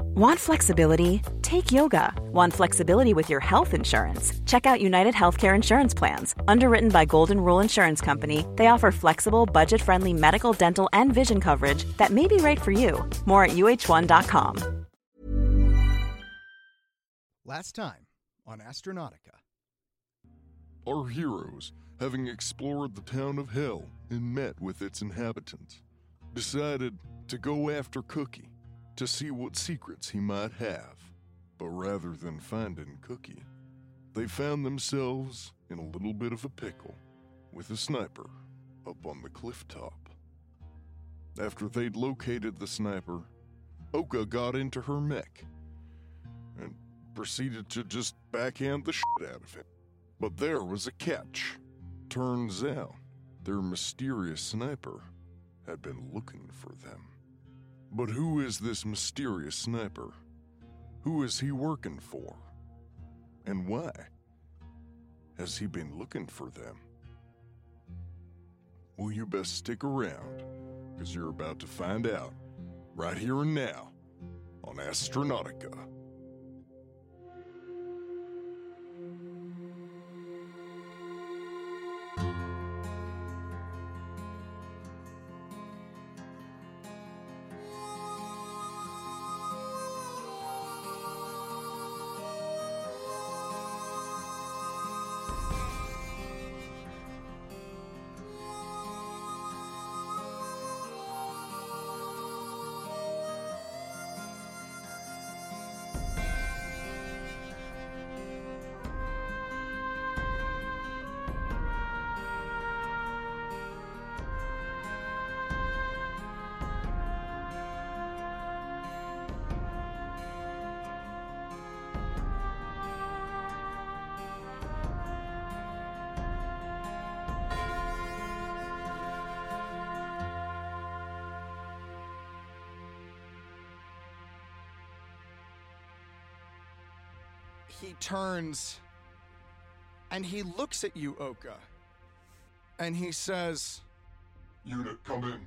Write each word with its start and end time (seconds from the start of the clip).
Want 0.00 0.38
flexibility? 0.38 1.22
Take 1.40 1.72
yoga. 1.72 2.12
Want 2.32 2.52
flexibility 2.52 3.14
with 3.14 3.30
your 3.30 3.40
health 3.40 3.72
insurance? 3.72 4.32
Check 4.46 4.66
out 4.66 4.80
United 4.80 5.14
Healthcare 5.14 5.54
Insurance 5.54 5.94
Plans. 5.94 6.34
Underwritten 6.46 6.90
by 6.90 7.04
Golden 7.04 7.40
Rule 7.40 7.60
Insurance 7.60 8.00
Company, 8.00 8.44
they 8.56 8.66
offer 8.66 8.90
flexible, 8.90 9.46
budget 9.46 9.80
friendly 9.80 10.12
medical, 10.12 10.52
dental, 10.52 10.88
and 10.92 11.14
vision 11.14 11.40
coverage 11.40 11.84
that 11.96 12.10
may 12.10 12.26
be 12.26 12.36
right 12.36 12.60
for 12.60 12.72
you. 12.72 13.08
More 13.24 13.44
at 13.44 13.52
uh1.com. 13.52 14.86
Last 17.44 17.74
time 17.74 18.06
on 18.46 18.60
Astronautica. 18.60 19.40
Our 20.86 21.06
heroes, 21.08 21.72
having 22.00 22.26
explored 22.26 22.94
the 22.94 23.02
town 23.02 23.38
of 23.38 23.50
Hell 23.50 23.88
and 24.10 24.34
met 24.34 24.60
with 24.60 24.82
its 24.82 25.00
inhabitants, 25.00 25.80
decided 26.34 26.98
to 27.28 27.38
go 27.38 27.70
after 27.70 28.02
Cookie 28.02 28.51
to 28.96 29.06
see 29.06 29.30
what 29.30 29.56
secrets 29.56 30.10
he 30.10 30.18
might 30.18 30.52
have. 30.52 30.96
But 31.58 31.68
rather 31.68 32.10
than 32.10 32.40
finding 32.40 32.98
Cookie, 33.02 33.42
they 34.14 34.26
found 34.26 34.66
themselves 34.66 35.52
in 35.70 35.78
a 35.78 35.86
little 35.86 36.12
bit 36.12 36.32
of 36.32 36.44
a 36.44 36.48
pickle 36.48 36.96
with 37.52 37.70
a 37.70 37.76
sniper 37.76 38.28
up 38.86 39.06
on 39.06 39.22
the 39.22 39.30
cliff 39.30 39.66
top. 39.68 40.08
After 41.40 41.68
they'd 41.68 41.96
located 41.96 42.58
the 42.58 42.66
sniper, 42.66 43.22
Oka 43.94 44.26
got 44.26 44.54
into 44.54 44.80
her 44.82 45.00
mech 45.00 45.44
and 46.60 46.74
proceeded 47.14 47.68
to 47.70 47.84
just 47.84 48.14
backhand 48.32 48.84
the 48.84 48.92
shit 48.92 49.30
out 49.30 49.42
of 49.42 49.54
him. 49.54 49.64
But 50.20 50.36
there 50.36 50.62
was 50.62 50.86
a 50.86 50.92
catch. 50.92 51.58
Turns 52.08 52.62
out 52.62 52.94
their 53.42 53.62
mysterious 53.62 54.40
sniper 54.40 55.02
had 55.66 55.80
been 55.80 56.10
looking 56.12 56.48
for 56.52 56.74
them. 56.84 57.11
But 57.94 58.08
who 58.08 58.40
is 58.40 58.58
this 58.58 58.86
mysterious 58.86 59.54
sniper? 59.54 60.12
Who 61.02 61.24
is 61.24 61.38
he 61.38 61.52
working 61.52 61.98
for? 61.98 62.34
And 63.44 63.66
why 63.66 63.92
has 65.36 65.58
he 65.58 65.66
been 65.66 65.98
looking 65.98 66.26
for 66.26 66.48
them? 66.48 66.76
Well, 68.96 69.12
you 69.12 69.26
best 69.26 69.56
stick 69.56 69.84
around, 69.84 70.42
because 70.94 71.14
you're 71.14 71.28
about 71.28 71.58
to 71.58 71.66
find 71.66 72.06
out 72.06 72.32
right 72.94 73.18
here 73.18 73.42
and 73.42 73.54
now 73.54 73.90
on 74.64 74.76
Astronautica. 74.76 75.91
He 137.82 137.94
turns 137.94 138.78
and 140.12 140.24
he 140.24 140.42
looks 140.42 140.84
at 140.84 140.96
you, 140.96 141.16
Oka. 141.18 141.56
And 142.78 142.94
he 142.94 143.10
says, 143.12 143.80
Unit, 144.64 145.02
come 145.04 145.24
in. 145.24 145.40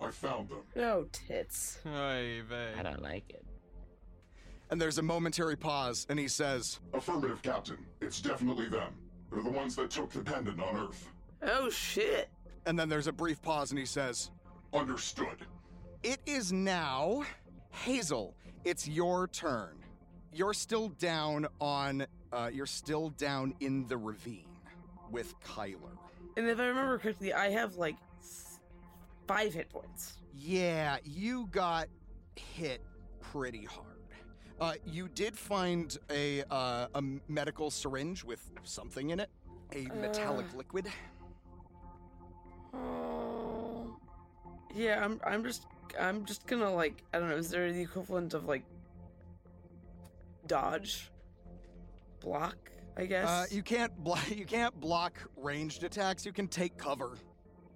I 0.00 0.10
found 0.10 0.50
them. 0.50 0.58
No 0.74 1.06
tits. 1.10 1.78
Oy 1.86 2.42
vey. 2.48 2.72
I 2.78 2.82
don't 2.82 3.02
like 3.02 3.28
it. 3.30 3.44
and 4.70 4.80
there's 4.80 4.98
a 4.98 5.02
momentary 5.02 5.56
pause, 5.56 6.06
and 6.10 6.18
he 6.18 6.28
says, 6.28 6.80
Affirmative, 6.92 7.40
Captain. 7.42 7.78
It's 8.00 8.20
definitely 8.20 8.68
them. 8.68 8.92
They're 9.32 9.42
the 9.42 9.50
ones 9.50 9.74
that 9.76 9.90
took 9.90 10.10
the 10.10 10.20
pendant 10.20 10.60
on 10.60 10.76
Earth. 10.76 11.08
Oh 11.42 11.70
shit. 11.70 12.28
and 12.66 12.78
then 12.78 12.88
there's 12.88 13.06
a 13.06 13.12
brief 13.12 13.40
pause, 13.42 13.70
and 13.70 13.78
he 13.78 13.86
says, 13.86 14.30
Understood. 14.74 15.46
It 16.02 16.18
is 16.26 16.52
now, 16.52 17.24
Hazel, 17.70 18.34
it's 18.64 18.86
your 18.86 19.28
turn. 19.28 19.78
You're 20.36 20.52
still 20.52 20.88
down 20.90 21.46
on, 21.62 22.06
uh, 22.30 22.50
you're 22.52 22.66
still 22.66 23.08
down 23.10 23.54
in 23.60 23.86
the 23.86 23.96
ravine 23.96 24.50
with 25.10 25.34
Kyler. 25.40 25.96
And 26.36 26.46
if 26.46 26.60
I 26.60 26.66
remember 26.66 26.98
correctly, 26.98 27.32
I 27.32 27.48
have 27.48 27.76
like 27.76 27.96
five 29.26 29.54
hit 29.54 29.70
points. 29.70 30.18
Yeah, 30.34 30.98
you 31.04 31.48
got 31.52 31.88
hit 32.36 32.82
pretty 33.22 33.64
hard. 33.64 33.86
Uh, 34.60 34.74
you 34.84 35.08
did 35.08 35.36
find 35.38 35.96
a 36.10 36.42
uh, 36.50 36.88
a 36.94 37.02
medical 37.28 37.70
syringe 37.70 38.22
with 38.22 38.50
something 38.62 39.10
in 39.10 39.20
it, 39.20 39.30
a 39.74 39.84
metallic 40.00 40.46
Uh. 40.52 40.58
liquid. 40.58 40.86
Oh. 42.74 43.96
Yeah, 44.74 45.02
I'm. 45.02 45.18
I'm 45.24 45.42
just. 45.44 45.66
I'm 45.98 46.24
just 46.26 46.46
gonna 46.46 46.72
like. 46.74 47.02
I 47.14 47.18
don't 47.18 47.30
know. 47.30 47.36
Is 47.36 47.50
there 47.50 47.72
the 47.72 47.80
equivalent 47.80 48.34
of 48.34 48.44
like 48.46 48.64
dodge, 50.46 51.10
block? 52.20 52.56
I 52.96 53.04
guess. 53.06 53.28
Uh, 53.28 53.44
you 53.50 53.62
can't 53.62 53.94
blo- 54.02 54.16
you 54.34 54.46
can't 54.46 54.78
block 54.80 55.18
ranged 55.36 55.84
attacks. 55.84 56.24
You 56.24 56.32
can 56.32 56.48
take 56.48 56.76
cover. 56.78 57.18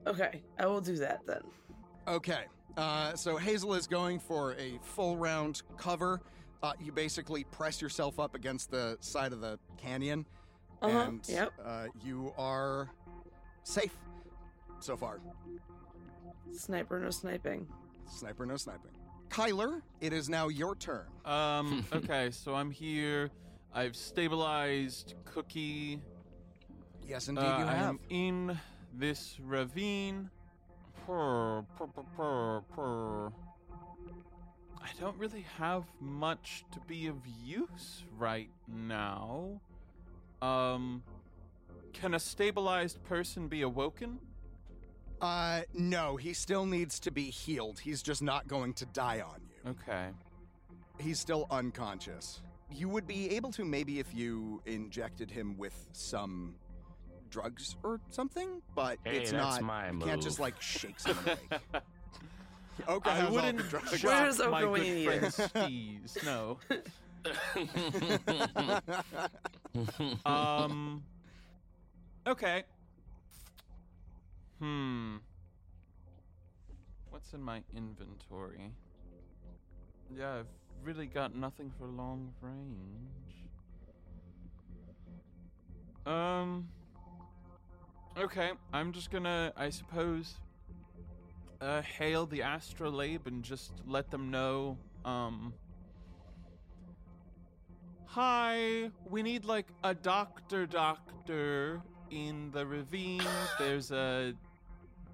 Okay, 0.07 0.43
I 0.59 0.67
will 0.67 0.81
do 0.81 0.97
that 0.97 1.21
then. 1.27 1.43
Okay. 2.09 2.45
Uh, 2.77 3.15
so 3.15 3.37
Hazel 3.37 3.75
is 3.75 3.87
going 3.87 4.19
for 4.19 4.55
a 4.55 4.79
full 4.83 5.17
round 5.17 5.61
cover. 5.77 6.21
Uh, 6.63 6.73
you 6.81 6.93
basically 6.93 7.45
press 7.45 7.83
yourself 7.83 8.19
up 8.21 8.35
against 8.35 8.71
the 8.71 8.97
side 9.01 9.33
of 9.33 9.41
the 9.41 9.59
canyon, 9.77 10.25
Uh-huh, 10.83 10.99
and 10.99 11.21
yep. 11.29 11.53
uh, 11.65 11.87
you 12.05 12.33
are 12.39 12.91
safe 13.65 13.97
so 14.79 14.97
far. 14.97 15.21
Sniper, 16.53 16.99
no 17.01 17.11
sniping. 17.11 17.67
Sniper, 18.07 18.47
no 18.47 18.57
sniping. 18.57 18.91
Kyler, 19.31 19.81
it 20.01 20.13
is 20.13 20.29
now 20.29 20.49
your 20.49 20.75
turn. 20.75 21.07
Um, 21.25 21.85
okay, 21.93 22.31
so 22.31 22.55
I'm 22.55 22.71
here. 22.71 23.31
I've 23.73 23.95
stabilized 23.95 25.15
Cookie. 25.25 26.01
Yes, 27.07 27.29
indeed, 27.29 27.45
Uh, 27.45 27.59
you 27.59 27.65
I'm 27.65 28.01
in 28.09 28.59
this 28.93 29.39
ravine. 29.41 30.31
Purr, 31.07 31.65
purr, 31.79 31.87
purr, 32.17 32.61
purr. 32.75 33.33
I 34.83 34.89
don't 35.01 35.17
really 35.17 35.47
have 35.59 35.85
much 36.01 36.65
to 36.73 36.81
be 36.81 37.07
of 37.07 37.17
use 37.45 38.05
right 38.19 38.51
now. 38.67 39.61
Um, 40.43 41.03
can 41.93 42.15
a 42.15 42.21
stabilized 42.21 43.03
person 43.05 43.49
be 43.49 43.63
awoken? 43.63 44.19
Uh, 45.21 45.61
no, 45.75 46.17
he 46.17 46.33
still 46.33 46.65
needs 46.67 46.99
to 47.01 47.11
be 47.11 47.25
healed. 47.25 47.79
He's 47.79 48.03
just 48.03 48.23
not 48.23 48.49
going 48.49 48.73
to 48.75 48.87
die 48.87 49.21
on 49.21 49.41
you. 49.43 49.71
Okay. 49.73 50.09
He's 50.99 51.19
still 51.19 51.47
unconscious. 51.51 52.41
You 52.71 52.89
would 52.89 53.07
be 53.07 53.31
able 53.37 53.51
to 53.53 53.65
maybe 53.65 53.99
if 53.99 54.15
you 54.15 54.63
injected 54.67 55.31
him 55.31 55.57
with 55.59 55.75
some 55.93 56.55
drugs 57.31 57.77
or 57.83 58.01
something, 58.11 58.63
but 58.75 58.99
Hey, 59.05 59.19
it's 59.19 59.33
that's 59.33 59.61
not. 59.61 59.63
my 59.63 59.91
you 59.91 59.99
can't 60.01 60.23
just 60.23 60.41
like 60.41 60.61
shake 60.61 60.99
someone 61.01 61.25
awake. 61.27 61.61
Oka 62.89 63.11
I 63.11 63.15
has 63.15 63.29
all 63.29 63.35
wouldn't 63.35 63.69
drugs. 63.69 64.03
Where 64.03 64.27
is 64.27 64.37
shock 64.37 64.47
Oka 64.47 64.51
my 64.51 64.63
good 64.63 64.83
need 64.83 65.07
friend 65.07 65.25
Steez. 65.33 66.25
No. 66.25 66.59
Um. 70.25 71.03
Okay. 72.27 72.63
Hmm. 74.61 75.17
What's 77.09 77.33
in 77.33 77.41
my 77.41 77.63
inventory? 77.75 78.73
Yeah, 80.15 80.41
I've 80.41 80.47
really 80.85 81.07
got 81.07 81.35
nothing 81.35 81.73
for 81.79 81.87
long 81.87 82.33
range. 82.43 83.49
Um. 86.07 86.69
Okay, 88.19 88.51
I'm 88.73 88.93
just 88.93 89.11
gonna, 89.11 89.53
I 89.57 89.71
suppose, 89.71 90.35
uh, 91.61 91.81
hail 91.81 92.27
the 92.27 92.41
astrolabe 92.41 93.27
and 93.27 93.43
just 93.43 93.73
let 93.87 94.11
them 94.11 94.31
know, 94.31 94.77
um, 95.05 95.55
Hi, 98.13 98.91
we 99.09 99.23
need 99.23 99.45
like 99.45 99.69
a 99.85 99.95
doctor 99.95 100.67
doctor 100.67 101.81
in 102.11 102.51
the 102.51 102.67
ravine. 102.67 103.23
There's 103.57 103.93
a 103.93 104.35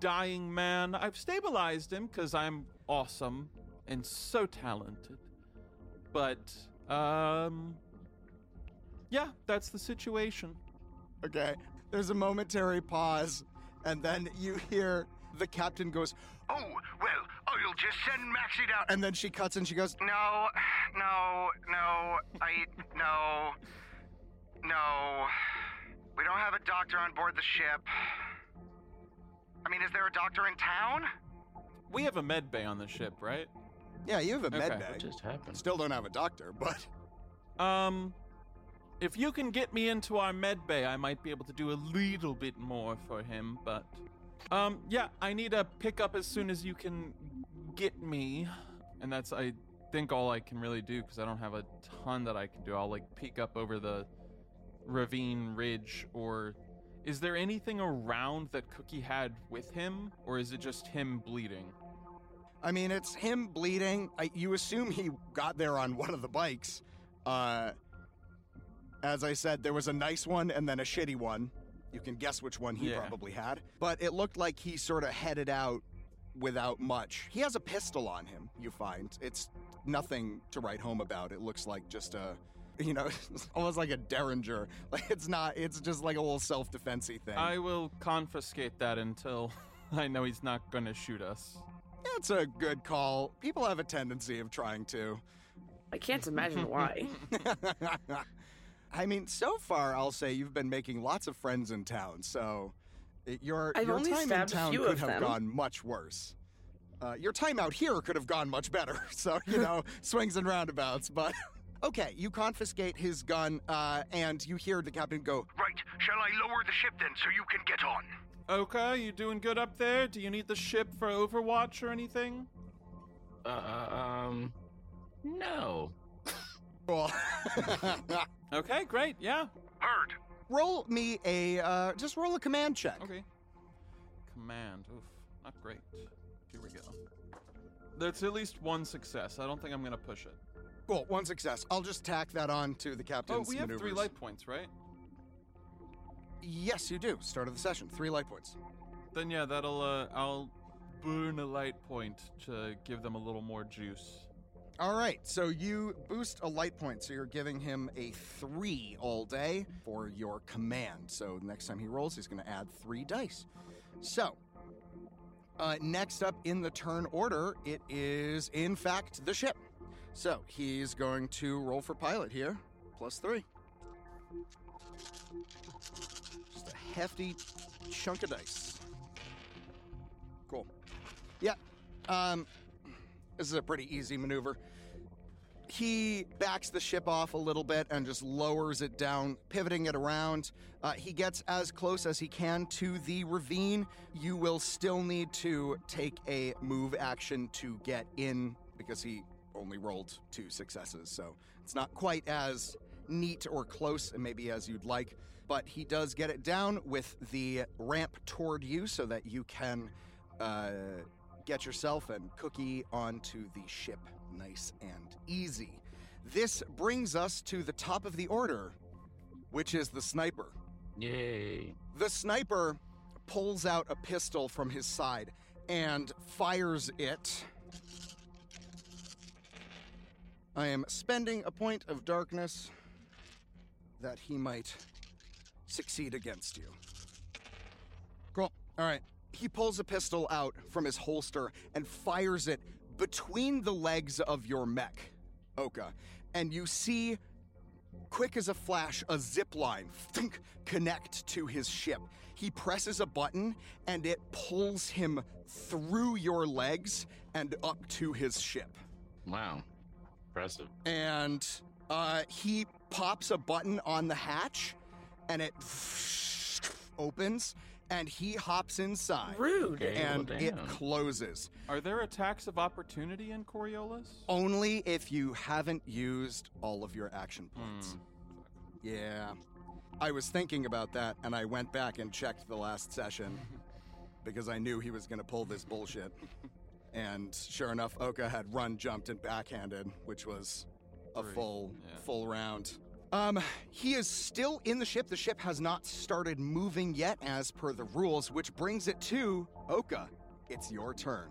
dying 0.00 0.52
man. 0.52 0.94
I've 0.94 1.16
stabilized 1.16 1.92
him 1.92 2.06
because 2.06 2.34
I'm 2.34 2.66
awesome 2.88 3.48
and 3.86 4.04
so 4.04 4.46
talented. 4.46 5.18
But, 6.12 6.52
um, 6.88 7.76
yeah, 9.10 9.28
that's 9.46 9.68
the 9.68 9.78
situation. 9.78 10.54
Okay. 11.24 11.54
There's 11.90 12.10
a 12.10 12.14
momentary 12.14 12.80
pause, 12.80 13.44
and 13.84 14.02
then 14.02 14.28
you 14.38 14.56
hear 14.70 15.06
the 15.38 15.46
captain 15.46 15.90
goes, 15.90 16.14
Oh, 16.48 16.54
well, 16.56 17.10
I'll 17.48 17.74
just 17.74 17.98
send 18.08 18.22
Maxie 18.32 18.66
down. 18.68 18.84
and 18.88 19.02
then 19.02 19.12
she 19.12 19.30
cuts 19.30 19.56
and 19.56 19.66
she 19.66 19.74
goes, 19.74 19.96
No, 20.00 20.46
no, 20.96 21.48
no, 21.68 22.16
I, 22.40 22.64
no, 22.96 23.50
no. 24.62 25.26
We 26.16 26.24
don't 26.24 26.38
have 26.38 26.54
a 26.54 26.64
doctor 26.64 26.98
on 26.98 27.12
board 27.14 27.34
the 27.36 27.42
ship. 27.42 27.82
I 29.66 29.68
mean, 29.68 29.82
is 29.82 29.90
there 29.92 30.06
a 30.06 30.12
doctor 30.12 30.46
in 30.46 30.54
town? 30.54 31.02
We 31.90 32.04
have 32.04 32.16
a 32.18 32.22
med 32.22 32.52
bay 32.52 32.64
on 32.64 32.78
the 32.78 32.86
ship, 32.86 33.14
right? 33.20 33.48
Yeah, 34.06 34.20
you 34.20 34.34
have 34.34 34.44
a 34.44 34.50
med 34.50 34.70
Okay. 34.70 34.78
bag. 34.78 34.90
What 34.92 35.00
just 35.00 35.20
happened? 35.20 35.56
Still 35.56 35.76
don't 35.76 35.90
have 35.90 36.04
a 36.04 36.08
doctor, 36.08 36.52
but 36.52 36.86
Um, 37.58 38.14
if 39.00 39.16
you 39.16 39.32
can 39.32 39.50
get 39.50 39.72
me 39.72 39.88
into 39.88 40.18
our 40.18 40.32
med 40.32 40.66
bay, 40.66 40.84
I 40.84 40.96
might 40.96 41.22
be 41.22 41.30
able 41.30 41.46
to 41.46 41.52
do 41.52 41.72
a 41.72 41.78
little 41.92 42.34
bit 42.34 42.56
more 42.58 42.96
for 43.08 43.22
him, 43.22 43.58
but 43.64 43.84
um, 44.52 44.78
yeah, 44.88 45.08
I 45.20 45.32
need 45.32 45.54
a 45.54 45.64
pickup 45.64 46.14
as 46.14 46.26
soon 46.26 46.50
as 46.50 46.64
you 46.64 46.74
can 46.74 47.14
get 47.74 48.00
me, 48.00 48.46
and 49.00 49.10
that's 49.10 49.32
I 49.32 49.54
think 49.90 50.12
all 50.12 50.30
I 50.30 50.38
can 50.38 50.60
really 50.60 50.82
do 50.82 51.00
because 51.02 51.18
I 51.18 51.24
don't 51.24 51.38
have 51.38 51.54
a 51.54 51.64
ton 52.04 52.24
that 52.24 52.36
I 52.36 52.46
can 52.46 52.62
do. 52.62 52.76
I'll 52.76 52.90
like 52.90 53.02
peek 53.16 53.38
up 53.38 53.56
over 53.56 53.80
the 53.80 54.06
ravine 54.84 55.54
ridge, 55.56 56.06
or 56.12 56.54
is 57.06 57.20
there 57.20 57.36
anything 57.36 57.80
around 57.80 58.48
that 58.52 58.68
Cookie 58.70 59.00
had 59.00 59.32
with 59.48 59.70
him, 59.70 60.12
or 60.26 60.38
is 60.38 60.52
it 60.52 60.60
just 60.60 60.86
him 60.88 61.22
bleeding? 61.24 61.64
I 62.62 62.72
mean, 62.72 62.90
it's 62.90 63.14
him 63.14 63.46
bleeding. 63.46 64.10
I, 64.18 64.30
you 64.34 64.52
assume 64.54 64.90
he 64.90 65.10
got 65.32 65.56
there 65.56 65.78
on 65.78 65.96
one 65.96 66.12
of 66.12 66.20
the 66.20 66.28
bikes. 66.28 66.82
Uh, 67.24 67.70
as 69.04 69.22
I 69.22 69.34
said, 69.34 69.62
there 69.62 69.72
was 69.72 69.86
a 69.88 69.92
nice 69.92 70.26
one 70.26 70.50
and 70.50 70.68
then 70.68 70.80
a 70.80 70.82
shitty 70.84 71.14
one. 71.16 71.50
You 71.92 72.00
can 72.00 72.16
guess 72.16 72.42
which 72.42 72.58
one 72.58 72.74
he 72.74 72.90
Yeah. 72.90 73.00
probably 73.00 73.30
had. 73.30 73.60
But 73.78 74.02
it 74.02 74.12
looked 74.12 74.36
like 74.36 74.58
he 74.58 74.76
sort 74.76 75.04
of 75.04 75.10
headed 75.10 75.48
out 75.48 75.82
without 76.38 76.80
much. 76.80 77.28
He 77.30 77.40
has 77.40 77.54
a 77.54 77.60
pistol 77.60 78.08
on 78.08 78.26
him, 78.26 78.50
you 78.60 78.70
find. 78.72 79.16
It's 79.20 79.48
nothing 79.84 80.40
to 80.50 80.60
write 80.60 80.80
home 80.80 81.00
about. 81.00 81.30
It 81.30 81.40
looks 81.40 81.66
like 81.68 81.88
just 81.88 82.14
a. 82.14 82.34
You 82.78 82.94
know, 82.94 83.08
almost 83.54 83.76
like 83.78 83.90
a 83.90 83.96
derringer. 83.96 84.68
Like 84.92 85.10
it's 85.10 85.28
not. 85.28 85.56
It's 85.56 85.80
just 85.80 86.02
like 86.02 86.16
a 86.16 86.20
little 86.20 86.38
self-defensey 86.38 87.20
thing. 87.22 87.36
I 87.36 87.58
will 87.58 87.90
confiscate 88.00 88.78
that 88.78 88.98
until 88.98 89.52
I 89.92 90.08
know 90.08 90.24
he's 90.24 90.42
not 90.42 90.70
going 90.70 90.84
to 90.84 90.94
shoot 90.94 91.20
us. 91.22 91.56
That's 92.04 92.30
a 92.30 92.46
good 92.46 92.84
call. 92.84 93.32
People 93.40 93.64
have 93.64 93.78
a 93.78 93.84
tendency 93.84 94.38
of 94.38 94.50
trying 94.50 94.84
to. 94.86 95.20
I 95.92 95.98
can't 95.98 96.26
imagine 96.26 96.68
why. 96.68 97.06
I 98.92 99.06
mean, 99.06 99.26
so 99.26 99.58
far, 99.58 99.94
I'll 99.94 100.12
say 100.12 100.32
you've 100.32 100.54
been 100.54 100.70
making 100.70 101.02
lots 101.02 101.26
of 101.26 101.36
friends 101.36 101.70
in 101.70 101.84
town, 101.84 102.22
so 102.22 102.72
your, 103.40 103.72
I've 103.74 103.86
your 103.86 104.00
time 104.00 104.32
in 104.32 104.46
town 104.46 104.76
could 104.76 104.98
have 104.98 105.08
them. 105.08 105.22
gone 105.22 105.54
much 105.54 105.84
worse. 105.84 106.34
Uh, 107.02 107.14
your 107.18 107.32
time 107.32 107.58
out 107.58 107.74
here 107.74 108.00
could 108.00 108.16
have 108.16 108.26
gone 108.26 108.48
much 108.48 108.72
better, 108.72 108.98
so, 109.10 109.38
you 109.46 109.58
know, 109.58 109.84
swings 110.00 110.36
and 110.36 110.46
roundabouts, 110.46 111.10
but. 111.10 111.34
Okay, 111.82 112.14
you 112.16 112.30
confiscate 112.30 112.96
his 112.96 113.22
gun, 113.22 113.60
uh, 113.68 114.02
and 114.12 114.46
you 114.46 114.56
hear 114.56 114.82
the 114.82 114.90
captain 114.90 115.22
go, 115.22 115.46
Right, 115.58 115.76
shall 115.98 116.16
I 116.16 116.46
lower 116.46 116.62
the 116.64 116.72
ship 116.72 116.92
then 116.98 117.10
so 117.22 117.28
you 117.30 117.44
can 117.50 117.60
get 117.66 117.84
on? 117.84 118.02
Okay, 118.48 118.96
you 119.02 119.12
doing 119.12 119.40
good 119.40 119.58
up 119.58 119.76
there? 119.76 120.06
Do 120.06 120.20
you 120.20 120.30
need 120.30 120.46
the 120.46 120.54
ship 120.56 120.88
for 120.98 121.08
Overwatch 121.08 121.82
or 121.82 121.90
anything? 121.90 122.46
Uh, 123.44 123.88
um, 123.90 124.52
no. 125.24 125.90
Cool. 126.86 127.10
Okay, 128.52 128.84
great. 128.84 129.16
Yeah. 129.18 129.46
Heard. 129.80 130.12
roll 130.48 130.86
me 130.88 131.18
a, 131.24 131.58
uh, 131.58 131.92
just 131.94 132.16
roll 132.16 132.36
a 132.36 132.40
command 132.40 132.76
check. 132.76 132.98
Okay. 133.02 133.24
Command. 134.32 134.84
Oof, 134.94 135.02
not 135.42 135.54
great. 135.62 135.78
Here 135.92 136.60
we 136.62 136.68
go. 136.70 136.80
That's 137.98 138.22
at 138.22 138.32
least 138.32 138.62
one 138.62 138.84
success. 138.84 139.40
I 139.40 139.46
don't 139.46 139.60
think 139.60 139.74
I'm 139.74 139.82
gonna 139.82 139.96
push 139.96 140.26
it. 140.26 140.34
Cool, 140.86 141.04
one 141.08 141.24
success. 141.24 141.66
I'll 141.70 141.82
just 141.82 142.04
tack 142.04 142.30
that 142.32 142.48
on 142.48 142.74
to 142.76 142.94
the 142.94 143.02
captain's. 143.02 143.48
Oh, 143.48 143.50
we 143.50 143.56
have 143.56 143.70
three 143.78 143.92
light 143.92 144.14
points, 144.14 144.46
right? 144.46 144.66
Yes, 146.42 146.90
you 146.90 146.98
do. 146.98 147.18
Start 147.20 147.48
of 147.48 147.54
the 147.54 147.60
session. 147.60 147.88
Three 147.88 148.10
light 148.10 148.28
points. 148.28 148.56
Then 149.14 149.30
yeah, 149.30 149.46
that'll 149.46 149.80
uh, 149.80 150.06
I'll 150.14 150.48
burn 151.02 151.40
a 151.40 151.46
light 151.46 151.74
point 151.88 152.16
to 152.44 152.74
give 152.84 153.02
them 153.02 153.16
a 153.16 153.18
little 153.18 153.42
more 153.42 153.64
juice. 153.64 154.26
All 154.78 154.94
right, 154.94 155.18
so 155.22 155.48
you 155.48 155.96
boost 156.06 156.40
a 156.42 156.48
light 156.48 156.76
point, 156.78 157.02
so 157.02 157.14
you're 157.14 157.24
giving 157.24 157.58
him 157.58 157.90
a 157.96 158.10
three 158.10 158.96
all 159.00 159.24
day 159.24 159.64
for 159.84 160.12
your 160.14 160.40
command. 160.40 161.04
So 161.06 161.40
next 161.42 161.66
time 161.66 161.78
he 161.78 161.86
rolls, 161.86 162.14
he's 162.14 162.26
going 162.26 162.42
to 162.42 162.48
add 162.48 162.68
three 162.82 163.02
dice. 163.02 163.46
So, 164.02 164.36
uh, 165.58 165.76
next 165.80 166.22
up 166.22 166.34
in 166.44 166.60
the 166.60 166.68
turn 166.68 167.06
order, 167.10 167.56
it 167.64 167.80
is 167.88 168.50
in 168.52 168.76
fact 168.76 169.24
the 169.24 169.32
ship. 169.32 169.56
So 170.16 170.40
he's 170.46 170.94
going 170.94 171.28
to 171.28 171.60
roll 171.60 171.82
for 171.82 171.94
pilot 171.94 172.32
here, 172.32 172.56
plus 172.96 173.18
three. 173.18 173.44
Just 176.54 176.72
a 176.72 176.94
hefty 176.94 177.36
chunk 177.90 178.22
of 178.22 178.30
dice. 178.30 178.78
Cool. 180.48 180.66
Yeah. 181.42 181.52
Um, 182.08 182.46
this 183.36 183.48
is 183.48 183.52
a 183.52 183.60
pretty 183.60 183.94
easy 183.94 184.16
maneuver. 184.16 184.56
He 185.68 186.24
backs 186.38 186.70
the 186.70 186.80
ship 186.80 187.06
off 187.06 187.34
a 187.34 187.38
little 187.38 187.64
bit 187.64 187.86
and 187.90 188.06
just 188.06 188.22
lowers 188.22 188.80
it 188.80 188.96
down, 188.96 189.36
pivoting 189.50 189.84
it 189.84 189.94
around. 189.94 190.52
Uh, 190.82 190.92
he 190.92 191.12
gets 191.12 191.44
as 191.46 191.70
close 191.70 192.06
as 192.06 192.18
he 192.18 192.26
can 192.26 192.64
to 192.66 192.98
the 193.00 193.24
ravine. 193.24 193.86
You 194.14 194.34
will 194.34 194.60
still 194.60 195.02
need 195.02 195.30
to 195.34 195.76
take 195.86 196.16
a 196.26 196.54
move 196.62 196.94
action 196.98 197.50
to 197.52 197.78
get 197.84 198.06
in 198.16 198.56
because 198.78 199.02
he 199.02 199.22
only 199.56 199.78
rolled 199.78 200.18
two 200.30 200.50
successes. 200.50 201.08
So 201.10 201.34
it's 201.62 201.74
not 201.74 201.92
quite 201.94 202.26
as 202.28 202.76
neat 203.08 203.46
or 203.50 203.64
close, 203.64 204.12
and 204.12 204.22
maybe 204.22 204.50
as 204.50 204.68
you'd 204.68 204.84
like. 204.84 205.16
But 205.48 205.66
he 205.66 205.84
does 205.84 206.14
get 206.14 206.30
it 206.30 206.42
down 206.42 206.80
with 206.84 207.16
the 207.30 207.64
ramp 207.78 208.16
toward 208.26 208.64
you 208.64 208.86
so 208.86 209.06
that 209.06 209.26
you 209.26 209.44
can 209.44 209.90
uh, 210.40 210.70
get 211.44 211.64
yourself 211.64 212.10
and 212.10 212.34
Cookie 212.36 212.84
onto 212.92 213.44
the 213.54 213.62
ship 213.66 214.00
nice 214.36 214.72
and 214.80 215.16
easy. 215.26 215.80
This 216.32 216.62
brings 216.76 217.14
us 217.14 217.40
to 217.42 217.62
the 217.62 217.72
top 217.72 218.04
of 218.04 218.16
the 218.16 218.26
order, 218.26 218.72
which 219.52 219.74
is 219.74 219.88
the 219.88 220.02
sniper. 220.02 220.48
Yay. 220.98 221.74
The 221.98 222.10
sniper 222.10 222.76
pulls 223.26 223.64
out 223.64 223.86
a 223.88 223.96
pistol 223.96 224.48
from 224.48 224.70
his 224.70 224.86
side 224.86 225.32
and 225.68 226.12
fires 226.26 226.90
it 226.98 227.44
I 230.58 230.68
am 230.68 230.86
spending 230.88 231.42
a 231.44 231.50
point 231.50 231.84
of 231.86 232.06
darkness 232.06 232.70
that 234.00 234.18
he 234.18 234.38
might 234.38 234.74
succeed 235.66 236.14
against 236.14 236.56
you. 236.56 236.68
Cool. 238.32 238.50
All 238.78 238.86
right. 238.86 239.02
He 239.32 239.48
pulls 239.48 239.78
a 239.80 239.84
pistol 239.84 240.26
out 240.30 240.54
from 240.70 240.86
his 240.86 240.96
holster 240.96 241.52
and 241.74 241.86
fires 241.86 242.48
it 242.48 242.58
between 242.96 243.64
the 243.64 243.72
legs 243.72 244.18
of 244.18 244.46
your 244.46 244.64
mech, 244.64 245.10
Oka. 245.58 245.92
And 246.32 246.54
you 246.54 246.64
see, 246.64 247.18
quick 248.08 248.38
as 248.38 248.48
a 248.48 248.54
flash, 248.54 249.04
a 249.10 249.18
zip 249.18 249.54
line 249.54 249.90
thunk, 250.12 250.40
connect 250.64 251.26
to 251.26 251.46
his 251.46 251.68
ship. 251.68 252.00
He 252.34 252.50
presses 252.50 253.00
a 253.00 253.06
button 253.06 253.56
and 253.86 254.06
it 254.06 254.20
pulls 254.32 254.88
him 254.88 255.22
through 255.46 256.16
your 256.16 256.46
legs 256.46 257.06
and 257.34 257.54
up 257.62 257.86
to 257.88 258.14
his 258.14 258.40
ship. 258.40 258.74
Wow. 259.26 259.62
Impressive. 260.36 260.68
And 260.84 261.46
uh, 261.88 262.22
he 262.28 262.66
pops 262.90 263.30
a 263.30 263.38
button 263.38 263.80
on 263.86 264.06
the 264.06 264.14
hatch 264.14 264.74
and 265.30 265.40
it 265.40 265.54
opens 266.98 267.54
and 267.88 268.06
he 268.06 268.34
hops 268.34 268.78
inside. 268.78 269.38
Rude. 269.38 269.80
Okay, 269.82 269.94
well, 269.98 270.20
And 270.20 270.30
it 270.32 270.54
closes. 270.68 271.48
Are 271.70 271.80
there 271.80 272.00
attacks 272.00 272.48
of 272.48 272.58
opportunity 272.58 273.30
in 273.30 273.44
Coriolis? 273.44 274.08
Only 274.28 274.82
if 274.84 275.10
you 275.10 275.32
haven't 275.32 275.82
used 275.86 276.50
all 276.60 276.84
of 276.84 276.94
your 276.94 277.10
action 277.14 277.48
points. 277.56 277.92
Hmm. 277.92 277.98
Yeah. 278.82 279.28
I 280.02 280.10
was 280.10 280.28
thinking 280.28 280.66
about 280.66 280.92
that 280.92 281.16
and 281.24 281.34
I 281.34 281.46
went 281.46 281.72
back 281.72 281.98
and 281.98 282.12
checked 282.12 282.46
the 282.46 282.56
last 282.56 282.92
session 282.92 283.38
because 284.22 284.50
I 284.50 284.58
knew 284.58 284.80
he 284.80 284.90
was 284.90 285.06
going 285.06 285.18
to 285.18 285.24
pull 285.24 285.46
this 285.46 285.64
bullshit. 285.64 286.12
And 286.96 287.32
sure 287.34 287.72
enough, 287.72 287.94
Oka 288.00 288.26
had 288.26 288.52
run, 288.52 288.78
jumped, 288.78 289.10
and 289.10 289.20
backhanded, 289.20 289.88
which 290.06 290.26
was 290.26 290.64
a 291.14 291.22
Three, 291.22 291.32
full 291.34 291.70
yeah. 291.86 291.92
full 292.04 292.26
round. 292.26 292.78
Um, 293.12 293.38
he 293.70 293.92
is 293.94 294.08
still 294.08 294.60
in 294.64 294.78
the 294.78 294.84
ship. 294.86 295.06
The 295.06 295.16
ship 295.16 295.38
has 295.40 295.60
not 295.60 295.84
started 295.86 296.38
moving 296.40 296.94
yet, 296.94 297.18
as 297.22 297.50
per 297.50 297.72
the 297.74 297.84
rules, 297.84 298.30
which 298.32 298.52
brings 298.54 298.88
it 298.88 298.98
to 299.02 299.46
Oka. 299.68 300.08
It's 300.48 300.72
your 300.72 300.94
turn. 300.94 301.28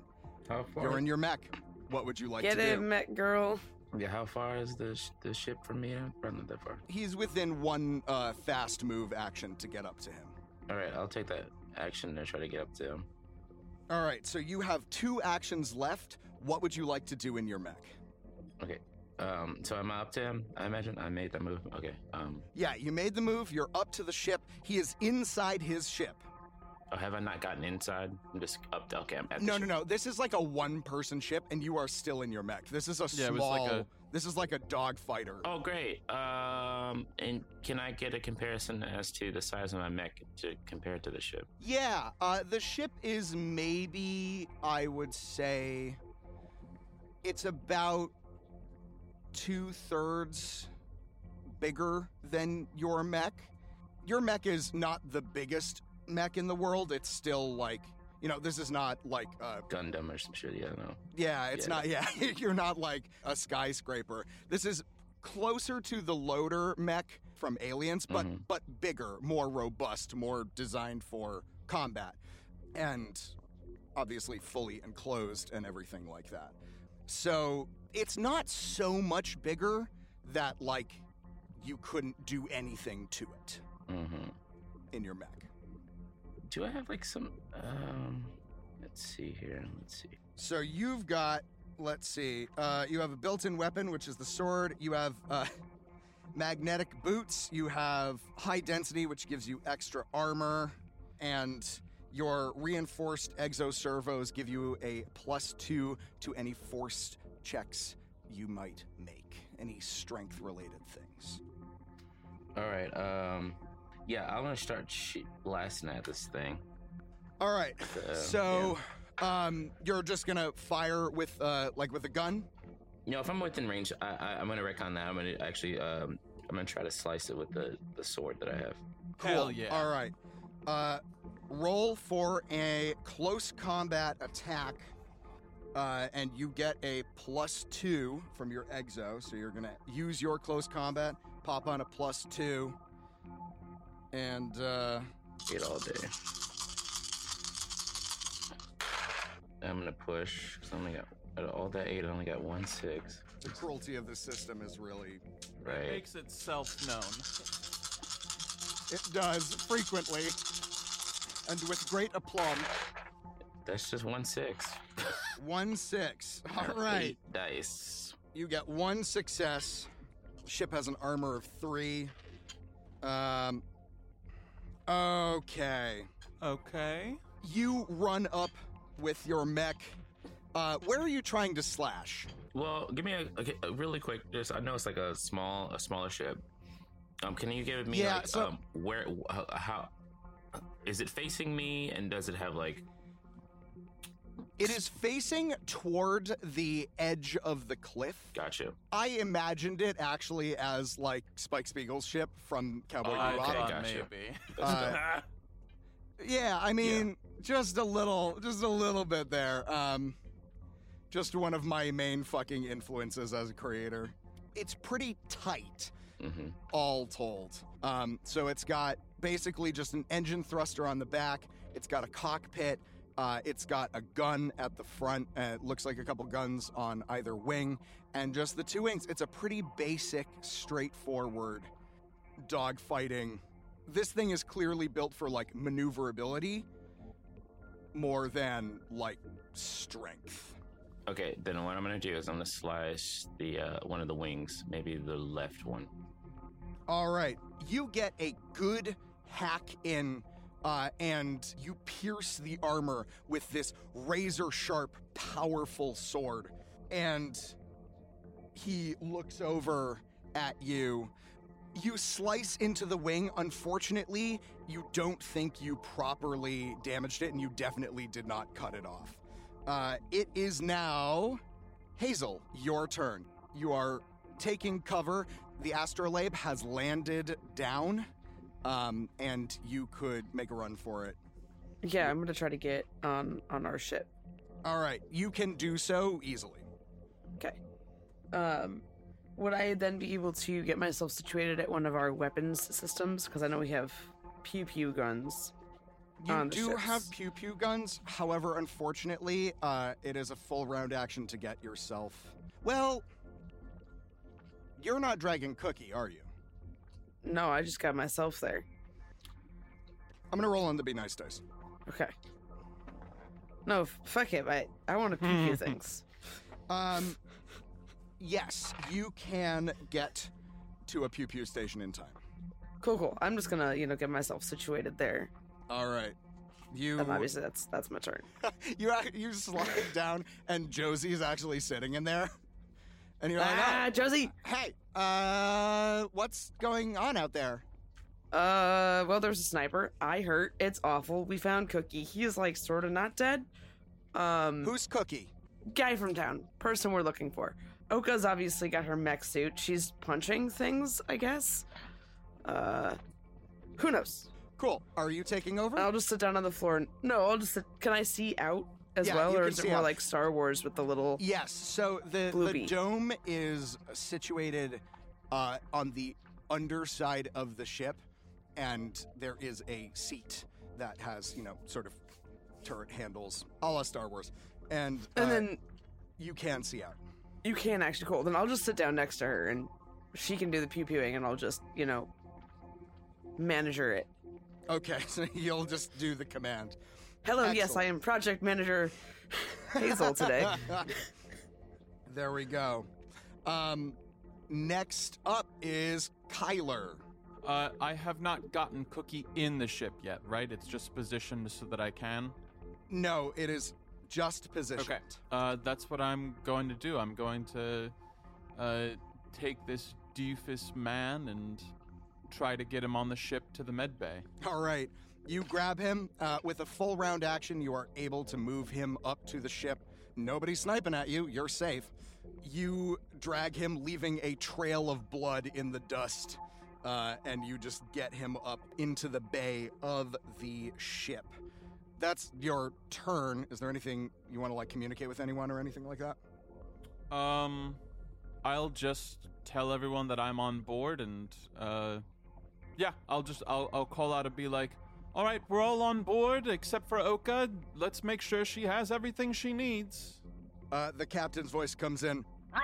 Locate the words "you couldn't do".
81.64-82.48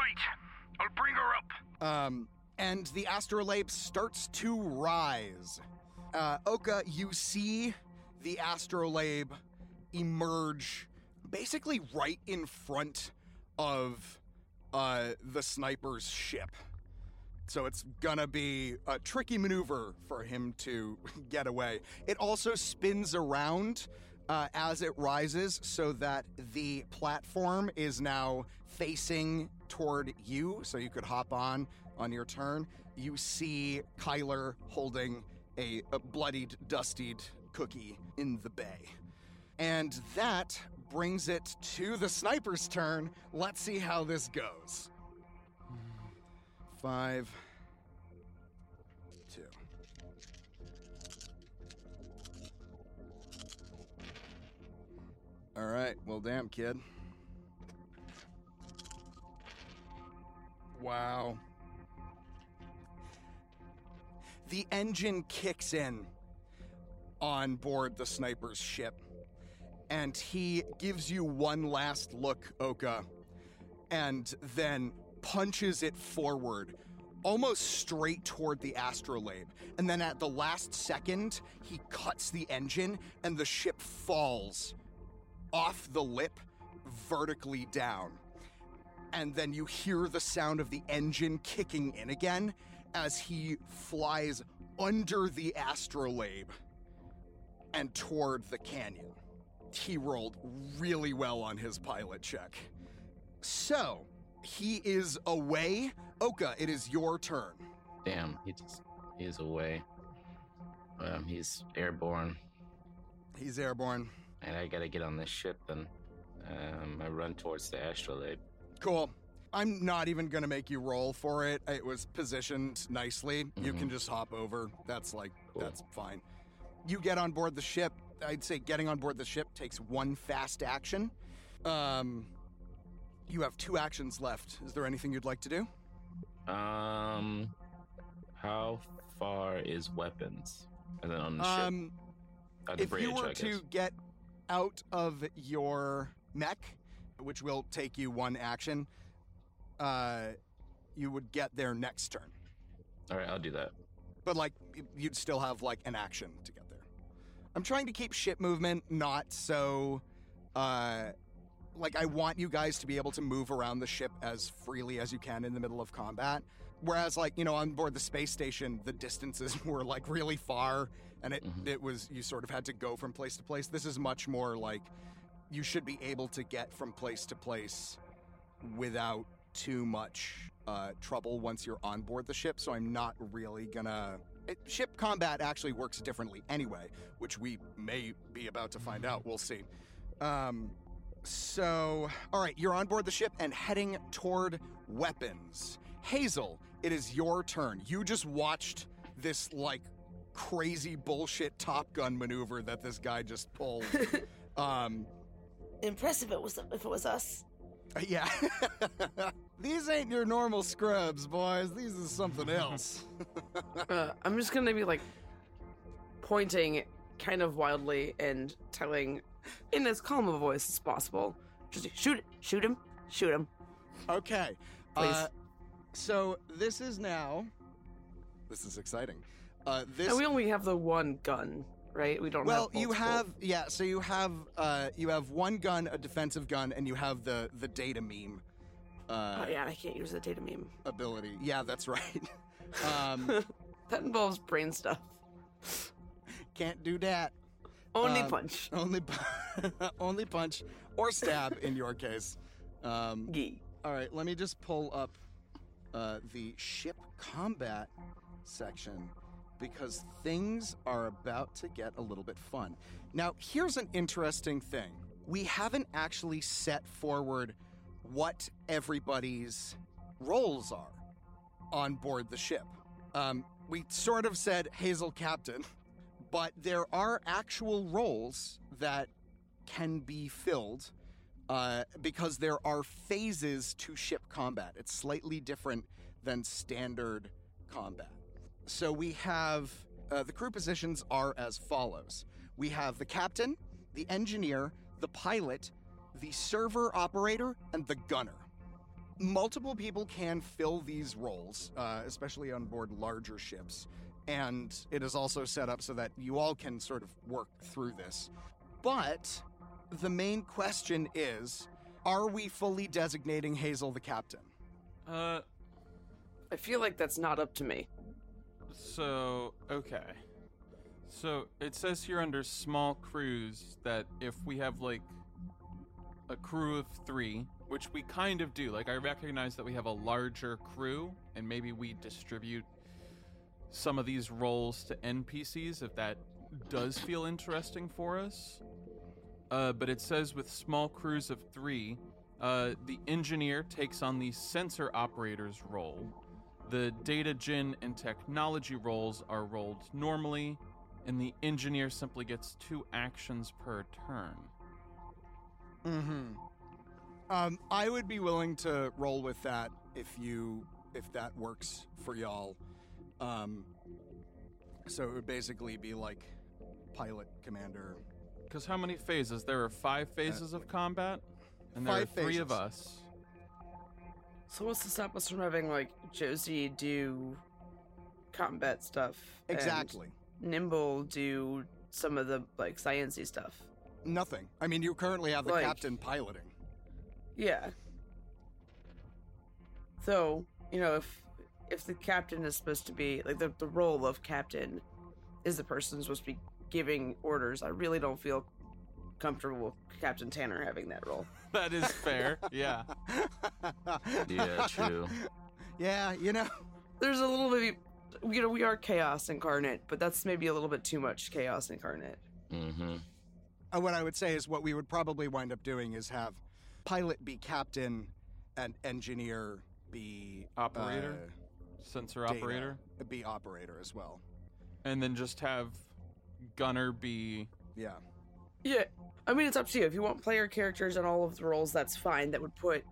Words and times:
I'll 0.79 0.87
bring 0.95 1.15
her 1.15 1.35
up. 1.35 1.87
Um, 1.87 2.27
and 2.57 2.87
the 2.87 3.07
astrolabe 3.09 3.71
starts 3.71 4.27
to 4.27 4.61
rise. 4.61 5.61
Uh, 6.13 6.37
Oka, 6.45 6.83
you 6.85 7.13
see 7.13 7.73
the 8.23 8.39
astrolabe 8.53 9.31
emerge 9.93 10.87
basically 11.29 11.79
right 11.93 12.19
in 12.27 12.45
front 12.45 13.11
of 13.57 14.19
uh, 14.73 15.09
the 15.23 15.41
sniper's 15.41 16.07
ship. 16.09 16.51
So 17.47 17.65
it's 17.65 17.83
gonna 17.99 18.27
be 18.27 18.75
a 18.87 18.99
tricky 18.99 19.37
maneuver 19.37 19.93
for 20.07 20.23
him 20.23 20.53
to 20.59 20.97
get 21.29 21.47
away. 21.47 21.79
It 22.07 22.17
also 22.17 22.55
spins 22.55 23.13
around 23.15 23.87
uh, 24.29 24.47
as 24.53 24.81
it 24.81 24.91
rises 24.97 25.59
so 25.63 25.91
that 25.93 26.25
the 26.53 26.85
platform 26.89 27.69
is 27.75 27.99
now 27.99 28.45
facing 28.65 29.49
toward 29.67 30.13
you, 30.25 30.59
so 30.63 30.77
you 30.77 30.89
could 30.89 31.03
hop 31.03 31.33
on 31.33 31.67
on 31.97 32.11
your 32.11 32.25
turn. 32.25 32.65
You 32.95 33.17
see 33.17 33.81
Kyler 33.99 34.55
holding 34.69 35.23
a, 35.57 35.81
a 35.91 35.99
bloodied, 35.99 36.55
dustied 36.67 37.21
cookie 37.53 37.97
in 38.17 38.39
the 38.43 38.49
bay. 38.49 38.85
And 39.59 39.99
that 40.15 40.59
brings 40.89 41.29
it 41.29 41.55
to 41.75 41.97
the 41.97 42.09
sniper's 42.09 42.67
turn. 42.67 43.09
Let's 43.33 43.61
see 43.61 43.77
how 43.77 44.03
this 44.03 44.27
goes. 44.29 44.89
Five, 46.81 47.29
two. 49.31 49.41
All 55.55 55.65
right. 55.65 55.95
Well, 56.07 56.19
damn, 56.19 56.49
kid. 56.49 56.79
Wow. 60.81 61.37
The 64.49 64.65
engine 64.71 65.23
kicks 65.29 65.75
in 65.75 66.07
on 67.21 67.57
board 67.57 67.95
the 67.95 68.07
sniper's 68.07 68.57
ship, 68.57 68.99
and 69.91 70.17
he 70.17 70.63
gives 70.79 71.11
you 71.11 71.23
one 71.23 71.67
last 71.67 72.11
look, 72.15 72.51
Oka, 72.59 73.03
and 73.91 74.33
then 74.55 74.91
punches 75.21 75.83
it 75.83 75.95
forward, 75.95 76.75
almost 77.23 77.61
straight 77.61 78.23
toward 78.25 78.59
the 78.59 78.75
astrolabe. 78.77 79.47
And 79.77 79.89
then 79.89 80.01
at 80.01 80.19
the 80.19 80.27
last 80.27 80.73
second, 80.73 81.41
he 81.63 81.79
cuts 81.89 82.31
the 82.31 82.47
engine, 82.49 82.99
and 83.23 83.37
the 83.37 83.45
ship 83.45 83.79
falls 83.79 84.73
off 85.53 85.89
the 85.91 86.03
lip 86.03 86.39
vertically 87.09 87.67
down. 87.71 88.11
And 89.13 89.35
then 89.35 89.53
you 89.53 89.65
hear 89.65 90.07
the 90.07 90.19
sound 90.19 90.59
of 90.59 90.69
the 90.69 90.81
engine 90.87 91.39
kicking 91.43 91.93
in 91.95 92.09
again 92.09 92.53
as 92.93 93.17
he 93.17 93.57
flies 93.69 94.41
under 94.79 95.27
the 95.27 95.53
astrolabe 95.69 96.49
and 97.73 97.93
toward 97.93 98.43
the 98.49 98.57
canyon. 98.57 99.11
He 99.71 99.97
rolled 99.97 100.35
really 100.77 101.13
well 101.13 101.41
on 101.41 101.57
his 101.57 101.77
pilot 101.77 102.21
check. 102.21 102.55
So, 103.41 104.05
he 104.43 104.77
is 104.83 105.17
away. 105.25 105.91
Oka, 106.19 106.55
it 106.57 106.69
is 106.69 106.89
your 106.89 107.17
turn. 107.19 107.53
Damn, 108.05 108.37
he 108.45 108.53
just 108.53 108.81
he 109.17 109.25
is 109.25 109.39
away. 109.39 109.81
Um, 110.99 111.25
he's 111.25 111.63
airborne, 111.75 112.37
He's 113.37 113.57
airborne. 113.57 114.09
and 114.43 114.55
I 114.55 114.67
gotta 114.67 114.87
get 114.87 115.01
on 115.01 115.17
this 115.17 115.29
ship. 115.29 115.59
Then 115.67 115.87
um, 116.49 117.01
I 117.03 117.07
run 117.07 117.33
towards 117.35 117.69
the 117.69 117.77
astrolabe. 117.89 118.39
Cool. 118.79 119.09
I'm 119.53 119.83
not 119.83 120.07
even 120.07 120.29
to 120.43 120.47
make 120.47 120.69
you 120.69 120.79
roll 120.79 121.11
for 121.11 121.45
it. 121.45 121.61
It 121.67 121.85
was 121.85 122.05
positioned 122.13 122.87
nicely. 122.89 123.45
You 123.61 123.73
Mhm. 123.73 123.79
can 123.79 123.89
just 123.89 124.07
hop 124.07 124.31
over. 124.31 124.69
That's 124.87 125.13
like, 125.13 125.31
Cool. 125.53 125.61
that's 125.63 125.83
fine. 125.91 126.21
You 126.87 126.99
get 126.99 127.17
on 127.17 127.31
board 127.33 127.55
the 127.55 127.61
ship. 127.61 127.91
I'd 128.25 128.43
say 128.43 128.59
getting 128.59 128.87
on 128.87 128.97
board 128.99 129.17
the 129.17 129.25
ship 129.25 129.53
takes 129.53 129.79
one 129.79 130.15
fast 130.15 130.63
action. 130.63 131.11
Um, 131.65 132.27
you 133.31 133.41
have 133.41 133.55
two 133.57 133.77
actions 133.77 134.19
left. 134.21 134.59
Is 134.65 134.73
there 134.73 134.85
anything 134.85 135.11
you'd 135.13 135.25
like 135.25 135.39
to 135.41 135.49
do? 135.49 135.67
Um, 136.51 137.49
how 138.35 138.79
far 139.19 139.59
is 139.59 139.89
weapons? 139.91 140.67
And 141.01 141.11
then 141.11 141.19
on 141.21 141.37
the 141.37 141.43
ship, 141.43 141.63
Um, 141.67 141.91
on 142.69 142.77
the 142.77 142.83
if 142.83 142.89
bridge, 142.89 143.03
you 143.03 143.13
were 143.13 143.33
to 143.33 143.61
get 143.69 143.93
out 144.49 144.83
of 144.91 145.23
your 145.35 146.09
mech, 146.33 146.75
which 147.19 147.41
will 147.41 147.65
take 147.71 147.97
you 147.97 148.11
one 148.11 148.35
action, 148.35 148.85
uh, 149.79 150.27
you 150.97 151.09
would 151.09 151.31
get 151.31 151.55
there 151.55 151.73
next 151.73 152.09
turn. 152.09 152.29
All 153.09 153.17
right, 153.17 153.27
I'll 153.29 153.39
do 153.39 153.51
that. 153.51 153.71
but 154.23 154.35
like 154.35 154.53
you'd 154.95 155.15
still 155.15 155.39
have 155.39 155.61
like 155.63 155.79
an 155.85 155.95
action 155.95 156.29
to 156.43 156.51
get 156.51 156.69
there. 156.69 156.79
I'm 157.55 157.63
trying 157.63 157.87
to 157.87 157.91
keep 157.91 158.13
ship 158.13 158.39
movement 158.39 158.83
not 158.89 159.31
so 159.33 160.01
uh 160.55 161.11
like 161.77 161.95
I 161.95 162.05
want 162.05 162.37
you 162.37 162.49
guys 162.49 162.79
to 162.79 162.87
be 162.87 162.97
able 162.97 163.11
to 163.11 163.21
move 163.21 163.51
around 163.51 163.79
the 163.79 163.87
ship 163.87 164.11
as 164.21 164.51
freely 164.65 164.99
as 164.99 165.11
you 165.11 165.19
can 165.19 165.45
in 165.45 165.53
the 165.53 165.59
middle 165.59 165.81
of 165.81 165.91
combat. 165.91 166.43
Whereas 166.81 167.15
like, 167.17 167.33
you 167.37 167.45
know, 167.45 167.55
on 167.55 167.71
board 167.71 167.93
the 167.93 167.99
space 167.99 168.31
station, 168.31 168.79
the 168.85 168.93
distances 168.93 169.63
were 169.65 169.83
like 169.83 170.07
really 170.09 170.35
far 170.37 170.89
and 171.23 171.33
it 171.33 171.43
Mhm. 171.45 171.67
it 171.67 171.81
was 171.81 172.09
you 172.11 172.23
sort 172.23 172.43
of 172.43 172.49
had 172.49 172.65
to 172.65 172.73
go 172.73 172.95
from 172.95 173.13
place 173.13 173.37
to 173.37 173.43
place. 173.43 173.67
This 173.67 173.85
is 173.85 173.99
much 173.99 174.27
more 174.27 174.57
like 174.57 174.81
you 175.51 175.63
should 175.63 175.85
be 175.85 175.99
able 176.01 176.27
to 176.29 176.43
get 176.43 176.73
from 176.73 176.91
place 176.93 177.25
to 177.27 177.35
place 177.35 177.97
without 178.77 179.25
too 179.53 179.85
much 179.85 180.51
uh, 180.67 180.91
trouble 181.01 181.39
once 181.39 181.65
you're 181.65 181.79
on 181.83 182.01
board 182.01 182.25
the 182.27 182.33
ship. 182.33 182.59
So 182.59 182.73
I'm 182.73 182.93
not 182.93 183.15
really 183.31 183.65
gonna. 183.65 184.17
It, 184.47 184.57
ship 184.67 184.89
combat 184.97 185.41
actually 185.41 185.73
works 185.73 185.99
differently 186.01 186.41
anyway, 186.49 186.87
which 187.19 187.37
we 187.37 187.59
may 187.77 188.13
be 188.33 188.47
about 188.47 188.71
to 188.71 188.79
find 188.79 189.05
out. 189.05 189.25
We'll 189.25 189.37
see. 189.37 189.61
Um, 190.19 190.71
so, 191.23 192.09
all 192.33 192.41
right, 192.41 192.53
you're 192.57 192.73
on 192.73 192.87
board 192.87 193.05
the 193.05 193.11
ship 193.11 193.31
and 193.39 193.53
heading 193.53 193.97
toward 194.11 194.59
weapons. 194.87 195.79
Hazel, 196.01 196.59
it 196.83 196.91
is 196.91 197.13
your 197.13 197.43
turn. 197.43 197.81
You 197.85 198.03
just 198.03 198.25
watched 198.25 198.87
this 199.17 199.51
like 199.53 199.81
crazy 200.33 200.95
bullshit 200.95 201.57
Top 201.59 201.91
Gun 201.93 202.17
maneuver 202.17 202.61
that 202.63 202.81
this 202.81 202.97
guy 202.97 203.21
just 203.21 203.51
pulled. 203.53 203.85
um, 204.57 205.05
Impressive. 205.83 206.31
It 206.31 206.41
was 206.41 206.57
if 206.71 206.85
it 206.85 206.89
was 206.89 207.05
us. 207.05 207.43
yeah. 208.07 208.27
These 209.59 209.89
ain't 209.89 210.09
your 210.09 210.25
normal 210.25 210.63
scrubs, 210.63 211.27
boys. 211.27 211.73
These 211.73 211.93
is 211.93 212.09
something 212.09 212.49
else. 212.49 213.05
Uh, 213.89 214.11
I'm 214.23 214.37
just 214.37 214.53
gonna 214.53 214.73
be 214.73 214.83
like 214.83 215.01
pointing 216.21 216.83
kind 217.19 217.41
of 217.43 217.57
wildly 217.57 218.15
and 218.19 218.55
telling 218.71 219.21
in 219.71 219.87
as 219.87 220.01
calm 220.01 220.27
a 220.27 220.37
voice 220.37 220.69
as 220.69 220.79
possible. 220.79 221.35
Just 221.71 221.89
shoot 221.95 222.17
it, 222.19 222.25
shoot 222.41 222.63
him, 222.63 222.77
shoot 223.09 223.33
him. 223.33 223.47
okay. 224.09 224.57
Please. 224.95 225.15
Uh, 225.15 225.27
so 225.93 226.37
this 226.55 226.81
is 226.81 226.99
now. 226.99 227.45
This 228.49 228.65
is 228.65 228.77
exciting. 228.77 229.17
Uh, 229.65 229.85
this. 229.95 230.09
And 230.09 230.17
we 230.17 230.25
only 230.25 230.47
have 230.49 230.65
the 230.65 230.75
one 230.75 231.19
gun, 231.23 231.63
right? 231.93 232.21
We 232.21 232.29
don't 232.29 232.45
well, 232.45 232.69
have 232.73 232.81
you 232.81 232.91
have 232.91 233.27
yeah. 233.39 233.65
So 233.67 233.83
you 233.83 233.99
have 234.01 234.31
uh, 234.57 234.89
you 234.97 235.07
have 235.09 235.29
one 235.29 235.57
gun, 235.57 235.87
a 235.91 235.97
defensive 235.97 236.47
gun, 236.47 236.73
and 236.75 236.87
you 236.87 236.95
have 236.95 237.23
the 237.23 237.49
the 237.59 237.67
data 237.67 238.01
meme. 238.01 238.41
Uh, 239.07 239.43
Oh 239.45 239.49
yeah, 239.49 239.65
I 239.65 239.73
can't 239.73 239.95
use 239.95 240.11
the 240.11 240.19
data 240.19 240.41
meme. 240.41 240.67
ability. 240.85 241.37
Yeah, 241.41 241.63
that's 241.63 241.87
right. 241.87 242.21
um, 243.03 243.27
That 243.89 244.01
involves 244.03 244.37
brain 244.39 244.71
stuff. 244.71 244.99
can't 246.53 246.81
do 246.83 246.97
that. 246.99 247.33
Only 247.93 248.21
Um, 248.21 248.29
punch. 248.29 248.69
Only, 248.73 249.01
only 249.99 250.25
punch 250.25 250.63
or 250.97 251.11
stab 251.11 251.57
in 251.61 251.75
your 251.75 251.93
case. 251.93 252.37
Um, 252.83 253.27
Gee. 253.31 253.59
all 253.83 253.91
right, 253.93 254.13
let 254.13 254.25
me 254.25 254.33
just 254.35 254.59
pull 254.61 254.89
up 254.93 255.11
uh, 255.93 256.19
the 256.33 256.53
ship 256.57 256.95
combat 257.17 257.89
section 258.45 259.09
because 259.59 260.03
things 260.23 260.75
are 260.85 261.07
about 261.07 261.53
to 261.55 261.67
get 261.69 261.93
a 261.97 262.01
little 262.01 262.23
bit 262.23 262.37
fun. 262.37 262.75
Now, 263.13 263.35
here's 263.37 263.77
an 263.77 263.87
interesting 263.93 264.59
thing. 264.61 264.91
We 265.27 265.43
haven't 265.43 265.87
actually 265.93 266.41
set 266.41 266.87
forward 266.87 267.53
what 268.13 268.49
everybody's 268.69 269.75
roles 270.19 270.71
are 270.71 270.91
on 271.71 271.95
board 271.95 272.29
the 272.29 272.37
ship. 272.37 272.65
Um, 273.13 273.45
we 273.69 273.83
sort 273.89 274.25
of 274.25 274.37
said 274.37 274.69
Hazel 274.73 275.11
Captain, 275.11 275.63
but 276.31 276.53
there 276.57 276.85
are 276.93 277.21
actual 277.27 277.83
roles 277.85 278.59
that 278.79 279.09
can 279.65 279.99
be 279.99 280.27
filled 280.27 280.91
uh, 281.49 281.83
because 282.01 282.37
there 282.37 282.65
are 282.65 282.83
phases 282.83 283.73
to 283.75 283.95
ship 283.95 284.21
combat. 284.29 284.73
It's 284.77 284.93
slightly 284.93 285.39
different 285.39 285.85
than 286.23 286.43
standard 286.43 287.29
combat. 287.71 288.11
So 288.65 288.91
we 288.91 289.13
have 289.13 289.71
uh, 290.11 290.23
the 290.23 290.31
crew 290.31 290.51
positions 290.51 291.03
are 291.11 291.33
as 291.37 291.57
follows 291.57 292.25
we 292.57 292.69
have 292.69 292.99
the 292.99 293.05
captain, 293.05 293.57
the 293.95 294.05
engineer, 294.09 294.71
the 294.99 295.07
pilot, 295.07 295.71
the 296.19 296.31
sensor 296.31 296.95
operator, 296.95 297.55
and 297.73 297.87
the 297.87 297.95
gunner. 298.07 298.35
Multiple 299.17 299.75
people 299.75 300.05
can 300.05 300.41
fill 300.41 300.81
these 300.81 301.15
roles, 301.15 301.71
uh, 301.75 302.01
especially 302.05 302.51
on 302.51 302.65
board 302.65 302.91
larger 302.91 303.39
ships. 303.39 303.87
And 304.27 304.75
it 304.91 305.03
is 305.03 305.15
also 305.15 305.45
set 305.45 305.69
up 305.69 305.81
so 305.81 305.93
that 305.93 306.11
you 306.17 306.37
all 306.37 306.55
can 306.55 306.79
sort 306.79 307.03
of 307.03 307.09
work 307.27 307.47
through 307.63 307.93
this. 307.93 308.29
But 308.81 309.41
the 310.01 310.09
main 310.09 310.43
question 310.43 311.07
is 311.15 311.67
are 312.05 312.27
we 312.27 312.47
fully 312.47 312.87
designating 312.87 313.55
Hazel 313.55 313.91
the 313.91 313.99
captain? 313.99 314.39
Uh, 315.07 315.41
I 316.51 316.55
feel 316.55 316.79
like 316.79 316.97
that's 316.97 317.17
not 317.17 317.39
up 317.39 317.53
to 317.55 317.63
me. 317.63 317.87
so 318.73 319.53
okay. 319.69 320.13
So 321.09 321.47
it 321.59 321.75
says 321.75 322.03
here 322.03 322.21
under 322.21 322.41
small 322.41 322.95
crews 322.95 323.77
that 323.83 324.05
if 324.21 324.33
we 324.45 324.57
have 324.57 324.81
like 324.81 325.01
a 326.29 326.35
crew 326.37 326.79
of 326.79 326.85
three, 327.05 327.45
which 327.67 327.91
we 327.93 328.01
kind 328.03 328.41
of 328.41 328.53
do, 328.53 328.71
like 328.71 328.89
I 328.89 328.95
recognize 328.95 329.55
that 329.55 329.65
we 329.65 329.73
have 329.73 329.85
a 329.85 329.91
larger 329.91 330.57
crew, 330.57 331.11
and 331.35 331.47
maybe 331.47 331.73
we 331.73 331.95
distribute 332.01 332.63
some 333.71 333.97
of 333.97 334.05
these 334.05 334.29
roles 334.29 334.83
to 334.85 334.95
NPCs 334.97 335.81
if 335.81 335.95
that 335.95 336.17
does 336.69 336.97
feel 336.97 337.25
interesting 337.25 337.89
for 337.89 338.19
us. 338.19 338.61
Uh, 339.49 339.73
but 339.73 339.89
it 339.89 339.99
says 339.99 340.35
with 340.35 340.49
small 340.49 340.87
crews 340.87 341.29
of 341.29 341.39
three, 341.53 341.97
uh, 342.39 342.71
the 342.85 342.99
engineer 343.07 343.63
takes 343.63 344.01
on 344.01 344.17
the 344.19 344.31
sensor 344.31 344.89
operator's 344.93 345.61
role. 345.69 346.13
The 346.69 346.91
data 347.03 347.33
djinn 347.33 347.75
and 347.81 347.97
technology 347.97 348.75
roles 348.75 349.23
are 349.27 349.43
rolled 349.43 349.83
normally, 349.93 350.57
and 351.05 351.19
the 351.19 351.33
engineer 351.43 351.89
simply 351.89 352.23
gets 352.23 352.55
two 352.59 352.85
actions 352.93 353.51
per 353.63 353.85
turn. 354.07 354.35
Mm-hmm. 355.85 356.33
Um, 357.29 357.59
I 357.69 357.89
would 357.89 358.07
be 358.07 358.19
willing 358.19 358.55
to 358.57 358.91
roll 358.97 359.21
with 359.21 359.41
that 359.43 359.71
if 359.95 360.07
you 360.19 360.65
if 360.93 361.11
that 361.13 361.35
works 361.37 361.87
for 362.03 362.15
y'all. 362.15 362.55
Um, 363.21 363.63
so 364.87 365.03
it 365.03 365.13
would 365.13 365.27
basically 365.27 365.77
be 365.77 365.93
like 365.93 366.25
pilot, 366.93 367.27
commander, 367.43 367.95
Because 368.43 368.65
how 368.65 368.75
many 368.75 368.97
phases? 368.97 369.45
There 369.45 369.63
are 369.63 369.69
five 369.69 370.09
phases 370.09 370.51
of 370.51 370.67
combat, 370.67 371.21
and 371.75 371.85
there 371.87 371.93
Uh, 371.93 372.01
are 372.01 372.05
three 372.05 372.37
of 372.39 372.51
us. 372.51 373.03
So 374.47 374.65
what's 374.65 374.79
to 374.81 374.89
stop 374.89 375.15
us 375.15 375.29
from 375.29 375.39
having 375.39 375.69
like 375.69 375.89
Josie 376.11 376.67
do 376.67 377.37
combat 378.33 378.83
stuff? 378.83 379.15
and 379.47 379.57
Exactly. 379.57 380.07
Nimble 380.41 381.03
do 381.03 381.63
some 381.91 382.17
of 382.17 382.27
the 382.27 382.43
like 382.57 382.75
sciency 382.77 383.25
stuff. 383.25 383.61
Nothing. 384.03 384.49
I 384.59 384.67
mean, 384.67 384.81
you 384.81 384.93
currently 384.95 385.31
have 385.31 385.45
the 385.45 385.53
Like- 385.53 385.65
captain 385.65 385.95
piloting. 385.97 386.51
Yeah. 387.37 387.69
So, 390.03 390.45
you 390.71 390.79
know, 390.81 390.95
if 390.95 391.21
if 391.71 391.85
the 391.85 391.93
captain 391.93 392.43
is 392.43 392.55
supposed 392.55 392.85
to 392.87 392.91
be 392.91 393.21
like 393.25 393.39
the, 393.39 393.51
the 393.57 393.67
role 393.67 394.05
of 394.05 394.21
captain 394.21 394.81
is 395.45 395.57
the 395.57 395.63
person 395.63 395.97
who's 395.97 396.05
supposed 396.05 396.25
to 396.25 396.33
be 396.33 396.37
giving 396.69 397.15
orders, 397.23 397.63
I 397.63 397.69
really 397.69 397.99
don't 397.99 398.19
feel 398.19 398.45
comfortable 399.19 399.75
with 399.89 400.01
Captain 400.01 400.29
Tanner 400.29 400.63
having 400.63 400.89
that 400.89 401.05
role. 401.07 401.25
That 401.51 401.73
is 401.73 401.85
fair. 401.85 402.39
yeah. 402.51 402.83
Yeah, 404.29 404.67
true. 404.67 405.05
Yeah, 405.77 406.13
you 406.13 406.31
know. 406.31 406.47
There's 407.01 407.19
a 407.19 407.27
little 407.27 407.49
bit 407.49 407.75
you 408.29 408.41
know, 408.41 408.49
we 408.49 408.63
are 408.63 408.77
chaos 408.77 409.29
incarnate, 409.29 409.81
but 409.87 409.99
that's 409.99 410.25
maybe 410.25 410.47
a 410.47 410.53
little 410.53 410.69
bit 410.69 410.83
too 410.83 410.99
much 410.99 411.31
chaos 411.31 411.69
incarnate. 411.69 412.17
Mm-hmm. 412.53 412.97
Uh, 413.73 413.79
what 413.79 413.93
I 413.93 414.03
would 414.03 414.15
say 414.15 414.35
is 414.35 414.47
what 414.47 414.63
we 414.63 414.73
would 414.73 414.87
probably 414.87 415.27
wind 415.27 415.51
up 415.51 415.63
doing 415.63 415.93
is 415.93 416.09
have 416.09 416.33
pilot 416.85 417.23
be 417.23 417.37
captain 417.37 418.07
and 418.57 418.75
engineer 418.83 419.59
be 419.91 420.45
Operator? 420.57 421.17
uh, 421.27 421.40
Sensor 421.83 422.25
data, 422.25 422.37
operator. 422.37 422.77
be 423.09 423.23
operator 423.23 423.77
as 423.79 423.93
well. 423.93 424.19
And 424.85 425.01
then 425.01 425.15
just 425.15 425.39
have 425.39 425.69
Gunner 426.55 426.91
be. 426.91 427.47
Yeah. 427.75 427.93
Yeah, 428.63 428.83
I 429.25 429.33
mean 429.33 429.47
it's 429.47 429.57
up 429.57 429.67
to 429.69 429.79
you. 429.79 429.85
If 429.85 429.93
you 429.93 430.01
want 430.01 430.21
player 430.21 430.47
characters 430.47 430.97
in 430.97 431.05
all 431.05 431.23
of 431.23 431.37
the 431.37 431.45
roles, 431.45 431.71
that's 431.71 431.95
fine. 431.95 432.31
That 432.31 432.41
would 432.41 432.55
put 432.55 432.83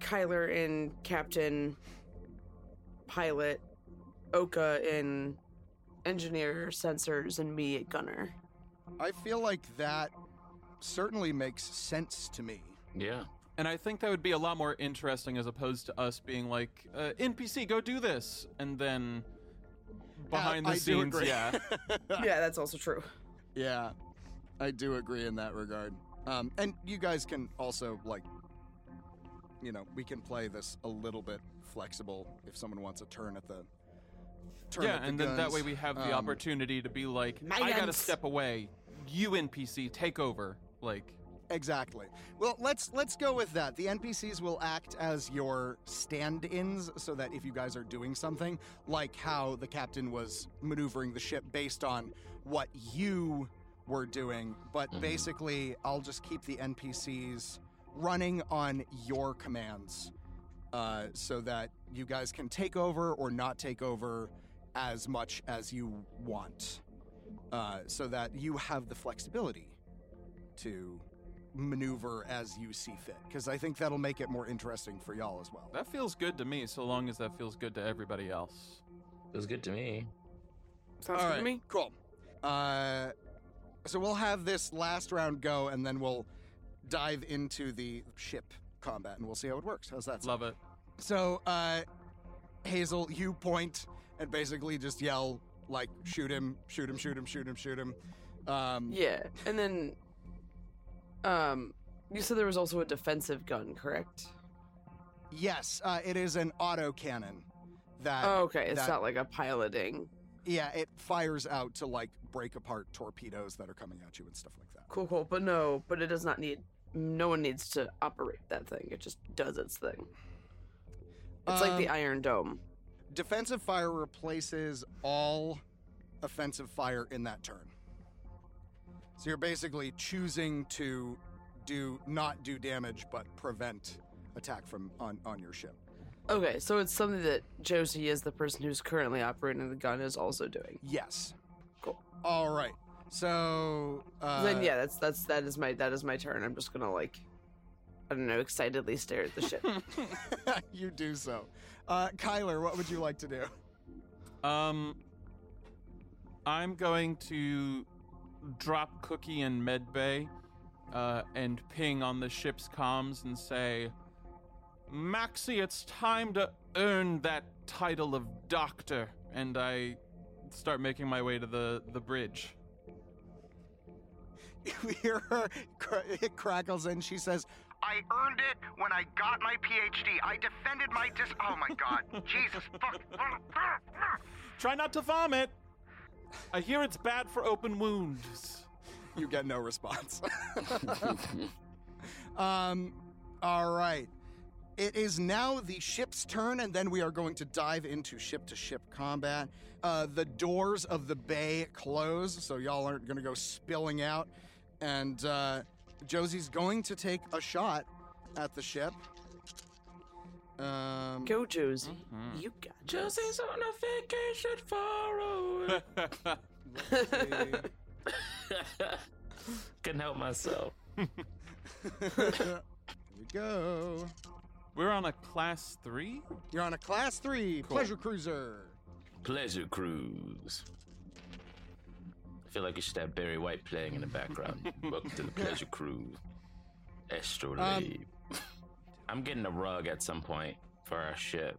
Kyler 0.00 0.54
in 0.54 0.92
captain, 1.02 1.76
pilot, 3.06 3.60
Oka 4.32 4.80
in 4.98 5.36
engineer, 6.06 6.68
sensors, 6.70 7.38
and 7.38 7.54
me 7.54 7.76
at 7.76 7.88
gunner. 7.88 8.34
I 8.98 9.12
feel 9.12 9.40
like 9.40 9.60
that 9.76 10.10
certainly 10.80 11.32
makes 11.32 11.62
sense 11.62 12.28
to 12.34 12.42
me. 12.42 12.62
Yeah. 12.94 13.24
And 13.58 13.66
I 13.66 13.76
think 13.76 13.98
that 14.00 14.10
would 14.10 14.22
be 14.22 14.30
a 14.30 14.38
lot 14.38 14.56
more 14.56 14.76
interesting 14.78 15.36
as 15.36 15.46
opposed 15.46 15.86
to 15.86 16.00
us 16.00 16.20
being 16.24 16.48
like, 16.48 16.70
uh, 16.96 17.10
NPC, 17.18 17.68
go 17.68 17.80
do 17.80 17.98
this. 17.98 18.46
And 18.60 18.78
then 18.78 19.24
behind 20.30 20.64
Uh, 20.64 20.70
the 20.70 20.74
I 20.76 20.78
scenes, 20.78 21.16
yeah. 21.20 21.58
yeah, 22.08 22.38
that's 22.38 22.56
also 22.56 22.78
true. 22.78 23.02
Yeah, 23.56 23.90
I 24.60 24.70
do 24.70 24.94
agree 24.94 25.26
in 25.26 25.34
that 25.36 25.54
regard. 25.54 25.92
Um, 26.24 26.52
and 26.56 26.72
you 26.86 26.98
guys 26.98 27.26
can 27.26 27.48
also 27.58 27.98
like, 28.04 28.22
you 29.60 29.72
know, 29.72 29.86
we 29.96 30.04
can 30.04 30.20
play 30.20 30.46
this 30.46 30.76
a 30.84 30.88
little 30.88 31.22
bit 31.22 31.40
flexible 31.74 32.28
if 32.46 32.56
someone 32.56 32.80
wants 32.80 33.00
a 33.02 33.06
turn 33.06 33.36
at 33.36 33.48
the. 33.48 33.64
Turn 34.70 34.84
yeah, 34.84 34.94
at 34.96 35.02
the 35.02 35.08
and 35.08 35.18
then 35.18 35.36
that 35.36 35.50
way 35.50 35.62
we 35.62 35.74
have 35.74 35.96
the 35.96 36.08
Um, 36.08 36.12
opportunity 36.12 36.80
to 36.80 36.88
be 36.88 37.06
like, 37.06 37.42
My 37.42 37.56
I 37.56 37.72
gotta 37.72 37.92
step 37.92 38.22
away. 38.22 38.68
You 39.08 39.30
NPC, 39.30 39.90
take 39.92 40.20
over. 40.20 40.56
Like, 40.80 41.12
Exactly. 41.50 42.06
Well, 42.38 42.56
let's 42.58 42.90
let's 42.92 43.16
go 43.16 43.32
with 43.32 43.52
that. 43.54 43.74
The 43.76 43.86
NPCs 43.86 44.40
will 44.40 44.58
act 44.62 44.96
as 45.00 45.30
your 45.30 45.78
stand-ins 45.86 46.90
so 46.96 47.14
that 47.14 47.32
if 47.32 47.44
you 47.44 47.52
guys 47.52 47.74
are 47.76 47.84
doing 47.84 48.14
something, 48.14 48.58
like 48.86 49.16
how 49.16 49.56
the 49.56 49.66
captain 49.66 50.10
was 50.10 50.48
maneuvering 50.60 51.12
the 51.12 51.20
ship 51.20 51.44
based 51.52 51.84
on 51.84 52.12
what 52.44 52.68
you 52.92 53.48
were 53.86 54.04
doing, 54.06 54.54
but 54.72 54.90
Mhm. 54.92 55.00
basically 55.00 55.76
I'll 55.84 56.00
just 56.02 56.22
keep 56.22 56.42
the 56.44 56.58
NPCs 56.58 57.60
running 57.94 58.42
on 58.50 58.84
your 59.06 59.32
commands 59.34 60.12
uh, 60.74 61.06
so 61.14 61.40
that 61.40 61.70
you 61.94 62.04
guys 62.04 62.30
can 62.30 62.48
take 62.50 62.76
over 62.76 63.14
or 63.14 63.30
not 63.30 63.56
take 63.58 63.80
over 63.80 64.28
as 64.74 65.08
much 65.08 65.42
as 65.48 65.72
you 65.72 66.04
want. 66.26 66.82
Uh, 67.50 67.80
so 67.86 68.06
that 68.06 68.34
you 68.34 68.58
have 68.58 68.90
the 68.90 68.94
flexibility 68.94 69.66
to 70.56 71.00
maneuver 71.58 72.24
as 72.28 72.56
you 72.58 72.72
see 72.72 72.94
fit 73.04 73.16
because 73.26 73.48
i 73.48 73.58
think 73.58 73.76
that'll 73.76 73.98
make 73.98 74.20
it 74.20 74.30
more 74.30 74.46
interesting 74.46 74.98
for 75.04 75.12
y'all 75.14 75.40
as 75.40 75.50
well 75.52 75.68
that 75.74 75.86
feels 75.86 76.14
good 76.14 76.38
to 76.38 76.44
me 76.44 76.66
so 76.66 76.84
long 76.84 77.08
as 77.08 77.18
that 77.18 77.36
feels 77.36 77.56
good 77.56 77.74
to 77.74 77.84
everybody 77.84 78.30
else. 78.30 78.80
Feels 79.32 79.44
good 79.46 79.62
to 79.64 79.70
me. 79.72 80.06
Sounds 81.00 81.20
All 81.20 81.26
good 81.26 81.32
right, 81.32 81.38
to 81.38 81.44
me. 81.44 81.60
cool 81.68 81.92
uh, 82.42 83.08
so 83.86 83.98
we'll 83.98 84.14
have 84.14 84.44
this 84.44 84.72
last 84.72 85.12
round 85.12 85.40
go 85.40 85.68
and 85.68 85.84
then 85.84 86.00
we'll 86.00 86.24
dive 86.88 87.24
into 87.28 87.72
the 87.72 88.02
ship 88.16 88.54
combat 88.80 89.18
and 89.18 89.26
we'll 89.26 89.34
see 89.34 89.48
how 89.48 89.58
it 89.58 89.64
works 89.64 89.90
how's 89.90 90.06
that 90.06 90.22
sound? 90.22 90.40
Love 90.40 90.42
it. 90.50 90.54
so 90.98 91.42
uh, 91.46 91.80
hazel 92.64 93.08
you 93.12 93.32
point 93.34 93.84
and 94.20 94.30
basically 94.30 94.78
just 94.78 95.02
yell 95.02 95.40
like 95.68 95.90
shoot 96.04 96.30
him 96.30 96.56
shoot 96.68 96.88
him 96.88 96.96
shoot 96.96 97.16
him 97.18 97.24
shoot 97.26 97.46
him 97.48 97.54
shoot 97.56 97.78
him 97.78 97.94
um, 98.46 98.90
Yeah, 98.94 99.24
and 99.44 99.58
then, 99.58 99.94
um, 101.24 101.72
you 102.12 102.20
said 102.22 102.36
there 102.36 102.46
was 102.46 102.56
also 102.56 102.80
a 102.80 102.84
defensive 102.84 103.44
gun, 103.46 103.74
correct? 103.74 104.26
yes 105.30 105.82
uh, 105.84 105.98
it 106.06 106.16
is 106.16 106.36
an 106.36 106.50
auto 106.58 106.90
cannon 106.90 107.42
that 108.02 108.24
Oh, 108.24 108.44
okay, 108.44 108.66
it's 108.68 108.80
that- 108.80 108.88
not 108.88 109.02
like 109.02 109.16
a 109.16 109.24
piloting. 109.26 110.08
Yeah, 110.46 110.70
it 110.70 110.88
fires 110.96 111.46
out 111.46 111.74
to 111.76 111.86
like 111.86 112.08
break 112.32 112.56
apart 112.56 112.86
torpedoes 112.94 113.56
that 113.56 113.68
are 113.68 113.74
coming 113.74 113.98
at 114.06 114.18
you 114.18 114.24
and 114.24 114.34
stuff 114.34 114.52
like 114.58 114.72
that. 114.74 114.88
Cool, 114.88 115.06
cool, 115.06 115.26
but 115.28 115.42
no, 115.42 115.82
but 115.88 116.00
it 116.00 116.06
does 116.06 116.24
not 116.24 116.38
need. 116.38 116.60
No 116.94 117.28
one 117.28 117.42
needs 117.42 117.68
to 117.70 117.90
operate 118.00 118.38
that 118.48 118.66
thing. 118.66 118.88
It 118.90 119.00
just 119.00 119.18
does 119.36 119.58
its 119.58 119.76
thing. 119.76 120.06
It's 121.46 121.60
like 121.60 121.76
the 121.76 121.88
Um, 121.88 121.94
Iron 121.94 122.22
Dome. 122.22 122.60
Defensive 123.14 123.60
fire 123.60 123.90
replaces 123.92 124.84
all 125.02 125.58
offensive 126.22 126.70
fire 126.70 127.06
in 127.10 127.24
that 127.24 127.42
turn. 127.42 127.68
So 129.18 129.30
you're 129.30 129.36
basically 129.36 129.92
choosing 129.96 130.64
to 130.66 131.18
do 131.66 131.98
not 132.06 132.42
do 132.44 132.58
damage 132.58 133.04
but 133.10 133.26
prevent 133.36 133.98
attack 134.36 134.66
from 134.66 134.90
on, 135.00 135.18
on 135.26 135.40
your 135.40 135.52
ship. 135.52 135.74
Okay, 136.30 136.58
so 136.60 136.78
it's 136.78 136.92
something 136.92 137.22
that 137.24 137.42
Josie, 137.60 138.10
as 138.10 138.22
the 138.22 138.30
person 138.30 138.62
who's 138.62 138.80
currently 138.80 139.20
operating 139.20 139.68
the 139.68 139.76
gun, 139.76 140.00
is 140.00 140.16
also 140.16 140.46
doing. 140.46 140.78
Yes. 140.82 141.34
Cool. 141.82 142.00
All 142.24 142.50
right. 142.50 142.72
So 143.10 144.04
uh, 144.22 144.42
then 144.44 144.62
yeah, 144.62 144.76
that's 144.76 144.98
that's 144.98 145.24
that 145.24 145.44
is 145.44 145.58
my 145.58 145.72
that 145.74 145.92
is 145.92 146.04
my 146.04 146.16
turn. 146.16 146.44
I'm 146.44 146.54
just 146.54 146.72
gonna 146.72 146.92
like, 146.92 147.18
I 148.10 148.14
don't 148.14 148.26
know, 148.26 148.40
excitedly 148.40 148.96
stare 148.96 149.24
at 149.24 149.34
the 149.34 149.40
ship. 149.40 149.66
you 150.72 150.90
do 150.90 151.14
so. 151.14 151.46
Uh, 151.88 152.08
Kyler, 152.16 152.62
what 152.62 152.76
would 152.76 152.88
you 152.88 152.98
like 152.98 153.18
to 153.18 153.26
do? 153.28 154.48
Um, 154.48 154.94
I'm 156.46 156.74
going 156.74 157.16
to 157.28 157.86
drop 158.58 159.02
Cookie 159.02 159.42
in 159.42 159.62
medbay 159.62 160.28
uh, 160.92 161.22
and 161.34 161.60
ping 161.70 162.02
on 162.02 162.20
the 162.20 162.28
ship's 162.28 162.68
comms 162.68 163.24
and 163.24 163.38
say, 163.38 163.90
Maxie, 164.90 165.60
it's 165.60 165.84
time 165.84 166.32
to 166.34 166.50
earn 166.76 167.20
that 167.20 167.44
title 167.66 168.14
of 168.14 168.26
doctor. 168.48 169.08
And 169.34 169.58
I 169.58 169.96
start 170.50 170.80
making 170.80 171.06
my 171.06 171.20
way 171.20 171.38
to 171.38 171.46
the, 171.46 171.82
the 171.92 172.00
bridge. 172.00 172.54
You 174.82 174.94
hear 175.02 175.22
her, 175.30 175.48
it 176.20 176.36
crackles 176.36 176.84
and 176.84 177.02
she 177.02 177.16
says, 177.16 177.46
I 177.82 178.00
earned 178.12 178.40
it 178.40 178.58
when 178.76 178.92
I 178.92 179.04
got 179.16 179.40
my 179.40 179.54
PhD. 179.62 180.18
I 180.22 180.36
defended 180.36 180.90
my 180.92 181.08
dis. 181.14 181.28
Oh 181.40 181.56
my 181.56 181.74
god. 181.76 182.22
Jesus 182.26 182.62
fuck. 182.80 183.00
Try 184.58 184.74
not 184.74 184.92
to 184.94 185.00
vomit! 185.00 185.50
I 186.52 186.60
hear 186.60 186.82
it's 186.82 186.96
bad 186.96 187.28
for 187.28 187.44
open 187.44 187.78
wounds. 187.78 188.64
you 189.16 189.28
get 189.28 189.46
no 189.46 189.58
response. 189.58 190.22
um, 192.36 192.92
all 193.42 193.72
right. 193.72 194.08
It 194.76 194.94
is 194.94 195.18
now 195.18 195.60
the 195.60 195.80
ship's 195.80 196.24
turn, 196.24 196.60
and 196.60 196.72
then 196.72 196.88
we 196.90 197.02
are 197.02 197.10
going 197.10 197.34
to 197.36 197.44
dive 197.44 197.84
into 197.84 198.18
ship 198.18 198.46
to 198.46 198.56
ship 198.56 198.82
combat. 198.90 199.48
Uh, 199.82 200.06
the 200.12 200.24
doors 200.24 200.84
of 200.84 201.08
the 201.08 201.16
bay 201.16 201.66
close, 201.72 202.44
so 202.44 202.56
y'all 202.56 202.86
aren't 202.86 203.06
going 203.06 203.16
to 203.16 203.22
go 203.22 203.34
spilling 203.34 204.02
out. 204.02 204.28
And 204.80 205.24
uh, 205.24 205.62
Josie's 206.06 206.48
going 206.48 206.82
to 206.84 206.94
take 206.94 207.20
a 207.32 207.40
shot 207.40 207.86
at 208.36 208.54
the 208.54 208.62
ship. 208.62 208.94
Um, 210.58 211.24
Go, 211.24 211.46
Josie. 211.46 212.04
Mhm. 212.12 212.42
You 212.42 212.52
got 212.60 212.74
this. 212.86 212.86
Josie's 212.86 213.40
on 213.40 213.60
a 213.60 213.72
vacation 213.80 214.56
far 214.66 215.18
away. 215.20 215.82
let's 216.90 217.68
Couldn't 219.82 220.00
help 220.00 220.16
myself. 220.16 220.72
Here 220.96 221.08
we 223.16 223.24
go. 223.32 224.08
We're 224.74 224.90
on 224.90 225.04
a 225.06 225.12
class 225.12 225.78
three? 225.84 226.22
You're 226.52 226.62
on 226.62 226.74
a 226.74 226.78
class 226.78 227.18
three 227.18 227.62
Cool. 227.68 227.76
pleasure 227.76 227.96
cruiser. 227.96 228.66
Pleasure 229.24 229.66
cruise. 229.66 230.64
I 232.46 232.50
feel 232.50 232.62
like 232.62 232.76
you 232.76 232.82
should 232.82 232.96
have 232.96 233.14
Barry 233.14 233.38
White 233.38 233.64
playing 233.64 233.94
in 233.94 234.00
the 234.00 234.06
background. 234.06 234.72
Welcome 234.82 235.10
to 235.10 235.22
the 235.22 235.30
Pleasure 235.32 235.66
Cruise. 235.66 236.16
Astrolabe. 237.10 238.00
I'm 239.08 239.22
getting 239.22 239.46
a 239.46 239.50
rug 239.50 239.86
at 239.86 240.02
some 240.02 240.20
point 240.20 240.56
for 240.84 240.96
our 240.96 241.16
ship. 241.16 241.58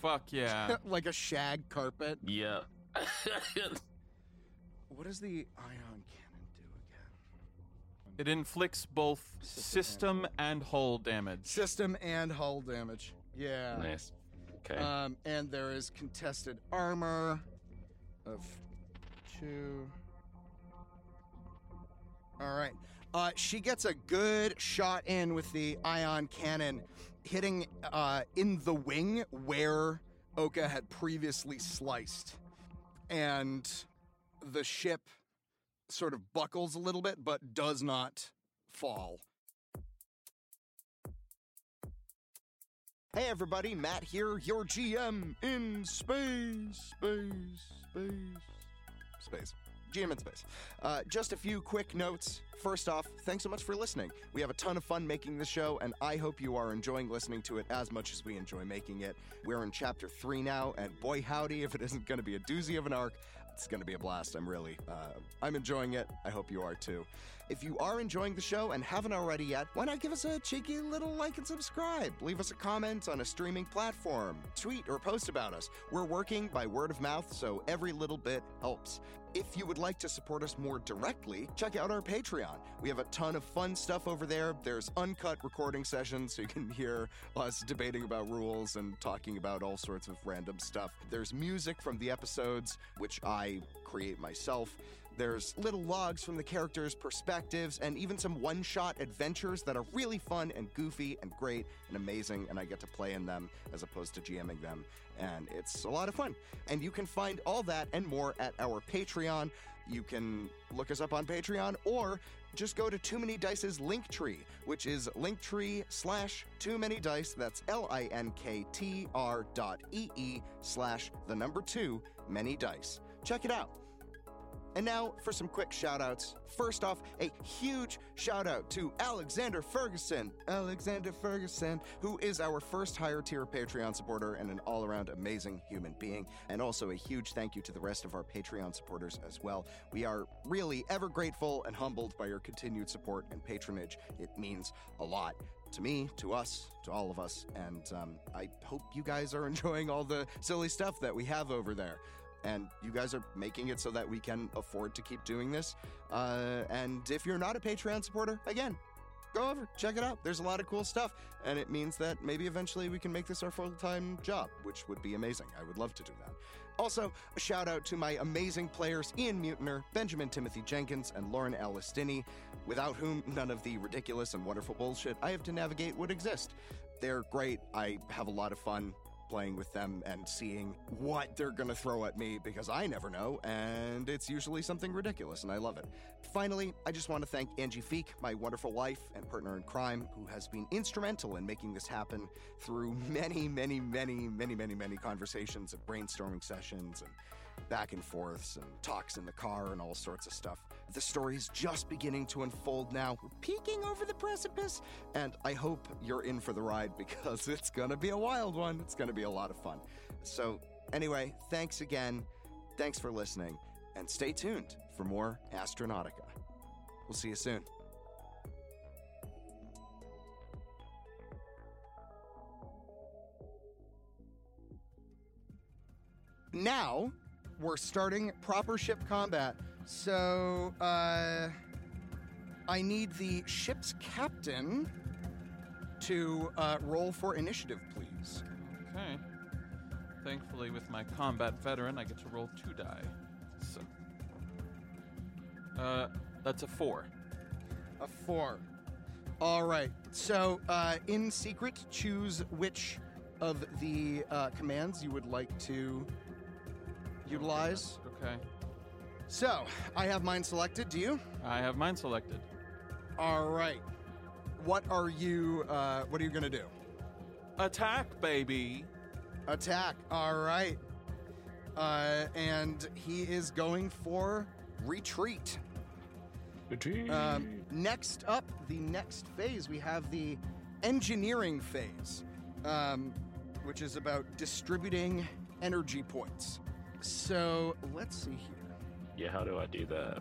Fuck 0.00 0.32
yeah. 0.32 0.76
like 0.84 1.06
a 1.06 1.12
shag 1.12 1.68
carpet. 1.68 2.18
Yep. 2.24 2.64
What 4.96 5.08
does 5.08 5.18
the 5.18 5.46
ion 5.58 6.04
cannon 6.08 6.46
do 6.56 6.62
again? 6.88 8.16
It 8.16 8.28
inflicts 8.28 8.86
both 8.86 9.20
system 9.40 10.24
and 10.38 10.62
hull 10.62 10.98
damage. 10.98 11.46
System 11.46 11.96
and 12.00 12.30
hull 12.30 12.60
damage. 12.60 13.12
Yeah. 13.36 13.76
nice. 13.82 14.12
Okay. 14.70 14.80
Um, 14.80 15.16
and 15.24 15.50
there 15.50 15.72
is 15.72 15.90
contested 15.90 16.58
armor 16.70 17.40
of 18.24 18.46
two. 19.40 19.86
All 22.40 22.54
right. 22.54 22.72
Uh, 23.14 23.30
she 23.36 23.60
gets 23.60 23.84
a 23.84 23.94
good 23.94 24.60
shot 24.60 25.04
in 25.06 25.34
with 25.34 25.50
the 25.52 25.78
ion 25.84 26.26
cannon, 26.26 26.82
hitting 27.22 27.64
uh, 27.92 28.22
in 28.34 28.60
the 28.64 28.74
wing 28.74 29.22
where 29.46 30.00
Oka 30.36 30.66
had 30.66 30.90
previously 30.90 31.60
sliced. 31.60 32.36
And 33.08 33.70
the 34.42 34.64
ship 34.64 35.00
sort 35.88 36.12
of 36.12 36.32
buckles 36.32 36.74
a 36.74 36.80
little 36.80 37.02
bit, 37.02 37.24
but 37.24 37.54
does 37.54 37.84
not 37.84 38.30
fall. 38.72 39.20
Hey 43.14 43.28
everybody, 43.28 43.76
Matt 43.76 44.02
here, 44.02 44.38
your 44.38 44.64
GM 44.64 45.36
in 45.40 45.84
space, 45.84 46.94
space, 46.98 47.62
space, 47.90 48.10
space. 49.20 49.54
GM 49.94 50.10
in 50.10 50.18
space. 50.18 50.44
Uh, 50.82 51.00
just 51.08 51.32
a 51.32 51.36
few 51.36 51.60
quick 51.60 51.94
notes. 51.94 52.40
First 52.60 52.88
off, 52.88 53.06
thanks 53.22 53.44
so 53.44 53.48
much 53.48 53.62
for 53.62 53.76
listening. 53.76 54.10
We 54.32 54.40
have 54.40 54.50
a 54.50 54.54
ton 54.54 54.76
of 54.76 54.84
fun 54.84 55.06
making 55.06 55.38
this 55.38 55.48
show, 55.48 55.78
and 55.82 55.94
I 56.00 56.16
hope 56.16 56.40
you 56.40 56.56
are 56.56 56.72
enjoying 56.72 57.08
listening 57.08 57.42
to 57.42 57.58
it 57.58 57.66
as 57.70 57.92
much 57.92 58.12
as 58.12 58.24
we 58.24 58.36
enjoy 58.36 58.64
making 58.64 59.02
it. 59.02 59.16
We're 59.44 59.62
in 59.62 59.70
chapter 59.70 60.08
three 60.08 60.42
now, 60.42 60.74
and 60.78 60.98
boy 61.00 61.22
howdy, 61.22 61.62
if 61.62 61.74
it 61.76 61.82
isn't 61.82 62.06
going 62.06 62.18
to 62.18 62.24
be 62.24 62.34
a 62.34 62.40
doozy 62.40 62.76
of 62.76 62.86
an 62.86 62.92
arc, 62.92 63.12
it's 63.52 63.68
going 63.68 63.80
to 63.80 63.86
be 63.86 63.94
a 63.94 63.98
blast. 63.98 64.34
I'm 64.34 64.48
really, 64.48 64.76
uh, 64.88 65.12
I'm 65.40 65.54
enjoying 65.54 65.94
it. 65.94 66.08
I 66.24 66.30
hope 66.30 66.50
you 66.50 66.62
are 66.62 66.74
too. 66.74 67.06
If 67.50 67.62
you 67.62 67.76
are 67.78 68.00
enjoying 68.00 68.34
the 68.34 68.40
show 68.40 68.72
and 68.72 68.82
haven't 68.82 69.12
already 69.12 69.44
yet, 69.44 69.66
why 69.74 69.84
not 69.84 70.00
give 70.00 70.12
us 70.12 70.24
a 70.24 70.38
cheeky 70.40 70.80
little 70.80 71.14
like 71.14 71.36
and 71.36 71.46
subscribe? 71.46 72.12
Leave 72.22 72.40
us 72.40 72.50
a 72.50 72.54
comment 72.54 73.06
on 73.08 73.20
a 73.20 73.24
streaming 73.24 73.66
platform, 73.66 74.38
tweet 74.56 74.88
or 74.88 74.98
post 74.98 75.28
about 75.28 75.52
us. 75.52 75.68
We're 75.92 76.04
working 76.04 76.48
by 76.48 76.66
word 76.66 76.90
of 76.90 77.02
mouth, 77.02 77.30
so 77.30 77.62
every 77.68 77.92
little 77.92 78.16
bit 78.16 78.42
helps. 78.62 79.00
If 79.34 79.56
you 79.56 79.66
would 79.66 79.78
like 79.78 79.98
to 79.98 80.08
support 80.08 80.44
us 80.44 80.56
more 80.58 80.78
directly, 80.78 81.48
check 81.56 81.74
out 81.74 81.90
our 81.90 82.00
Patreon. 82.00 82.54
We 82.80 82.88
have 82.88 83.00
a 83.00 83.04
ton 83.04 83.34
of 83.34 83.42
fun 83.42 83.74
stuff 83.74 84.06
over 84.06 84.26
there. 84.26 84.54
There's 84.62 84.92
uncut 84.96 85.38
recording 85.42 85.82
sessions 85.82 86.36
so 86.36 86.42
you 86.42 86.46
can 86.46 86.70
hear 86.70 87.08
us 87.36 87.60
debating 87.66 88.04
about 88.04 88.30
rules 88.30 88.76
and 88.76 88.94
talking 89.00 89.36
about 89.36 89.64
all 89.64 89.76
sorts 89.76 90.06
of 90.06 90.16
random 90.24 90.60
stuff. 90.60 90.92
There's 91.10 91.34
music 91.34 91.82
from 91.82 91.98
the 91.98 92.12
episodes, 92.12 92.78
which 92.98 93.20
I 93.24 93.60
create 93.82 94.20
myself. 94.20 94.76
There's 95.16 95.54
little 95.56 95.82
logs 95.82 96.24
from 96.24 96.36
the 96.36 96.42
characters' 96.42 96.94
perspectives, 96.94 97.78
and 97.78 97.96
even 97.96 98.18
some 98.18 98.40
one 98.40 98.62
shot 98.62 98.96
adventures 98.98 99.62
that 99.62 99.76
are 99.76 99.84
really 99.92 100.18
fun 100.18 100.52
and 100.56 100.72
goofy 100.74 101.16
and 101.22 101.32
great 101.38 101.66
and 101.88 101.96
amazing, 101.96 102.46
and 102.50 102.58
I 102.58 102.64
get 102.64 102.80
to 102.80 102.86
play 102.86 103.12
in 103.12 103.24
them 103.24 103.48
as 103.72 103.82
opposed 103.82 104.14
to 104.14 104.20
GMing 104.20 104.60
them. 104.60 104.84
And 105.18 105.46
it's 105.56 105.84
a 105.84 105.88
lot 105.88 106.08
of 106.08 106.16
fun. 106.16 106.34
And 106.68 106.82
you 106.82 106.90
can 106.90 107.06
find 107.06 107.40
all 107.46 107.62
that 107.64 107.86
and 107.92 108.04
more 108.06 108.34
at 108.40 108.54
our 108.58 108.80
Patreon. 108.92 109.50
You 109.88 110.02
can 110.02 110.48
look 110.74 110.90
us 110.90 111.00
up 111.00 111.12
on 111.12 111.26
Patreon 111.26 111.76
or 111.84 112.18
just 112.56 112.74
go 112.74 112.90
to 112.90 112.98
Too 112.98 113.18
Many 113.18 113.36
Dice's 113.36 113.80
link 113.80 114.08
tree, 114.08 114.40
which 114.64 114.86
is 114.86 115.08
linktree 115.16 115.84
slash 115.88 116.46
Too 116.58 116.78
Many 116.78 116.98
Dice. 116.98 117.34
That's 117.34 117.62
L 117.68 117.86
I 117.90 118.04
N 118.04 118.32
K 118.34 118.66
T 118.72 119.06
R 119.14 119.46
dot 119.54 119.80
E 119.92 120.08
E 120.16 120.40
slash 120.60 121.12
the 121.28 121.36
number 121.36 121.60
two 121.60 122.02
Many 122.28 122.56
Dice. 122.56 123.00
Check 123.22 123.44
it 123.44 123.50
out. 123.50 123.70
And 124.74 124.84
now 124.84 125.14
for 125.22 125.32
some 125.32 125.46
quick 125.46 125.72
shout 125.72 126.00
outs. 126.00 126.34
First 126.56 126.84
off, 126.84 127.00
a 127.20 127.30
huge 127.44 127.98
shout 128.16 128.46
out 128.46 128.68
to 128.70 128.92
Alexander 128.98 129.62
Ferguson. 129.62 130.32
Alexander 130.48 131.12
Ferguson, 131.12 131.80
who 132.00 132.18
is 132.18 132.40
our 132.40 132.60
first 132.60 132.96
higher 132.96 133.22
tier 133.22 133.46
Patreon 133.46 133.94
supporter 133.94 134.34
and 134.34 134.50
an 134.50 134.60
all 134.60 134.84
around 134.84 135.08
amazing 135.10 135.60
human 135.68 135.94
being. 135.98 136.26
And 136.48 136.60
also 136.60 136.90
a 136.90 136.94
huge 136.94 137.32
thank 137.32 137.54
you 137.54 137.62
to 137.62 137.72
the 137.72 137.80
rest 137.80 138.04
of 138.04 138.14
our 138.14 138.24
Patreon 138.24 138.74
supporters 138.74 139.20
as 139.26 139.40
well. 139.42 139.66
We 139.92 140.04
are 140.04 140.26
really 140.44 140.84
ever 140.90 141.08
grateful 141.08 141.64
and 141.64 141.74
humbled 141.74 142.16
by 142.16 142.26
your 142.26 142.40
continued 142.40 142.88
support 142.88 143.26
and 143.30 143.44
patronage. 143.44 143.98
It 144.18 144.30
means 144.36 144.72
a 145.00 145.04
lot 145.04 145.34
to 145.72 145.82
me, 145.82 146.08
to 146.16 146.32
us, 146.32 146.68
to 146.84 146.92
all 146.92 147.10
of 147.10 147.18
us. 147.18 147.46
And 147.54 147.82
um, 147.92 148.14
I 148.34 148.48
hope 148.64 148.82
you 148.94 149.02
guys 149.02 149.34
are 149.34 149.46
enjoying 149.54 149.88
all 149.88 150.04
the 150.04 150.26
silly 150.40 150.68
stuff 150.68 151.00
that 151.00 151.14
we 151.14 151.24
have 151.26 151.50
over 151.50 151.74
there 151.74 151.98
and 152.44 152.68
you 152.82 152.90
guys 152.90 153.14
are 153.14 153.22
making 153.34 153.68
it 153.68 153.80
so 153.80 153.90
that 153.90 154.08
we 154.08 154.20
can 154.20 154.48
afford 154.54 154.94
to 154.94 155.02
keep 155.02 155.24
doing 155.24 155.50
this. 155.50 155.74
Uh, 156.12 156.62
and 156.70 157.10
if 157.10 157.26
you're 157.26 157.38
not 157.38 157.56
a 157.56 157.60
Patreon 157.60 158.04
supporter, 158.04 158.38
again, 158.46 158.76
go 159.34 159.50
over, 159.50 159.68
check 159.76 159.96
it 159.96 160.04
out. 160.04 160.22
There's 160.22 160.40
a 160.40 160.42
lot 160.42 160.60
of 160.60 160.66
cool 160.66 160.84
stuff, 160.84 161.14
and 161.44 161.58
it 161.58 161.70
means 161.70 161.96
that 161.96 162.22
maybe 162.22 162.46
eventually 162.46 162.88
we 162.88 162.98
can 162.98 163.12
make 163.12 163.26
this 163.26 163.42
our 163.42 163.50
full 163.50 163.70
time 163.72 164.18
job, 164.22 164.48
which 164.62 164.88
would 164.88 165.02
be 165.02 165.14
amazing. 165.14 165.46
I 165.60 165.66
would 165.66 165.78
love 165.78 165.94
to 165.94 166.02
do 166.02 166.12
that. 166.20 166.32
Also, 166.76 167.12
a 167.36 167.40
shout 167.40 167.68
out 167.68 167.84
to 167.84 167.96
my 167.96 168.12
amazing 168.20 168.68
players 168.68 169.12
Ian 169.16 169.42
Mutiner, 169.42 169.84
Benjamin 169.92 170.28
Timothy 170.28 170.62
Jenkins, 170.66 171.12
and 171.14 171.30
Lauren 171.32 171.54
Ellis 171.54 171.92
Dinney, 171.94 172.24
without 172.66 172.96
whom 172.96 173.22
none 173.26 173.50
of 173.50 173.62
the 173.62 173.78
ridiculous 173.78 174.34
and 174.34 174.44
wonderful 174.44 174.74
bullshit 174.74 175.16
I 175.22 175.30
have 175.30 175.42
to 175.44 175.52
navigate 175.52 175.96
would 175.96 176.10
exist. 176.10 176.54
They're 177.00 177.24
great. 177.30 177.60
I 177.74 177.98
have 178.08 178.26
a 178.26 178.30
lot 178.30 178.50
of 178.50 178.58
fun 178.58 178.94
playing 179.34 179.56
with 179.56 179.72
them 179.72 180.00
and 180.06 180.28
seeing 180.28 180.76
what 181.00 181.36
they're 181.36 181.50
going 181.50 181.68
to 181.68 181.74
throw 181.74 182.04
at 182.04 182.16
me 182.16 182.38
because 182.44 182.68
I 182.68 182.86
never 182.86 183.10
know, 183.10 183.40
and 183.42 184.08
it's 184.08 184.30
usually 184.30 184.62
something 184.62 184.92
ridiculous, 184.92 185.42
and 185.42 185.50
I 185.50 185.56
love 185.56 185.76
it. 185.76 185.86
Finally, 186.32 186.72
I 186.86 186.92
just 186.92 187.08
want 187.08 187.24
to 187.24 187.26
thank 187.26 187.48
Angie 187.58 187.82
Feek, 187.82 188.06
my 188.22 188.34
wonderful 188.34 188.70
wife 188.70 189.00
and 189.16 189.28
partner 189.28 189.56
in 189.56 189.64
crime, 189.64 190.06
who 190.14 190.24
has 190.26 190.46
been 190.46 190.68
instrumental 190.70 191.34
in 191.34 191.44
making 191.44 191.74
this 191.74 191.84
happen 191.84 192.28
through 192.60 192.94
many, 193.08 193.48
many, 193.48 193.80
many, 193.80 194.28
many, 194.28 194.54
many, 194.54 194.76
many 194.76 194.96
conversations 194.96 195.72
and 195.72 195.84
brainstorming 195.84 196.42
sessions 196.44 197.02
and 197.02 197.10
back 197.68 197.92
and 197.92 198.04
forths 198.04 198.56
and 198.56 198.64
talks 198.82 199.16
in 199.16 199.24
the 199.24 199.32
car 199.32 199.72
and 199.72 199.80
all 199.80 199.94
sorts 199.94 200.26
of 200.26 200.32
stuff. 200.32 200.58
The 200.92 201.00
story's 201.00 201.48
just 201.52 201.88
beginning 201.88 202.26
to 202.26 202.42
unfold 202.42 202.92
now. 202.92 203.16
We're 203.22 203.28
peeking 203.40 203.82
over 203.84 204.04
the 204.04 204.14
precipice, 204.14 204.80
and 205.14 205.34
I 205.44 205.52
hope 205.52 205.88
you're 206.02 206.22
in 206.22 206.40
for 206.40 206.52
the 206.52 206.62
ride 206.62 206.92
because 206.98 207.48
it's 207.48 207.70
gonna 207.70 207.96
be 207.96 208.10
a 208.10 208.16
wild 208.16 208.54
one. 208.54 208.80
It's 208.80 208.94
gonna 208.94 209.12
be 209.12 209.22
a 209.22 209.30
lot 209.30 209.50
of 209.50 209.56
fun. 209.56 209.78
So, 210.22 210.60
anyway, 210.92 211.34
thanks 211.50 211.80
again. 211.80 212.24
Thanks 212.76 212.98
for 212.98 213.10
listening, 213.10 213.58
and 213.96 214.08
stay 214.08 214.32
tuned 214.32 214.76
for 214.96 215.04
more 215.04 215.40
Astronautica. 215.54 216.26
We'll 217.08 217.14
see 217.14 217.28
you 217.28 217.36
soon. 217.36 217.60
Now, 226.54 227.10
we're 227.64 227.76
starting 227.78 228.30
proper 228.42 228.76
ship 228.76 228.98
combat. 229.08 229.56
So, 229.86 230.74
uh, 230.80 231.48
I 232.68 232.82
need 232.82 233.12
the 233.14 233.42
ship's 233.46 233.94
captain 233.98 234.86
to 236.00 236.52
uh, 236.58 236.76
roll 236.82 237.10
for 237.10 237.36
initiative, 237.36 237.80
please. 237.94 238.42
Okay. 238.90 239.18
Thankfully, 240.22 240.70
with 240.70 240.88
my 240.90 241.04
combat 241.04 241.54
veteran, 241.62 241.98
I 241.98 242.04
get 242.04 242.18
to 242.18 242.28
roll 242.30 242.50
two 242.62 242.72
die. 242.74 243.02
So, 243.72 243.80
uh, 245.78 246.08
that's 246.42 246.62
a 246.62 246.66
four. 246.66 247.06
A 248.00 248.06
four. 248.26 248.58
All 249.40 249.66
right. 249.66 249.90
So, 250.12 250.60
uh, 250.68 250.96
in 251.06 251.30
secret, 251.30 251.84
choose 251.90 252.44
which 252.58 252.98
of 253.40 253.64
the 253.80 254.24
uh, 254.30 254.50
commands 254.50 255.02
you 255.02 255.10
would 255.10 255.26
like 255.26 255.56
to 255.60 256.06
utilize. 257.30 257.98
Okay. 258.22 258.34
So, 259.28 259.64
I 259.96 260.06
have 260.06 260.22
mine 260.22 260.44
selected. 260.44 260.88
Do 260.88 260.98
you? 260.98 261.18
I 261.44 261.58
have 261.58 261.76
mine 261.76 261.96
selected. 261.96 262.40
All 263.18 263.48
right. 263.48 263.80
What 264.64 264.84
are 264.90 265.08
you? 265.08 265.64
Uh, 265.68 266.02
what 266.08 266.20
are 266.20 266.24
you 266.24 266.30
gonna 266.30 266.50
do? 266.50 266.64
Attack, 267.58 268.20
baby. 268.20 268.84
Attack. 269.46 269.96
All 270.10 270.38
right. 270.38 270.78
Uh, 271.76 272.26
and 272.34 272.88
he 272.94 273.22
is 273.22 273.50
going 273.50 273.90
for 273.90 274.46
retreat. 274.84 275.58
Retreat. 276.70 277.10
Um, 277.10 277.60
next 277.70 278.24
up, 278.26 278.44
the 278.68 278.78
next 278.78 279.28
phase, 279.36 279.68
we 279.68 279.78
have 279.78 280.10
the 280.10 280.38
engineering 280.82 281.60
phase, 281.60 282.24
um, 282.64 283.12
which 283.64 283.82
is 283.82 283.96
about 283.96 284.24
distributing 284.36 285.26
energy 285.62 286.02
points. 286.02 286.60
So 287.04 287.76
let's 287.94 288.16
see 288.16 288.30
here. 288.30 288.76
Yeah, 289.16 289.30
how 289.30 289.44
do 289.44 289.58
I 289.58 289.66
do 289.66 289.84
that? 289.86 290.20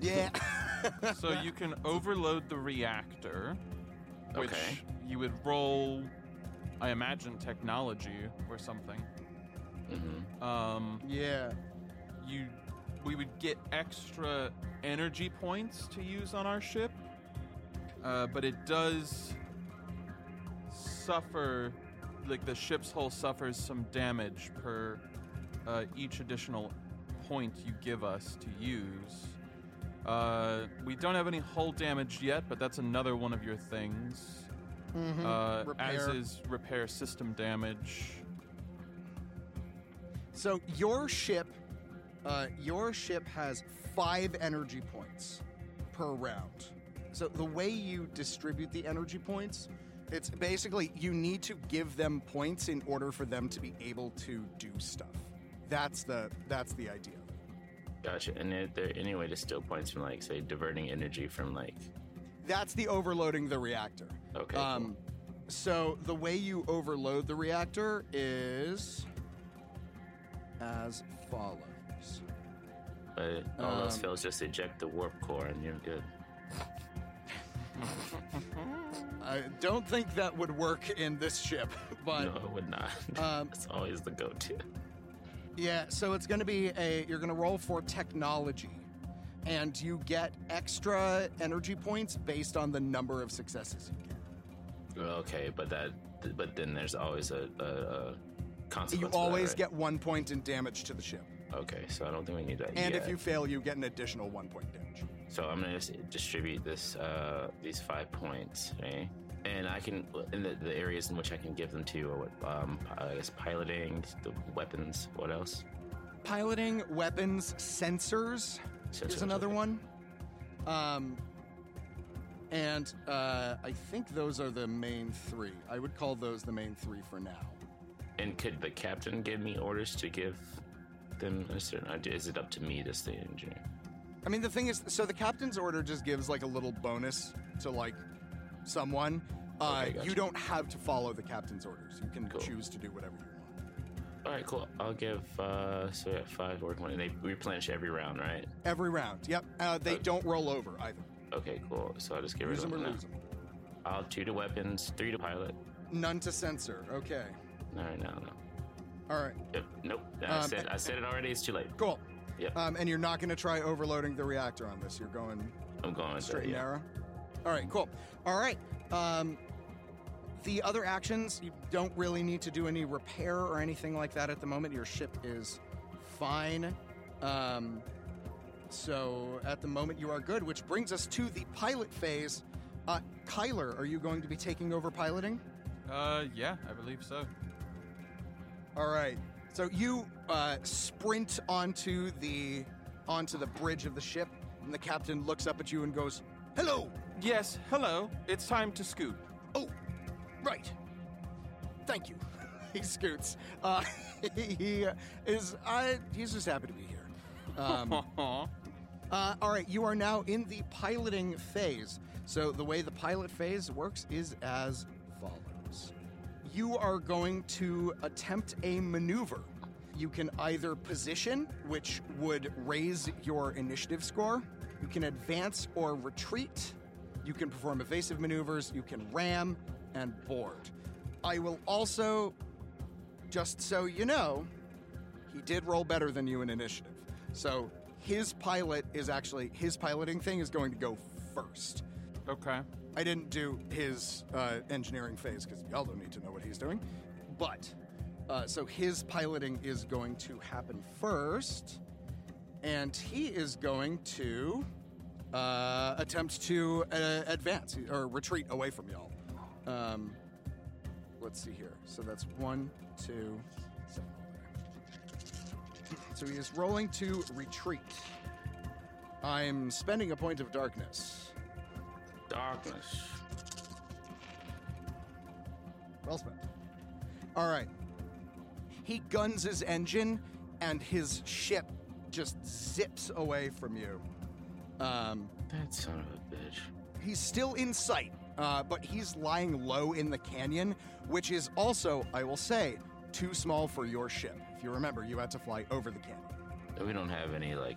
Yeah. 0.00 0.30
so 1.18 1.32
you 1.42 1.50
can 1.50 1.74
overload 1.84 2.48
the 2.48 2.56
reactor, 2.56 3.56
which 4.34 4.50
Okay. 4.50 4.78
you 5.08 5.18
would 5.18 5.32
roll, 5.44 6.02
I 6.80 6.90
imagine, 6.90 7.36
technology 7.38 8.28
or 8.48 8.58
something. 8.58 9.02
Mm-hmm. 9.92 10.42
Um, 10.42 11.00
yeah. 11.08 11.50
you, 12.26 12.46
we 13.04 13.16
would 13.16 13.36
get 13.40 13.58
extra 13.72 14.50
energy 14.84 15.30
points 15.30 15.88
to 15.88 16.02
use 16.02 16.32
on 16.32 16.46
our 16.46 16.60
ship, 16.60 16.92
uh, 18.04 18.28
but 18.28 18.44
it 18.44 18.54
does 18.66 19.34
suffer, 20.72 21.72
like 22.28 22.46
the 22.46 22.54
ship's 22.54 22.92
hull 22.92 23.10
suffers 23.10 23.56
some 23.56 23.84
damage 23.90 24.52
per 24.62 25.00
uh, 25.66 25.84
each 25.96 26.20
additional 26.20 26.72
point 27.28 27.52
you 27.66 27.72
give 27.82 28.02
us 28.04 28.36
to 28.40 28.64
use. 28.64 29.26
Uh, 30.06 30.62
we 30.84 30.96
don't 30.96 31.14
have 31.14 31.26
any 31.28 31.38
hull 31.38 31.72
damage 31.72 32.20
yet, 32.22 32.44
but 32.48 32.58
that's 32.58 32.78
another 32.78 33.16
one 33.16 33.32
of 33.32 33.44
your 33.44 33.56
things. 33.56 34.44
Mhm. 34.94 35.24
Uh, 35.24 35.72
as 35.78 36.08
is 36.08 36.40
repair 36.48 36.88
system 36.88 37.32
damage. 37.34 38.14
So 40.32 40.60
your 40.76 41.08
ship, 41.08 41.46
uh, 42.24 42.46
your 42.60 42.92
ship 42.92 43.26
has 43.28 43.62
five 43.94 44.34
energy 44.40 44.80
points 44.80 45.42
per 45.92 46.12
round. 46.12 46.70
So 47.12 47.28
the 47.28 47.44
way 47.44 47.68
you 47.68 48.08
distribute 48.14 48.72
the 48.72 48.86
energy 48.86 49.18
points, 49.18 49.68
it's 50.10 50.30
basically 50.30 50.92
you 50.96 51.12
need 51.12 51.42
to 51.42 51.54
give 51.68 51.96
them 51.96 52.20
points 52.22 52.68
in 52.68 52.82
order 52.86 53.12
for 53.12 53.24
them 53.26 53.48
to 53.50 53.60
be 53.60 53.74
able 53.80 54.10
to 54.10 54.44
do 54.58 54.70
stuff. 54.78 55.08
That's 55.70 56.02
the 56.02 56.30
that's 56.48 56.72
the 56.74 56.90
idea. 56.90 57.14
Gotcha. 58.02 58.32
And 58.36 58.52
is 58.52 58.70
there 58.74 58.92
any 58.96 59.14
way 59.14 59.26
to 59.28 59.36
steal 59.36 59.60
points 59.60 59.90
from, 59.90 60.02
like, 60.02 60.22
say, 60.22 60.40
diverting 60.40 60.90
energy 60.90 61.28
from, 61.28 61.54
like, 61.54 61.74
That's 62.46 62.72
the 62.74 62.88
overloading 62.88 63.46
the 63.48 63.58
reactor. 63.58 64.06
okay, 64.34 64.56
Um, 64.56 64.96
so 65.48 65.98
the 66.04 66.14
way 66.14 66.34
you 66.34 66.64
overload 66.66 67.28
the 67.28 67.34
reactor 67.34 68.04
is 68.12 69.04
as 70.62 71.02
follows. 71.30 71.58
but 73.16 73.44
all 73.58 73.82
else 73.82 73.96
um, 73.96 74.00
fails, 74.02 74.22
just 74.22 74.40
eject 74.40 74.78
the 74.78 74.88
warp 74.88 75.12
core 75.20 75.46
and 75.46 75.62
you're 75.62 75.74
good. 75.84 76.02
I 79.22 79.42
don't 79.60 79.86
think 79.86 80.14
that 80.14 80.36
would 80.36 80.50
work 80.56 80.88
in 80.98 81.18
this 81.18 81.38
ship, 81.38 81.68
but 82.04 82.24
no, 82.24 82.34
it 82.36 82.50
would 82.50 82.68
not. 82.70 82.90
um, 83.18 83.48
It's 83.52 83.66
always 83.70 84.00
the 84.00 84.10
go-to. 84.10 84.56
Yeah, 85.60 85.84
so 85.88 86.14
it's 86.14 86.26
going 86.26 86.38
to 86.38 86.46
be 86.46 86.72
a 86.78 87.04
you're 87.06 87.18
going 87.18 87.28
to 87.28 87.34
roll 87.34 87.58
for 87.58 87.82
technology 87.82 88.70
and 89.44 89.80
you 89.80 90.00
get 90.06 90.32
extra 90.48 91.28
energy 91.38 91.74
points 91.74 92.16
based 92.16 92.56
on 92.56 92.72
the 92.72 92.80
number 92.80 93.22
of 93.22 93.30
successes 93.30 93.90
you 94.96 95.02
get. 95.02 95.10
Okay, 95.18 95.50
but 95.54 95.68
that, 95.68 95.90
but 96.36 96.56
then 96.56 96.72
there's 96.72 96.94
always 96.94 97.30
a, 97.30 97.46
a, 97.58 97.64
a 97.64 98.14
consequence. 98.70 98.92
You 98.92 99.06
for 99.08 99.12
that, 99.12 99.18
always 99.18 99.50
right? 99.50 99.58
get 99.58 99.72
1 99.72 99.98
point 99.98 100.30
in 100.30 100.40
damage 100.42 100.84
to 100.84 100.94
the 100.94 101.02
ship. 101.02 101.22
Okay, 101.52 101.84
so 101.88 102.06
I 102.06 102.10
don't 102.10 102.24
think 102.24 102.38
we 102.38 102.44
need 102.44 102.58
that. 102.58 102.68
And 102.68 102.94
yet. 102.94 103.02
if 103.02 103.06
you 103.06 103.18
fail, 103.18 103.46
you 103.46 103.60
get 103.60 103.76
an 103.76 103.84
additional 103.84 104.30
1 104.30 104.48
point 104.48 104.72
damage. 104.72 105.04
So 105.28 105.44
I'm 105.44 105.60
gonna 105.60 105.78
distribute 106.10 106.64
this 106.64 106.96
uh, 106.96 107.50
these 107.62 107.80
five 107.80 108.10
points, 108.12 108.72
right? 108.82 109.10
And 109.44 109.66
I 109.66 109.80
can 109.80 110.06
in 110.32 110.42
the, 110.42 110.54
the 110.62 110.76
areas 110.76 111.10
in 111.10 111.16
which 111.16 111.32
I 111.32 111.36
can 111.36 111.54
give 111.54 111.70
them 111.70 111.84
to, 111.84 112.08
what, 112.08 112.30
um, 112.46 112.78
I 112.98 113.14
guess 113.14 113.30
piloting, 113.30 114.04
the 114.22 114.32
weapons. 114.54 115.08
What 115.16 115.30
else? 115.30 115.64
Piloting, 116.24 116.82
weapons, 116.90 117.54
sensors, 117.56 118.58
is 119.02 119.22
another 119.22 119.46
okay. 119.46 119.54
one. 119.54 119.80
Um 120.66 121.16
and 122.52 122.92
uh, 123.06 123.54
I 123.62 123.72
think 123.72 124.08
those 124.08 124.40
are 124.40 124.50
the 124.50 124.66
main 124.66 125.12
three. 125.12 125.52
I 125.70 125.78
would 125.78 125.96
call 125.96 126.16
those 126.16 126.42
the 126.42 126.52
main 126.52 126.74
three 126.74 126.98
for 127.08 127.20
now. 127.20 127.38
And 128.18 128.36
could 128.36 128.60
the 128.60 128.70
captain 128.70 129.22
give 129.22 129.40
me 129.40 129.56
orders 129.56 129.94
to 129.96 130.08
give 130.08 130.36
them 131.20 131.48
a 131.54 131.60
certain 131.60 131.88
idea? 131.88 132.14
Is 132.14 132.26
it 132.26 132.36
up 132.36 132.50
to 132.50 132.62
me 132.62 132.82
to 132.82 132.92
stay 132.92 133.14
engineer? 133.30 133.62
I 134.26 134.28
mean, 134.28 134.42
the 134.42 134.50
thing 134.50 134.66
is, 134.66 134.82
so 134.88 135.06
the 135.06 135.14
captain's 135.14 135.56
order 135.56 135.82
just 135.82 136.04
gives 136.04 136.28
like 136.28 136.42
a 136.42 136.46
little 136.46 136.72
bonus 136.72 137.32
to 137.60 137.70
like 137.70 137.94
someone. 138.64 139.22
Uh, 139.60 139.82
Okay, 139.82 139.92
gotcha. 139.92 140.08
You 140.08 140.14
don't 140.14 140.36
have 140.36 140.68
to 140.68 140.78
follow 140.78 141.12
the 141.12 141.22
captain's 141.22 141.66
orders. 141.66 142.00
You 142.02 142.08
can 142.10 142.28
Cool. 142.30 142.40
choose 142.40 142.68
to 142.70 142.78
do 142.78 142.88
whatever 142.90 143.12
you 143.14 143.24
want. 143.24 144.26
All 144.26 144.32
right, 144.32 144.46
cool. 144.46 144.68
I'll 144.78 144.92
give 144.94 145.22
uh, 145.40 145.90
so 145.92 146.10
yeah, 146.10 146.20
five 146.24 146.62
work 146.62 146.80
money. 146.80 146.96
They 146.96 147.10
replenish 147.22 147.68
every 147.70 147.90
round, 147.90 148.18
right? 148.20 148.44
Every 148.64 148.90
round. 148.90 149.20
Yep. 149.28 149.44
Uh, 149.58 149.78
they 149.78 149.94
Okay. 149.94 150.02
don't 150.02 150.24
roll 150.24 150.48
over 150.48 150.72
either. 150.80 151.02
Okay, 151.32 151.60
cool. 151.68 151.94
So 151.98 152.14
I'll 152.14 152.22
just 152.22 152.38
get 152.38 152.46
rid 152.48 152.56
Use 152.56 152.64
of 152.64 152.70
them 152.70 152.80
or 152.80 152.84
now. 152.84 152.90
lose 152.90 153.02
them. 153.02 153.12
I'll 153.86 154.04
two 154.04 154.24
to 154.24 154.32
weapons, 154.32 154.92
three 154.96 155.10
to 155.10 155.18
pilot. 155.18 155.54
None 155.92 156.20
to 156.20 156.32
sensor. 156.32 156.84
Okay. 156.92 157.24
All 157.78 157.84
right, 157.84 157.98
now, 157.98 158.18
no. 158.22 159.14
All 159.14 159.22
right. 159.22 159.34
Yep, 159.54 159.64
nope. 159.84 160.00
I 160.22 160.38
Um, 160.38 160.48
said 160.48 160.66
I 160.68 160.76
said 160.76 160.98
it 160.98 161.04
already. 161.04 161.30
It's 161.30 161.42
too 161.42 161.52
late. 161.52 161.66
Cool. 161.76 161.98
Yep. 162.38 162.56
Um, 162.56 162.76
and 162.76 162.88
you're 162.88 162.98
not 162.98 163.18
going 163.20 163.30
to 163.30 163.36
try 163.36 163.60
overloading 163.60 164.16
the 164.16 164.24
reactor 164.24 164.66
on 164.68 164.80
this. 164.80 164.98
You're 165.00 165.08
going 165.08 165.50
I'm 165.82 165.92
going 165.94 166.20
straight 166.20 166.44
and 166.44 166.52
Yeah. 166.52 166.58
narrow. 166.58 166.82
All 167.44 167.52
right. 167.52 167.68
Cool. 167.70 167.88
All 168.26 168.38
right. 168.38 168.58
Um, 168.92 169.38
the 170.42 170.62
other 170.62 170.84
actions, 170.84 171.40
you 171.42 171.52
don't 171.70 171.92
really 171.96 172.22
need 172.22 172.40
to 172.42 172.50
do 172.50 172.66
any 172.66 172.84
repair 172.84 173.36
or 173.36 173.60
anything 173.60 173.96
like 173.96 174.14
that 174.14 174.30
at 174.30 174.40
the 174.40 174.46
moment. 174.46 174.72
Your 174.74 174.84
ship 174.84 175.16
is 175.22 175.60
fine. 176.06 176.74
Um, 177.22 177.82
so 178.70 179.40
at 179.44 179.60
the 179.60 179.68
moment, 179.68 179.98
you 179.98 180.10
are 180.10 180.20
good, 180.20 180.42
which 180.42 180.66
brings 180.66 180.92
us 180.92 181.06
to 181.08 181.28
the 181.30 181.44
pilot 181.54 181.92
phase. 181.92 182.42
Uh, 182.88 183.00
Kyler, 183.26 183.78
are 183.78 183.84
you 183.84 183.98
going 183.98 184.22
to 184.22 184.28
be 184.28 184.36
taking 184.36 184.72
over 184.72 184.90
piloting? 184.90 185.40
Uh, 185.90 186.24
yeah, 186.34 186.56
I 186.68 186.72
believe 186.72 187.04
so. 187.06 187.24
All 188.76 188.88
right. 188.88 189.18
So 189.52 189.68
you 189.72 190.06
uh, 190.28 190.56
sprint 190.62 191.40
onto 191.48 192.12
the 192.20 192.64
onto 193.08 193.36
the 193.36 193.46
bridge 193.46 193.86
of 193.86 193.96
the 193.96 194.00
ship, 194.00 194.28
and 194.64 194.72
the 194.72 194.78
captain 194.78 195.26
looks 195.26 195.48
up 195.48 195.58
at 195.58 195.72
you 195.72 195.82
and 195.82 195.92
goes, 195.92 196.22
"Hello." 196.60 196.90
Yes, 197.22 197.58
hello. 197.70 198.10
It's 198.28 198.46
time 198.46 198.70
to 198.72 198.84
scoot. 198.84 199.14
Oh, 199.54 199.66
right. 200.42 200.70
Thank 201.86 202.10
you. 202.10 202.16
he 202.74 202.82
scoots. 202.82 203.38
Uh, 203.62 203.82
he 204.36 204.86
is. 205.26 205.56
Uh, 205.64 205.94
he's 206.14 206.34
just 206.34 206.44
happy 206.44 206.66
to 206.66 206.72
be 206.74 206.84
here. 206.84 207.06
Um, 207.56 207.92
uh, 208.18 208.46
all 209.40 209.50
right, 209.50 209.66
you 209.70 209.84
are 209.84 209.94
now 209.94 210.22
in 210.26 210.44
the 210.50 210.60
piloting 210.68 211.38
phase. 211.38 211.98
So 212.26 212.52
the 212.52 212.64
way 212.64 212.82
the 212.82 212.90
pilot 212.90 213.30
phase 213.30 213.70
works 213.70 214.06
is 214.10 214.36
as 214.42 214.84
follows. 215.18 215.94
You 216.52 216.76
are 216.76 216.98
going 216.98 217.42
to 217.44 217.94
attempt 218.02 218.56
a 218.64 218.80
maneuver. 218.80 219.40
You 219.96 220.10
can 220.10 220.28
either 220.38 220.74
position, 220.74 221.48
which 221.68 222.02
would 222.18 222.52
raise 222.66 223.10
your 223.22 223.52
initiative 223.52 224.04
score. 224.04 224.42
You 224.80 224.88
can 224.88 225.04
advance 225.04 225.68
or 225.74 225.94
retreat. 225.94 226.74
You 227.24 227.34
can 227.34 227.50
perform 227.50 227.80
evasive 227.80 228.20
maneuvers. 228.20 228.72
You 228.74 228.82
can 228.82 229.06
ram 229.12 229.56
and 229.94 230.14
board. 230.26 230.70
I 231.22 231.38
will 231.38 231.58
also, 231.66 232.32
just 233.30 233.60
so 233.60 233.84
you 233.84 234.04
know, 234.04 234.46
he 235.34 235.40
did 235.42 235.64
roll 235.64 235.84
better 235.84 236.10
than 236.10 236.26
you 236.26 236.42
in 236.42 236.50
initiative. 236.50 236.92
So 237.32 237.70
his 237.98 238.32
pilot 238.34 238.84
is 238.94 239.08
actually, 239.08 239.50
his 239.52 239.76
piloting 239.76 240.18
thing 240.20 240.40
is 240.40 240.50
going 240.50 240.70
to 240.70 240.78
go 240.78 240.96
first. 241.34 241.84
Okay. 242.28 242.60
I 242.96 243.04
didn't 243.04 243.30
do 243.30 243.60
his 243.68 244.24
uh, 244.34 244.56
engineering 244.68 245.16
phase 245.16 245.46
because 245.46 245.62
y'all 245.70 245.84
don't 245.84 245.98
need 245.98 246.12
to 246.12 246.20
know 246.20 246.32
what 246.32 246.42
he's 246.42 246.58
doing. 246.58 246.80
But, 247.38 247.72
uh, 248.28 248.46
so 248.46 248.64
his 248.64 249.02
piloting 249.04 249.58
is 249.62 249.84
going 249.84 250.16
to 250.16 250.38
happen 250.40 250.82
first. 251.00 251.80
And 252.62 252.94
he 252.94 253.26
is 253.26 253.56
going 253.56 253.98
to 254.16 254.64
uh, 255.32 255.94
attempt 255.98 256.42
to 256.42 256.84
uh, 256.92 257.22
advance 257.26 257.78
or 257.90 258.06
retreat 258.08 258.46
away 258.50 258.70
from 258.70 258.86
y'all. 258.90 259.10
Um, 259.66 260.12
let's 261.20 261.42
see 261.42 261.52
here. 261.52 261.72
So 261.86 262.02
that's 262.02 262.26
one, 262.36 262.70
two, 263.02 263.38
seven. 263.86 264.08
So 266.14 266.26
he 266.26 266.36
is 266.36 266.52
rolling 266.54 266.88
to 266.90 267.24
retreat. 267.34 267.80
I'm 269.22 269.70
spending 269.70 270.12
a 270.12 270.16
point 270.16 270.40
of 270.40 270.50
darkness. 270.52 271.32
Darkness. 272.28 273.04
Well 276.06 276.18
spent. 276.18 276.36
All 277.36 277.48
right. 277.48 277.68
He 278.84 278.98
guns 279.08 279.44
his 279.44 279.62
engine, 279.62 280.20
and 280.60 280.82
his 280.82 281.22
ship 281.24 281.66
just 282.10 282.36
zips 282.46 283.10
away 283.16 283.50
from 283.50 283.76
you. 283.76 284.00
Um, 284.80 285.28
That 285.50 285.72
son 285.74 286.00
of 286.00 286.06
a 286.06 286.34
bitch. 286.34 286.58
he's 287.02 287.18
still 287.18 287.54
in 287.54 287.74
sight, 287.74 288.12
uh, 288.38 288.62
but 288.62 288.84
he's 288.84 289.16
lying 289.16 289.64
low 289.64 289.92
in 289.92 290.10
the 290.10 290.18
canyon, 290.18 290.74
which 291.08 291.30
is 291.30 291.50
also, 291.56 292.06
I 292.14 292.24
will 292.24 292.36
say, 292.36 292.76
too 293.12 293.34
small 293.34 293.68
for 293.68 293.84
your 293.86 294.08
ship. 294.08 294.38
If 294.56 294.64
you 294.64 294.70
remember, 294.70 295.04
you 295.04 295.18
had 295.18 295.30
to 295.32 295.38
fly 295.38 295.66
over 295.70 295.90
the 295.90 295.98
canyon. 295.98 296.18
We 296.86 296.92
don't 296.94 297.10
have 297.10 297.34
any 297.34 297.54
like 297.54 297.76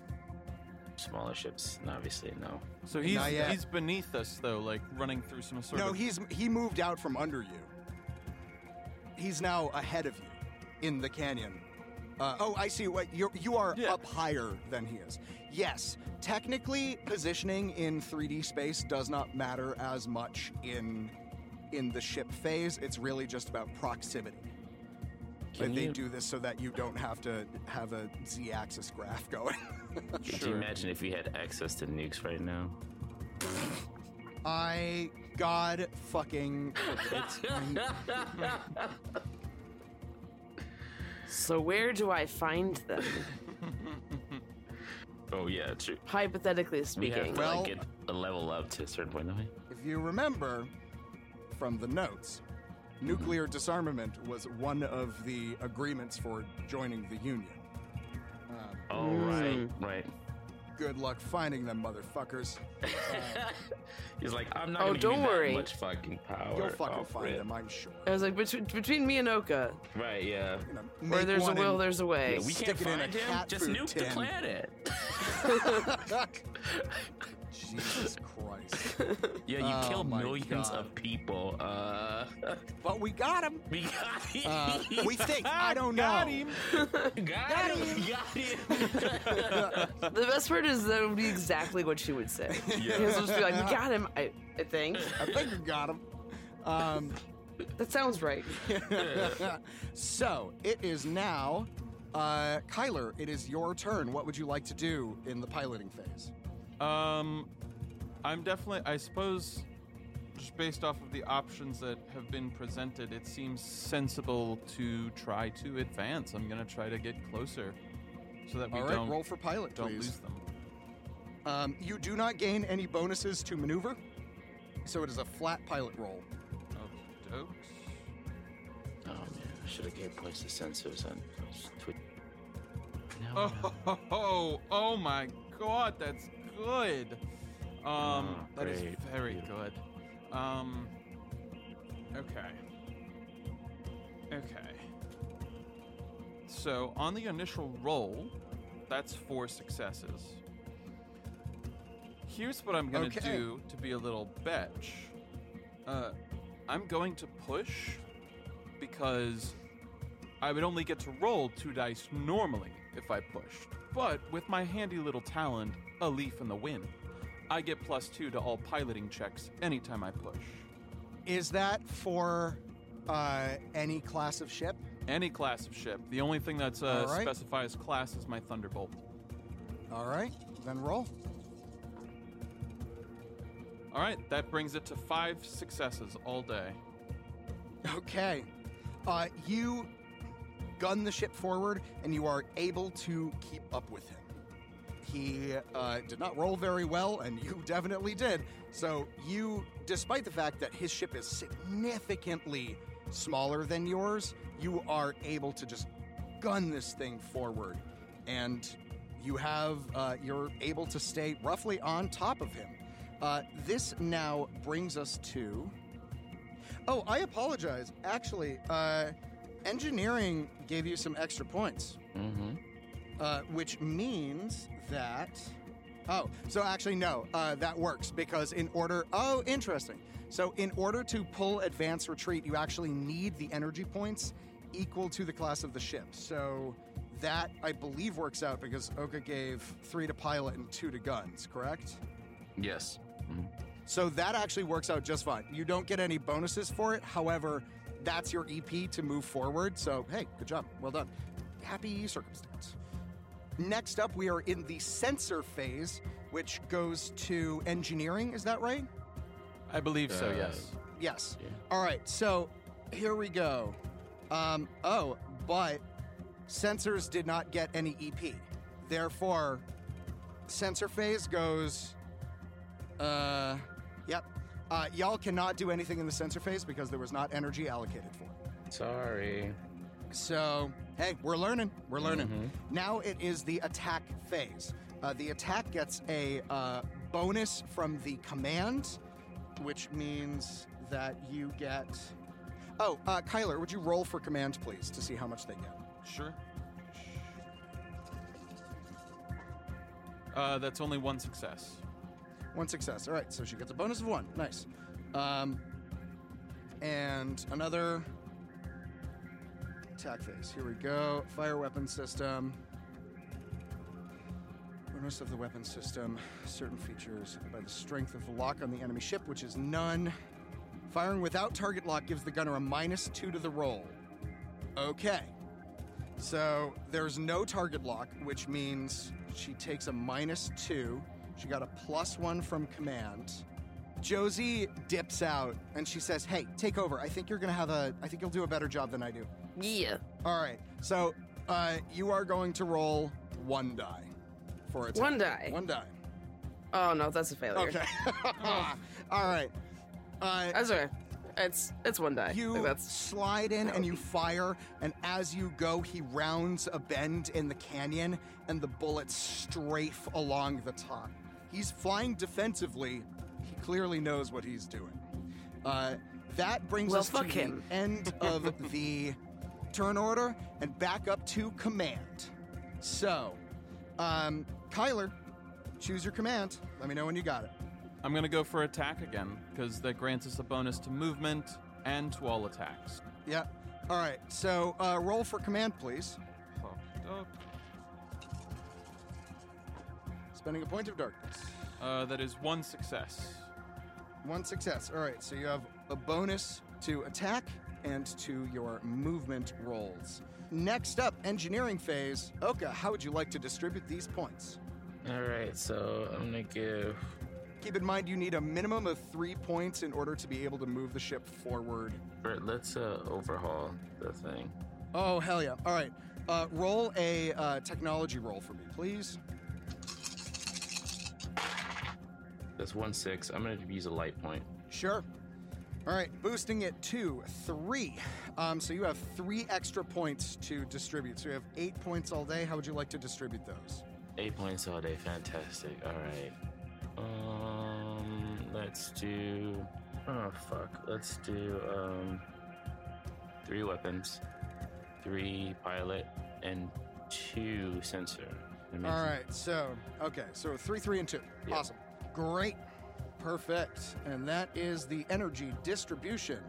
smaller 0.95 1.33
ships, 1.33 1.79
and 1.81 1.89
obviously 1.89 2.31
no. 2.39 2.61
So 2.85 3.01
he's 3.01 3.19
he's 3.25 3.65
beneath 3.65 4.15
us 4.15 4.39
though, 4.41 4.59
like 4.59 4.81
running 4.97 5.21
through 5.21 5.41
some 5.41 5.61
sort 5.61 5.79
no, 5.81 5.89
of. 5.89 5.95
he's 5.95 6.19
he 6.29 6.47
moved 6.47 6.79
out 6.79 6.97
from 6.99 7.17
under 7.17 7.41
you. 7.41 7.59
He's 9.15 9.41
now 9.41 9.69
ahead 9.73 10.05
of 10.05 10.15
you 10.17 10.87
in 10.87 11.01
the 11.01 11.09
canyon. 11.09 11.53
Uh, 12.19 12.35
oh, 12.39 12.53
I 12.57 12.67
see. 12.67 12.87
What 12.87 13.13
you 13.13 13.31
you 13.33 13.55
are 13.57 13.73
Yeah. 13.77 13.93
up 13.93 14.05
higher 14.05 14.51
than 14.69 14.85
he 14.85 14.97
is. 14.97 15.19
Yes, 15.51 15.97
technically, 16.21 16.97
positioning 17.05 17.71
in 17.71 18.01
3D 18.01 18.43
space 18.43 18.83
does 18.83 19.09
not 19.09 19.35
matter 19.35 19.75
as 19.79 20.07
much 20.07 20.51
in 20.63 21.09
in 21.71 21.91
the 21.91 22.01
ship 22.01 22.31
phase. 22.31 22.77
It's 22.81 22.97
really 22.99 23.25
just 23.27 23.49
about 23.49 23.67
proximity. 23.79 24.37
Can 25.53 25.67
But 25.67 25.75
they 25.75 25.87
do 25.87 26.09
this 26.09 26.25
so 26.25 26.39
that 26.39 26.59
you 26.59 26.71
don't 26.71 26.97
have 26.97 27.21
to 27.21 27.45
have 27.65 27.93
a 27.93 28.09
z-axis 28.25 28.91
graph 28.95 29.29
going. 29.29 29.55
Could 30.25 30.41
you 30.41 30.53
imagine 30.55 30.89
if 30.89 31.01
we 31.01 31.11
had 31.11 31.35
access 31.35 31.75
to 31.75 31.87
nukes 31.87 32.23
right 32.23 32.41
now? 32.41 32.69
I 34.45 35.09
God 35.37 35.87
fucking 36.11 36.73
forbid. 37.09 37.79
So 41.33 41.59
where 41.59 41.91
do 41.93 42.11
I 42.11 42.25
find 42.25 42.77
them? 42.87 43.03
Oh 45.35 45.47
yeah, 45.47 45.73
true. 45.73 45.97
Hypothetically 46.05 46.81
We 46.81 46.85
speaking. 46.85 47.25
have 47.25 47.33
to 47.33 47.39
Well- 47.41 47.57
like 47.61 47.65
get 47.65 47.79
a 48.07 48.13
level 48.13 48.51
up 48.51 48.69
to 48.71 48.83
a 48.83 48.87
certain 48.87 49.11
point, 49.11 49.25
don't 49.27 49.37
we? 49.37 49.47
If 49.71 49.83
you 49.83 49.99
remember 49.99 50.67
from 51.57 51.79
the 51.79 51.87
notes, 51.87 52.43
nuclear 53.01 53.47
disarmament 53.47 54.23
was 54.27 54.47
one 54.59 54.83
of 54.83 55.25
the 55.25 55.57
agreements 55.61 56.17
for 56.19 56.45
joining 56.69 57.01
the 57.09 57.15
Union. 57.25 57.47
Um, 58.51 58.57
Oh 58.91 59.09
right, 59.15 59.67
right. 59.81 60.05
Good 60.77 60.97
luck 60.97 61.19
finding 61.19 61.65
them, 61.65 61.83
motherfuckers. 61.85 62.57
He's 64.19 64.33
like, 64.33 64.47
I'm 64.53 64.71
not 64.73 64.81
Oh, 64.83 64.85
gonna 64.87 64.99
don't 64.99 65.15
give 65.19 65.25
worry. 65.29 65.49
that 65.51 65.57
much 65.57 65.75
fucking 65.75 66.19
power. 66.27 66.55
You'll 66.57 66.69
fucking 66.69 67.05
find 67.05 67.25
rip. 67.25 67.37
them, 67.37 67.51
I'm 67.51 67.67
sure. 67.67 67.91
I 68.07 68.11
was 68.11 68.21
like, 68.21 68.35
between, 68.35 68.63
between 68.65 69.05
me 69.05 69.17
and 69.17 69.27
Oka, 69.27 69.71
Right, 69.95 70.23
yeah. 70.23 70.57
You 70.67 70.73
know, 70.73 70.81
where 71.09 71.19
make 71.19 71.27
there's 71.27 71.43
a 71.43 71.45
one 71.47 71.55
will, 71.55 71.71
and- 71.71 71.81
there's 71.81 71.99
a 71.99 72.05
way. 72.05 72.37
Yeah, 72.39 72.45
we 72.45 72.53
Stick 72.53 72.67
can't 72.77 72.81
it 72.81 72.87
in 72.87 72.93
a 72.93 72.97
find 72.99 73.13
him. 73.13 73.27
cat 73.27 73.49
Just 73.49 73.65
food 73.65 73.75
nuke 73.77 73.93
the 73.93 73.99
tin. 74.05 74.13
planet. 74.13 74.69
Jesus 77.53 78.15
Christ. 78.23 78.95
yeah, 79.47 79.59
you 79.59 79.65
Oh 79.65 79.87
killed 79.89 80.09
my 80.09 80.21
millions 80.23 80.69
God. 80.69 80.79
of 80.79 80.95
people. 80.95 81.55
Uh, 81.59 82.25
But 82.83 82.99
we 82.99 83.11
got 83.11 83.43
him. 83.43 83.61
we 83.69 83.81
got 83.81 84.21
him. 84.23 84.43
Uh, 84.51 84.79
we 85.05 85.15
think. 85.15 85.47
I 85.47 85.73
don't 85.79 85.95
know. 85.95 86.03
Got 86.03 86.27
him. 86.27 86.49
got, 86.73 87.71
him. 87.71 88.03
Got 88.07 88.27
him. 88.35 88.59
The 90.01 90.27
best 90.29 90.49
part 90.49 90.65
is 90.65 90.85
that 90.85 91.01
would 91.01 91.15
be 91.15 91.27
exactly 91.27 91.83
what 91.83 91.99
she 91.99 92.11
would 92.11 92.29
say. 92.29 92.49
Yeah. 92.67 92.97
He'll 92.97 93.11
just 93.25 93.35
be 93.35 93.41
like, 93.41 93.53
we 93.55 93.71
got 93.71 93.91
him, 93.91 94.07
I, 94.17 94.31
I 94.59 94.63
think. 94.63 94.97
I 95.21 95.25
think 95.25 95.51
we 95.51 95.57
got 95.65 95.89
him. 95.89 95.99
Um, 96.65 97.11
That 97.77 97.91
sounds 97.91 98.21
right. 98.21 98.43
so 99.93 100.53
it 100.63 100.79
is 100.81 101.05
now, 101.05 101.67
uh, 102.13 102.59
Kyler. 102.69 103.13
It 103.17 103.29
is 103.29 103.47
your 103.47 103.73
turn. 103.75 104.11
What 104.11 104.25
would 104.25 104.37
you 104.37 104.45
like 104.45 104.65
to 104.65 104.73
do 104.73 105.17
in 105.25 105.39
the 105.39 105.47
piloting 105.47 105.89
phase? 105.89 106.31
Um, 106.83 107.47
I'm 108.25 108.41
definitely. 108.43 108.81
I 108.85 108.97
suppose, 108.97 109.63
just 110.37 110.55
based 110.57 110.83
off 110.83 111.01
of 111.01 111.11
the 111.11 111.23
options 111.23 111.79
that 111.79 111.97
have 112.13 112.29
been 112.29 112.49
presented, 112.51 113.13
it 113.13 113.25
seems 113.25 113.61
sensible 113.61 114.57
to 114.75 115.09
try 115.11 115.49
to 115.49 115.79
advance. 115.79 116.33
I'm 116.33 116.49
gonna 116.49 116.65
try 116.65 116.89
to 116.89 116.97
get 116.97 117.15
closer, 117.31 117.73
so 118.51 118.57
that 118.57 118.71
we 118.71 118.79
All 118.79 118.85
right, 118.85 118.95
don't 118.95 119.09
roll 119.09 119.23
for 119.23 119.37
pilot, 119.37 119.75
don't 119.75 119.87
please. 119.87 119.97
lose 119.97 120.19
them. 120.19 120.35
Um, 121.45 121.75
you 121.81 121.97
do 121.97 122.15
not 122.15 122.37
gain 122.37 122.65
any 122.65 122.85
bonuses 122.85 123.43
to 123.43 123.55
maneuver, 123.57 123.95
so 124.85 125.03
it 125.03 125.09
is 125.09 125.17
a 125.17 125.25
flat 125.25 125.65
pilot 125.65 125.93
roll. 125.97 126.21
Okey-dokes. 127.31 127.67
Oh 129.05 129.09
man, 129.09 129.21
I 129.63 129.67
should 129.67 129.85
have 129.85 129.95
gave 129.95 130.15
points 130.15 130.41
to 130.41 130.47
sensors 130.47 131.05
on 131.05 131.21
Twitch. 131.79 131.95
Oh, 133.35 133.47
ho, 133.61 133.73
ho, 133.85 133.99
ho. 134.09 134.61
oh 134.69 134.97
my 134.97 135.27
god, 135.57 135.95
that's 135.97 136.29
good. 136.63 137.17
Um, 137.85 138.35
Oh, 138.35 138.35
that 138.55 138.67
is 138.67 138.81
very 139.11 139.33
Beautiful. 139.33 139.57
good. 139.57 139.73
Um, 140.37 140.87
okay. 142.15 142.49
Okay. 144.31 144.71
So 146.47 146.93
on 146.95 147.13
the 147.13 147.25
initial 147.25 147.71
roll, 147.81 148.27
that's 148.89 149.13
four 149.13 149.47
successes. 149.47 150.33
Here's 152.27 152.65
what 152.65 152.75
I'm 152.75 152.89
gonna 152.89 153.07
Okay. 153.07 153.19
do 153.31 153.59
to 153.69 153.77
be 153.77 153.91
a 153.91 153.97
little 153.97 154.29
betch. 154.43 154.93
Uh, 155.85 156.11
I'm 156.69 156.87
going 156.87 157.15
to 157.15 157.27
push 157.45 157.97
because 158.79 159.53
I 160.41 160.51
would 160.51 160.63
only 160.63 160.83
get 160.83 160.99
to 160.99 161.11
roll 161.19 161.49
two 161.49 161.73
dice 161.73 162.07
normally 162.11 162.71
if 162.95 163.11
I 163.11 163.19
pushed. 163.19 163.67
But 163.93 164.19
with 164.31 164.47
my 164.49 164.63
handy 164.63 164.97
little 164.97 165.21
talent, 165.21 165.73
a 166.01 166.09
leaf 166.09 166.41
in 166.41 166.47
the 166.47 166.55
wind, 166.55 166.87
I 167.49 167.61
get 167.61 167.81
plus 167.85 168.07
two 168.07 168.29
to 168.31 168.39
all 168.39 168.57
piloting 168.57 169.09
checks 169.09 169.51
anytime 169.61 170.03
I 170.03 170.11
push. 170.11 170.37
Is 171.25 171.51
that 171.51 171.87
for 171.87 172.57
uh, 173.07 173.49
any 173.75 173.99
class 173.99 174.41
of 174.41 174.51
ship? 174.51 174.75
Any 175.07 175.29
class 175.29 175.67
of 175.67 175.75
ship. 175.75 176.01
The 176.09 176.21
only 176.21 176.39
thing 176.39 176.57
that 176.57 176.81
uh, 176.81 177.05
right. 177.07 177.21
specified 177.21 177.65
as 177.65 177.75
class 177.75 178.15
is 178.15 178.27
my 178.27 178.39
Thunderbolt. 178.39 178.91
All 179.91 180.05
right, 180.05 180.33
then 180.65 180.81
roll. 180.81 181.05
All 183.93 184.01
right, 184.01 184.17
that 184.31 184.49
brings 184.49 184.73
it 184.73 184.85
to 184.85 184.95
five 184.95 185.45
successes 185.45 186.17
all 186.25 186.41
day. 186.41 186.71
Okay. 187.95 188.43
Uh, 189.05 189.27
you 189.45 189.85
gun 190.83 191.05
the 191.05 191.11
ship 191.13 191.33
forward, 191.33 191.81
and 192.03 192.13
you 192.13 192.27
are 192.27 192.43
able 192.57 192.89
to 192.89 193.31
keep 193.39 193.61
up 193.71 193.89
with 193.89 194.05
him. 194.09 194.17
He 195.01 195.53
uh, 195.73 195.99
did 196.09 196.19
not 196.19 196.35
roll 196.35 196.57
very 196.57 196.83
well, 196.83 197.21
and 197.21 197.41
you 197.41 197.63
definitely 197.65 198.13
did. 198.15 198.41
So, 198.73 199.07
you, 199.25 199.63
despite 199.85 200.25
the 200.25 200.31
fact 200.31 200.59
that 200.59 200.75
his 200.75 200.91
ship 200.91 201.15
is 201.15 201.25
significantly 201.25 202.75
smaller 203.11 203.63
than 203.65 203.87
yours, 203.87 204.33
you 204.59 204.83
are 204.89 205.15
able 205.23 205.53
to 205.53 205.65
just 205.65 205.87
gun 206.41 206.69
this 206.69 206.91
thing 206.91 207.17
forward. 207.17 207.77
And 208.27 208.67
you 209.23 209.37
have, 209.37 209.77
uh, 209.95 210.15
you're 210.21 210.51
able 210.59 210.85
to 210.87 210.99
stay 210.99 211.39
roughly 211.41 211.79
on 211.79 212.09
top 212.09 212.41
of 212.41 212.51
him. 212.53 212.67
Uh, 213.21 213.43
this 213.65 213.95
now 214.01 214.49
brings 214.65 214.97
us 214.97 215.17
to. 215.31 215.69
Oh, 216.89 217.05
I 217.07 217.19
apologize. 217.19 217.93
Actually, 218.03 218.59
uh, 218.69 219.11
engineering 219.65 220.49
gave 220.67 220.85
you 220.85 220.95
some 220.95 221.15
extra 221.19 221.45
points, 221.45 221.97
Mm-hmm. 222.17 222.51
uh, 223.19 223.41
which 223.51 223.79
means 223.79 224.69
that. 224.89 225.39
Oh, 226.09 226.29
so 226.49 226.61
actually, 226.63 226.95
no, 226.95 227.25
uh, 227.33 227.55
that 227.55 227.77
works 227.77 228.11
because 228.11 228.51
in 228.53 228.69
order. 228.73 229.05
Oh, 229.13 229.41
interesting. 229.45 229.97
So, 230.29 230.53
in 230.57 230.71
order 230.75 231.03
to 231.03 231.23
pull 231.25 231.59
advance 231.61 232.09
retreat, 232.09 232.45
you 232.45 232.55
actually 232.55 232.89
need 232.89 233.37
the 233.37 233.47
energy 233.51 233.85
points 233.85 234.33
equal 234.73 235.07
to 235.09 235.23
the 235.25 235.31
class 235.33 235.63
of 235.63 235.73
the 235.73 235.79
ship. 235.79 236.07
So, 236.11 236.75
that 237.21 237.51
I 237.63 237.71
believe 237.71 238.17
works 238.17 238.41
out 238.43 238.59
because 238.59 238.91
Oka 238.97 239.19
gave 239.21 239.61
three 239.83 240.07
to 240.07 240.13
pilot 240.13 240.55
and 240.55 240.69
two 240.71 240.91
to 240.91 240.99
guns, 240.99 241.47
correct? 241.53 241.97
Yes. 242.57 242.99
Mhm. 243.31 243.47
So 243.85 244.09
that 244.09 244.35
actually 244.35 244.63
works 244.63 244.89
out 244.89 245.03
just 245.03 245.23
fine. 245.23 245.45
You 245.51 245.63
don't 245.65 245.85
get 245.87 245.99
any 245.99 246.17
bonuses 246.17 246.69
for 246.69 246.95
it. 246.95 247.03
However, 247.03 247.63
that's 248.03 248.33
your 248.33 248.45
EP 248.49 248.89
to 248.91 249.01
move 249.01 249.25
forward. 249.25 249.77
So, 249.77 250.05
hey, 250.11 250.27
good 250.37 250.47
job. 250.47 250.65
Well 250.81 250.91
done. 250.91 251.07
Happy 251.61 252.07
circumstance. 252.07 252.75
Next 253.57 253.99
up, 253.99 254.15
we 254.15 254.29
are 254.29 254.41
in 254.41 254.65
the 254.65 254.79
sensor 254.79 255.43
phase, 255.43 256.01
which 256.31 256.59
goes 256.69 257.11
to 257.17 257.61
engineering. 257.65 258.33
Is 258.33 258.43
that 258.43 258.61
right? 258.61 258.85
I 259.71 259.79
believe 259.79 260.11
so, 260.11 260.29
Uh, 260.29 260.33
yes. 260.35 260.71
Yes. 260.99 261.37
Yeah. 261.41 261.49
All 261.71 261.83
right. 261.83 262.07
So 262.07 262.49
here 262.91 263.15
we 263.15 263.29
go. 263.29 263.73
Um, 264.31 264.67
oh, 264.83 265.17
but 265.47 265.79
sensors 266.47 267.09
did 267.09 267.27
not 267.27 267.51
get 267.51 267.69
any 267.73 267.95
EP. 268.01 268.33
Therefore, 268.89 269.59
sensor 270.47 270.87
phase 270.87 271.27
goes. 271.27 271.95
Uh, 272.99 273.57
yep. 274.07 274.25
Uh, 274.73 274.87
y'all 274.95 275.19
cannot 275.19 275.55
do 275.55 275.69
anything 275.69 275.99
in 275.99 276.07
the 276.07 276.11
sensor 276.11 276.39
phase 276.39 276.65
because 276.65 276.89
there 276.89 276.97
was 276.97 277.13
not 277.13 277.31
energy 277.31 277.69
allocated 277.69 278.09
for 278.17 278.23
it. 278.23 278.73
Sorry. 278.73 279.53
So, 280.09 280.71
hey, 280.97 281.13
we're 281.21 281.37
learning. 281.37 281.69
We're 281.89 281.99
learning. 281.99 282.27
Mhm. 282.27 282.49
Now 282.71 282.97
it 283.01 283.15
is 283.19 283.43
the 283.43 283.59
attack 283.59 284.01
phase. 284.27 284.73
Uh, 285.03 285.13
the 285.13 285.29
attack 285.29 285.69
gets 285.69 286.01
a 286.09 286.41
uh, 286.49 286.81
bonus 287.11 287.61
from 287.69 287.99
the 288.03 288.15
command, 288.27 288.97
which 289.61 289.91
means 289.91 290.65
that 290.89 291.17
you 291.29 291.53
get. 291.59 291.85
Oh, 292.79 292.97
uh, 293.05 293.21
Kyler, 293.21 293.59
would 293.59 293.71
you 293.71 293.79
roll 293.79 294.03
for 294.03 294.19
command, 294.19 294.57
please, 294.61 294.89
to 294.89 295.03
see 295.03 295.13
how 295.13 295.27
much 295.27 295.45
they 295.45 295.53
get? 295.53 295.77
Sure. 296.03 296.33
Uh, 300.35 300.57
that's 300.57 300.81
only 300.81 300.97
one 300.97 301.19
success. 301.19 301.75
One 302.55 302.67
success. 302.67 303.07
All 303.07 303.13
right, 303.13 303.31
so 303.31 303.43
she 303.43 303.55
gets 303.55 303.71
a 303.71 303.73
bonus 303.73 303.99
of 303.99 304.07
one. 304.07 304.27
Nice. 304.35 304.67
Um, 305.15 305.59
and 306.81 307.45
another 307.51 308.03
attack 309.93 310.21
phase. 310.23 310.51
Here 310.53 310.65
we 310.65 310.73
go. 310.73 311.23
Fire 311.35 311.57
weapon 311.57 311.87
system. 311.87 312.53
Bonus 314.93 315.21
of 315.21 315.29
the 315.29 315.37
weapon 315.37 315.63
system. 315.63 316.17
Certain 316.45 316.77
features 316.77 317.37
by 317.51 317.59
the 317.59 317.69
strength 317.69 318.13
of 318.13 318.25
the 318.25 318.31
lock 318.31 318.61
on 318.61 318.69
the 318.69 318.81
enemy 318.81 319.01
ship, 319.01 319.21
which 319.27 319.43
is 319.43 319.57
none. 319.57 320.11
Firing 320.91 321.21
without 321.21 321.55
target 321.55 321.87
lock 321.87 322.05
gives 322.05 322.23
the 322.23 322.31
gunner 322.31 322.55
a 322.55 322.59
minus 322.59 323.09
two 323.13 323.31
to 323.31 323.39
the 323.39 323.49
roll. 323.49 323.85
Okay. 324.77 325.21
So 326.17 326.73
there's 326.91 327.17
no 327.17 327.43
target 327.43 327.83
lock, 327.83 328.07
which 328.23 328.47
means 328.47 329.11
she 329.33 329.53
takes 329.53 329.87
a 329.87 329.91
minus 329.91 330.51
two. 330.55 331.01
She 331.37 331.47
got 331.47 331.61
a 331.61 331.67
plus 331.85 332.17
one 332.19 332.41
from 332.41 332.67
command. 332.67 333.31
Josie 334.01 334.67
dips 334.87 335.21
out 335.21 335.55
and 335.75 335.87
she 335.87 335.99
says, 335.99 336.25
Hey, 336.25 336.45
take 336.57 336.77
over. 336.77 336.99
I 336.99 337.07
think 337.07 337.29
you're 337.29 337.39
gonna 337.39 337.53
have 337.53 337.69
a 337.69 337.93
I 338.01 338.07
think 338.07 338.21
you'll 338.21 338.31
do 338.31 338.43
a 338.43 338.47
better 338.47 338.67
job 338.67 338.91
than 338.91 339.01
I 339.01 339.11
do. 339.11 339.25
Yeah. 339.59 339.97
All 340.25 340.41
right. 340.41 340.59
So 340.81 341.13
uh, 341.47 341.77
you 341.93 342.11
are 342.11 342.25
going 342.25 342.53
to 342.53 342.65
roll 342.65 343.11
one 343.45 343.75
die 343.75 344.03
for 344.71 344.87
attack. 344.87 345.01
One 345.01 345.17
die. 345.17 345.49
One 345.51 345.65
die. 345.65 345.83
Oh 346.73 346.93
no, 346.93 347.09
that's 347.09 347.31
a 347.31 347.35
failure. 347.35 347.69
Okay. 347.69 347.85
All 349.11 349.27
right. 349.27 349.49
Uh, 350.21 350.51
That's 350.53 350.71
okay. 350.71 350.87
It's 351.37 351.73
it's 351.83 351.99
one 351.99 352.15
die. 352.15 352.31
You 352.35 352.53
Like, 352.53 352.63
that's 352.63 352.89
slide 352.91 353.51
in 353.51 353.69
and 353.69 353.85
you 353.85 353.95
fire, 354.13 354.55
and 354.81 354.93
as 355.03 355.35
you 355.35 355.51
go, 355.57 355.81
he 355.81 356.01
rounds 356.11 356.69
a 356.71 356.79
bend 356.79 357.31
in 357.33 357.49
the 357.49 357.55
canyon, 357.55 358.19
and 358.47 358.61
the 358.61 358.67
bullets 358.67 359.15
strafe 359.15 360.07
along 360.13 360.61
the 360.63 360.71
top. 360.73 361.09
He's 361.53 361.71
flying 361.71 362.15
defensively. 362.15 363.03
He 363.43 363.55
clearly 363.61 363.99
knows 363.99 364.31
what 364.31 364.43
he's 364.43 364.65
doing. 364.65 364.99
Uh, 365.63 365.95
that 366.35 366.67
brings 366.67 366.91
Well, 366.91 367.01
us 367.01 367.09
fuck 367.09 367.27
to 367.27 367.31
him. 367.31 367.63
the 367.69 367.75
end 367.75 368.13
of 368.21 368.71
the 368.71 369.13
turn 369.71 369.95
order 369.97 370.35
and 370.61 370.77
back 370.79 371.07
up 371.07 371.25
to 371.27 371.51
command. 371.51 372.25
So, 372.79 373.33
um, 373.99 374.45
Kyler, 374.71 375.11
choose 375.79 376.03
your 376.03 376.11
command. 376.11 376.57
Let 376.79 376.89
me 376.89 376.95
know 376.95 377.05
when 377.05 377.15
you 377.15 377.21
got 377.21 377.43
it. 377.43 377.51
I'm 378.03 378.11
going 378.11 378.23
to 378.23 378.29
go 378.29 378.43
for 378.43 378.63
attack 378.63 379.01
again, 379.01 379.37
because 379.51 379.79
that 379.81 379.97
grants 379.97 380.27
us 380.27 380.39
a 380.39 380.43
bonus 380.43 380.79
to 380.79 380.89
movement 380.89 381.45
and 381.85 382.11
to 382.13 382.27
all 382.27 382.45
attacks. 382.47 383.01
Yeah. 383.27 383.43
All 383.89 383.97
right. 383.97 384.19
So, 384.27 384.75
uh, 384.79 384.99
roll 385.01 385.23
for 385.23 385.39
command, 385.39 385.77
please. 385.79 386.17
Oh, 387.09 387.25
Spending 390.43 390.63
a 390.63 390.65
point 390.65 390.89
of 390.89 390.97
darkness. 390.97 391.37
Uh, 391.81 392.03
that 392.03 392.19
is 392.19 392.33
one 392.41 392.63
success. 392.63 393.35
One 394.25 394.43
success. 394.43 394.91
All 394.93 394.99
right, 394.99 395.23
so 395.23 395.35
you 395.35 395.45
have 395.45 395.61
a 395.89 395.95
bonus 395.95 396.59
to 396.81 397.03
attack 397.03 397.45
and 397.85 398.05
to 398.17 398.45
your 398.53 398.81
movement 398.83 399.53
rolls. 399.63 400.21
Next 400.51 400.99
up, 400.99 401.15
engineering 401.23 401.77
phase. 401.77 402.33
Oka, 402.41 402.69
how 402.69 402.91
would 402.91 403.01
you 403.01 403.11
like 403.11 403.31
to 403.31 403.39
distribute 403.39 403.87
these 403.87 404.05
points? 404.05 404.57
All 405.09 405.21
right, 405.21 405.55
so 405.57 406.09
I'm 406.13 406.25
gonna 406.25 406.43
give. 406.43 406.97
Keep 407.61 407.77
in 407.77 407.85
mind 407.85 408.09
you 408.09 408.17
need 408.17 408.33
a 408.33 408.41
minimum 408.41 408.85
of 408.85 408.99
three 409.13 409.35
points 409.35 409.81
in 409.81 409.93
order 409.93 410.13
to 410.13 410.27
be 410.27 410.43
able 410.43 410.57
to 410.57 410.65
move 410.65 410.91
the 410.91 410.99
ship 410.99 411.25
forward. 411.25 411.93
Bert, 412.21 412.45
let's 412.45 412.75
uh, 412.75 412.99
overhaul 413.09 413.73
the 414.01 414.11
thing. 414.11 414.51
Oh, 414.93 415.21
hell 415.21 415.41
yeah. 415.41 415.55
All 415.65 415.73
right, 415.73 415.93
uh, 416.27 416.47
roll 416.51 416.91
a 416.97 417.31
uh, 417.31 417.61
technology 417.61 418.19
roll 418.19 418.41
for 418.41 418.55
me, 418.55 418.63
please. 418.75 419.19
That's 422.57 422.75
one 422.75 422.93
six. 422.93 423.29
I'm 423.29 423.43
gonna 423.43 423.57
use 423.69 423.85
a 423.85 423.91
light 423.91 424.19
point. 424.21 424.43
Sure. 424.69 425.03
All 425.85 425.93
right, 425.93 426.09
boosting 426.21 426.61
it 426.61 426.81
to 426.83 427.23
three. 427.45 427.95
Um, 428.37 428.59
so 428.61 428.73
you 428.73 428.83
have 428.83 428.97
three 429.15 429.45
extra 429.49 429.83
points 429.83 430.37
to 430.37 430.63
distribute. 430.65 431.19
So 431.19 431.27
you 431.27 431.33
have 431.33 431.43
eight 431.57 431.77
points 431.81 432.11
all 432.11 432.23
day. 432.23 432.45
How 432.45 432.55
would 432.55 432.65
you 432.65 432.73
like 432.73 432.89
to 432.89 432.97
distribute 432.97 433.45
those? 433.45 433.83
Eight 434.17 434.35
points 434.35 434.67
all 434.67 434.79
day. 434.79 434.95
Fantastic. 434.95 435.77
All 435.85 435.91
right. 435.91 436.31
Um, 436.97 438.37
let's 438.53 438.91
do. 438.91 439.55
Oh 440.07 440.31
fuck. 440.49 440.83
Let's 440.87 441.17
do 441.17 441.59
um, 441.75 442.21
three 443.45 443.63
weapons, 443.63 444.21
three 445.03 445.55
pilot, 445.63 446.05
and 446.43 446.69
two 447.09 447.79
sensor. 447.81 448.27
All 448.73 449.05
right, 449.05 449.21
so 449.29 449.67
okay, 450.01 450.23
so 450.33 450.57
three, 450.57 450.79
three, 450.79 450.97
and 450.97 451.07
two. 451.07 451.19
Yeah. 451.47 451.57
Awesome, 451.57 451.75
great, 452.13 452.55
perfect, 453.19 453.95
and 454.05 454.27
that 454.27 454.49
is 454.55 454.85
the 454.85 455.05
energy 455.09 455.51
distribution, 455.63 456.39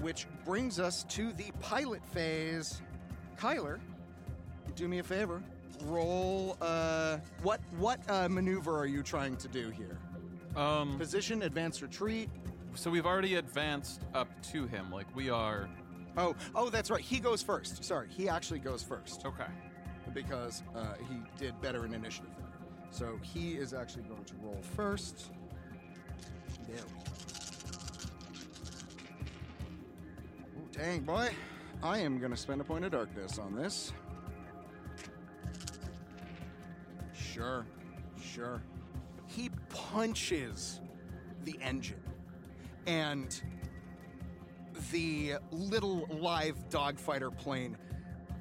which 0.00 0.26
brings 0.44 0.78
us 0.80 1.04
to 1.04 1.32
the 1.34 1.50
pilot 1.60 2.04
phase. 2.06 2.80
Kyler, 3.38 3.78
do 4.76 4.88
me 4.88 4.98
a 4.98 5.02
favor. 5.02 5.42
Roll. 5.84 6.56
Uh, 6.60 7.18
what 7.42 7.60
what 7.78 7.98
uh, 8.08 8.28
maneuver 8.28 8.78
are 8.78 8.86
you 8.86 9.02
trying 9.02 9.36
to 9.38 9.48
do 9.48 9.70
here? 9.70 9.98
Um, 10.56 10.96
Position, 10.98 11.42
advance, 11.42 11.82
retreat. 11.82 12.30
so 12.74 12.90
we've 12.90 13.06
already 13.06 13.34
advanced 13.36 14.02
up 14.14 14.28
to 14.52 14.66
him. 14.66 14.90
Like 14.92 15.06
we 15.16 15.30
are. 15.30 15.68
Oh, 16.16 16.36
oh, 16.54 16.70
that's 16.70 16.90
right. 16.92 17.00
He 17.00 17.18
goes 17.18 17.42
first. 17.42 17.82
Sorry, 17.84 18.06
he 18.08 18.28
actually 18.28 18.60
goes 18.60 18.84
first 18.84 19.26
Okay. 19.26 19.50
because 20.12 20.62
uh, 20.76 20.94
he 21.10 21.16
did 21.36 21.60
better 21.60 21.84
in 21.84 21.92
initiative. 21.92 22.30
So 22.94 23.18
he 23.22 23.54
is 23.54 23.74
actually 23.74 24.04
going 24.04 24.22
to 24.22 24.34
roll 24.40 24.62
first. 24.76 25.32
There 26.68 26.76
we 26.76 26.92
go. 26.92 27.10
Ooh, 30.60 30.68
dang, 30.70 31.00
boy. 31.00 31.30
I 31.82 31.98
am 31.98 32.20
going 32.20 32.30
to 32.30 32.36
spend 32.36 32.60
a 32.60 32.64
point 32.64 32.84
of 32.84 32.92
darkness 32.92 33.40
on 33.40 33.56
this. 33.56 33.92
Sure, 37.12 37.66
sure. 38.22 38.62
He 39.26 39.50
punches 39.70 40.80
the 41.42 41.58
engine, 41.60 42.00
and 42.86 43.42
the 44.92 45.34
little 45.50 46.06
live 46.20 46.68
dogfighter 46.68 47.36
plane 47.36 47.76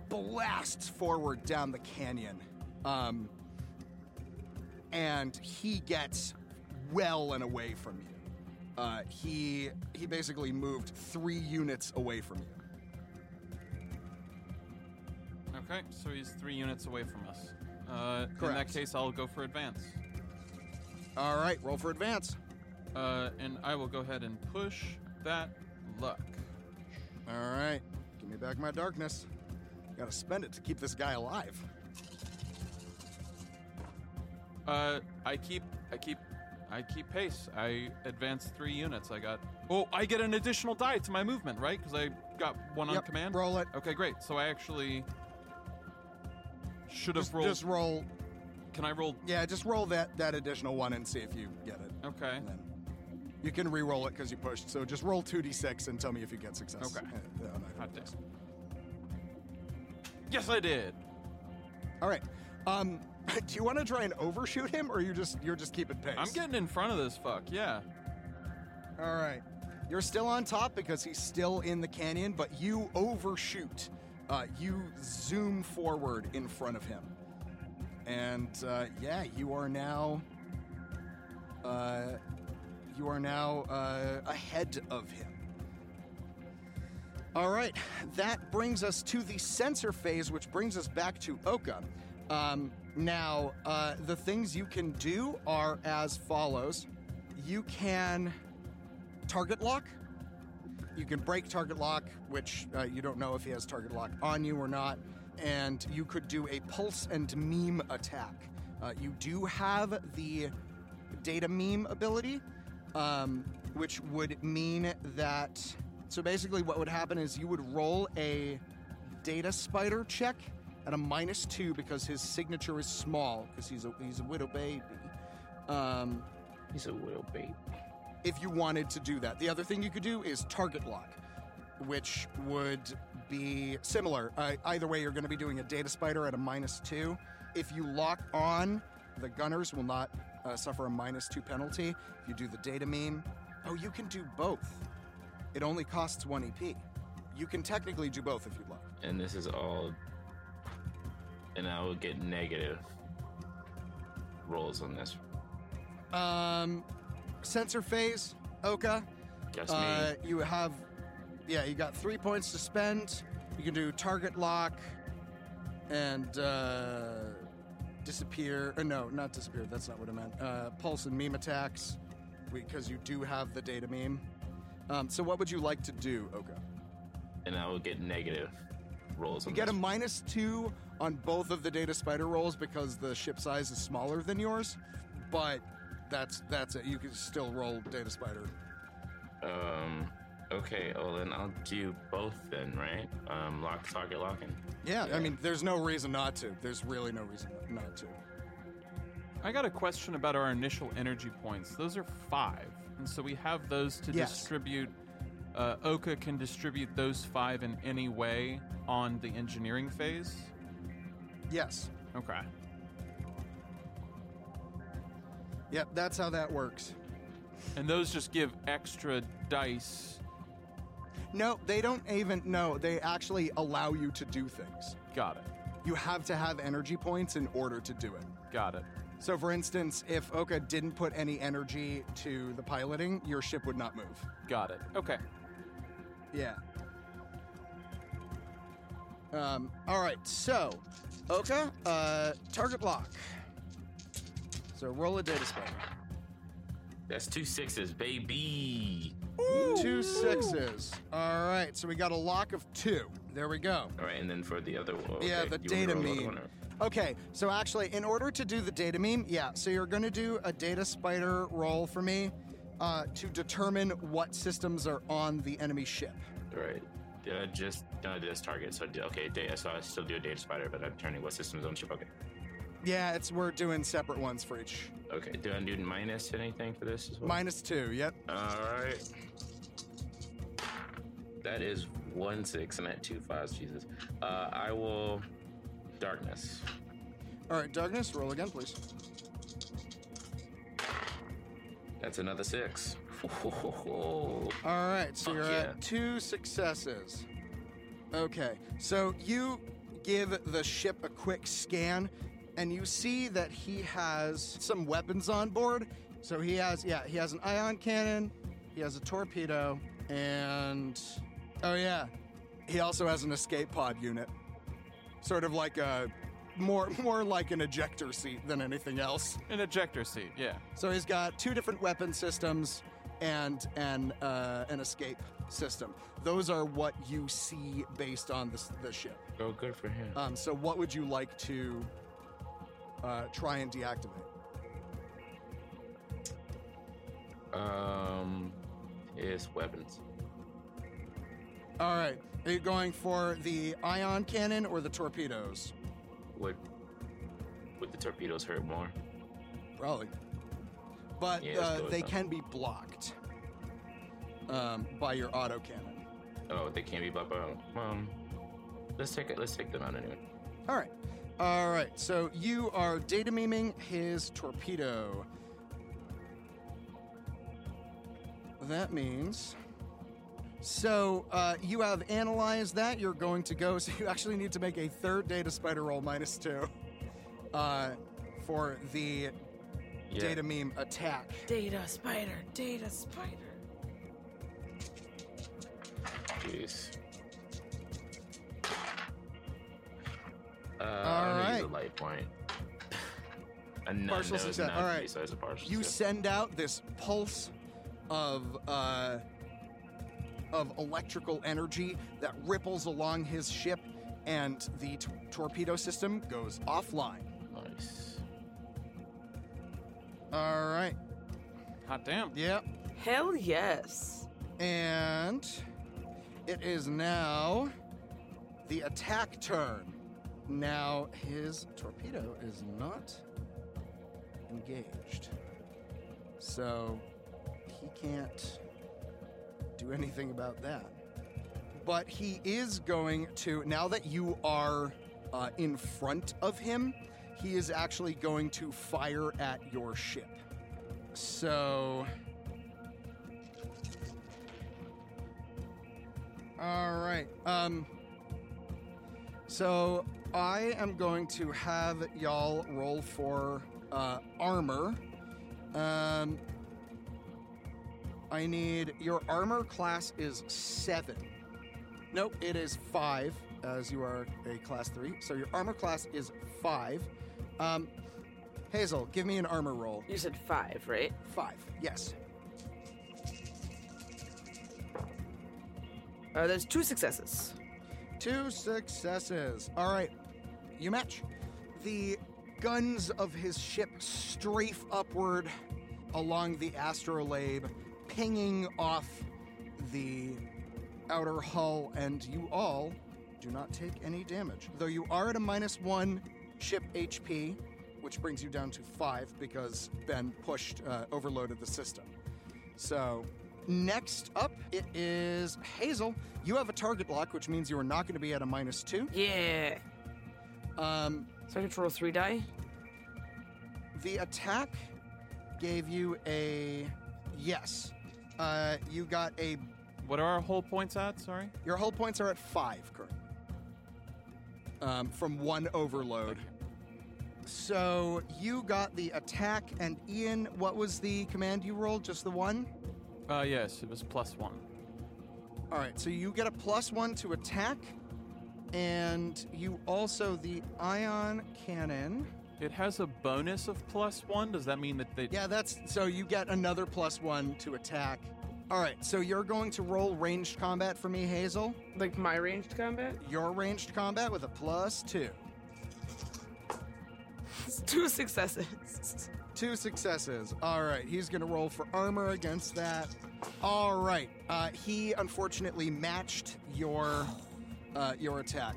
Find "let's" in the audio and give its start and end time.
358.98-359.14, 359.38-359.56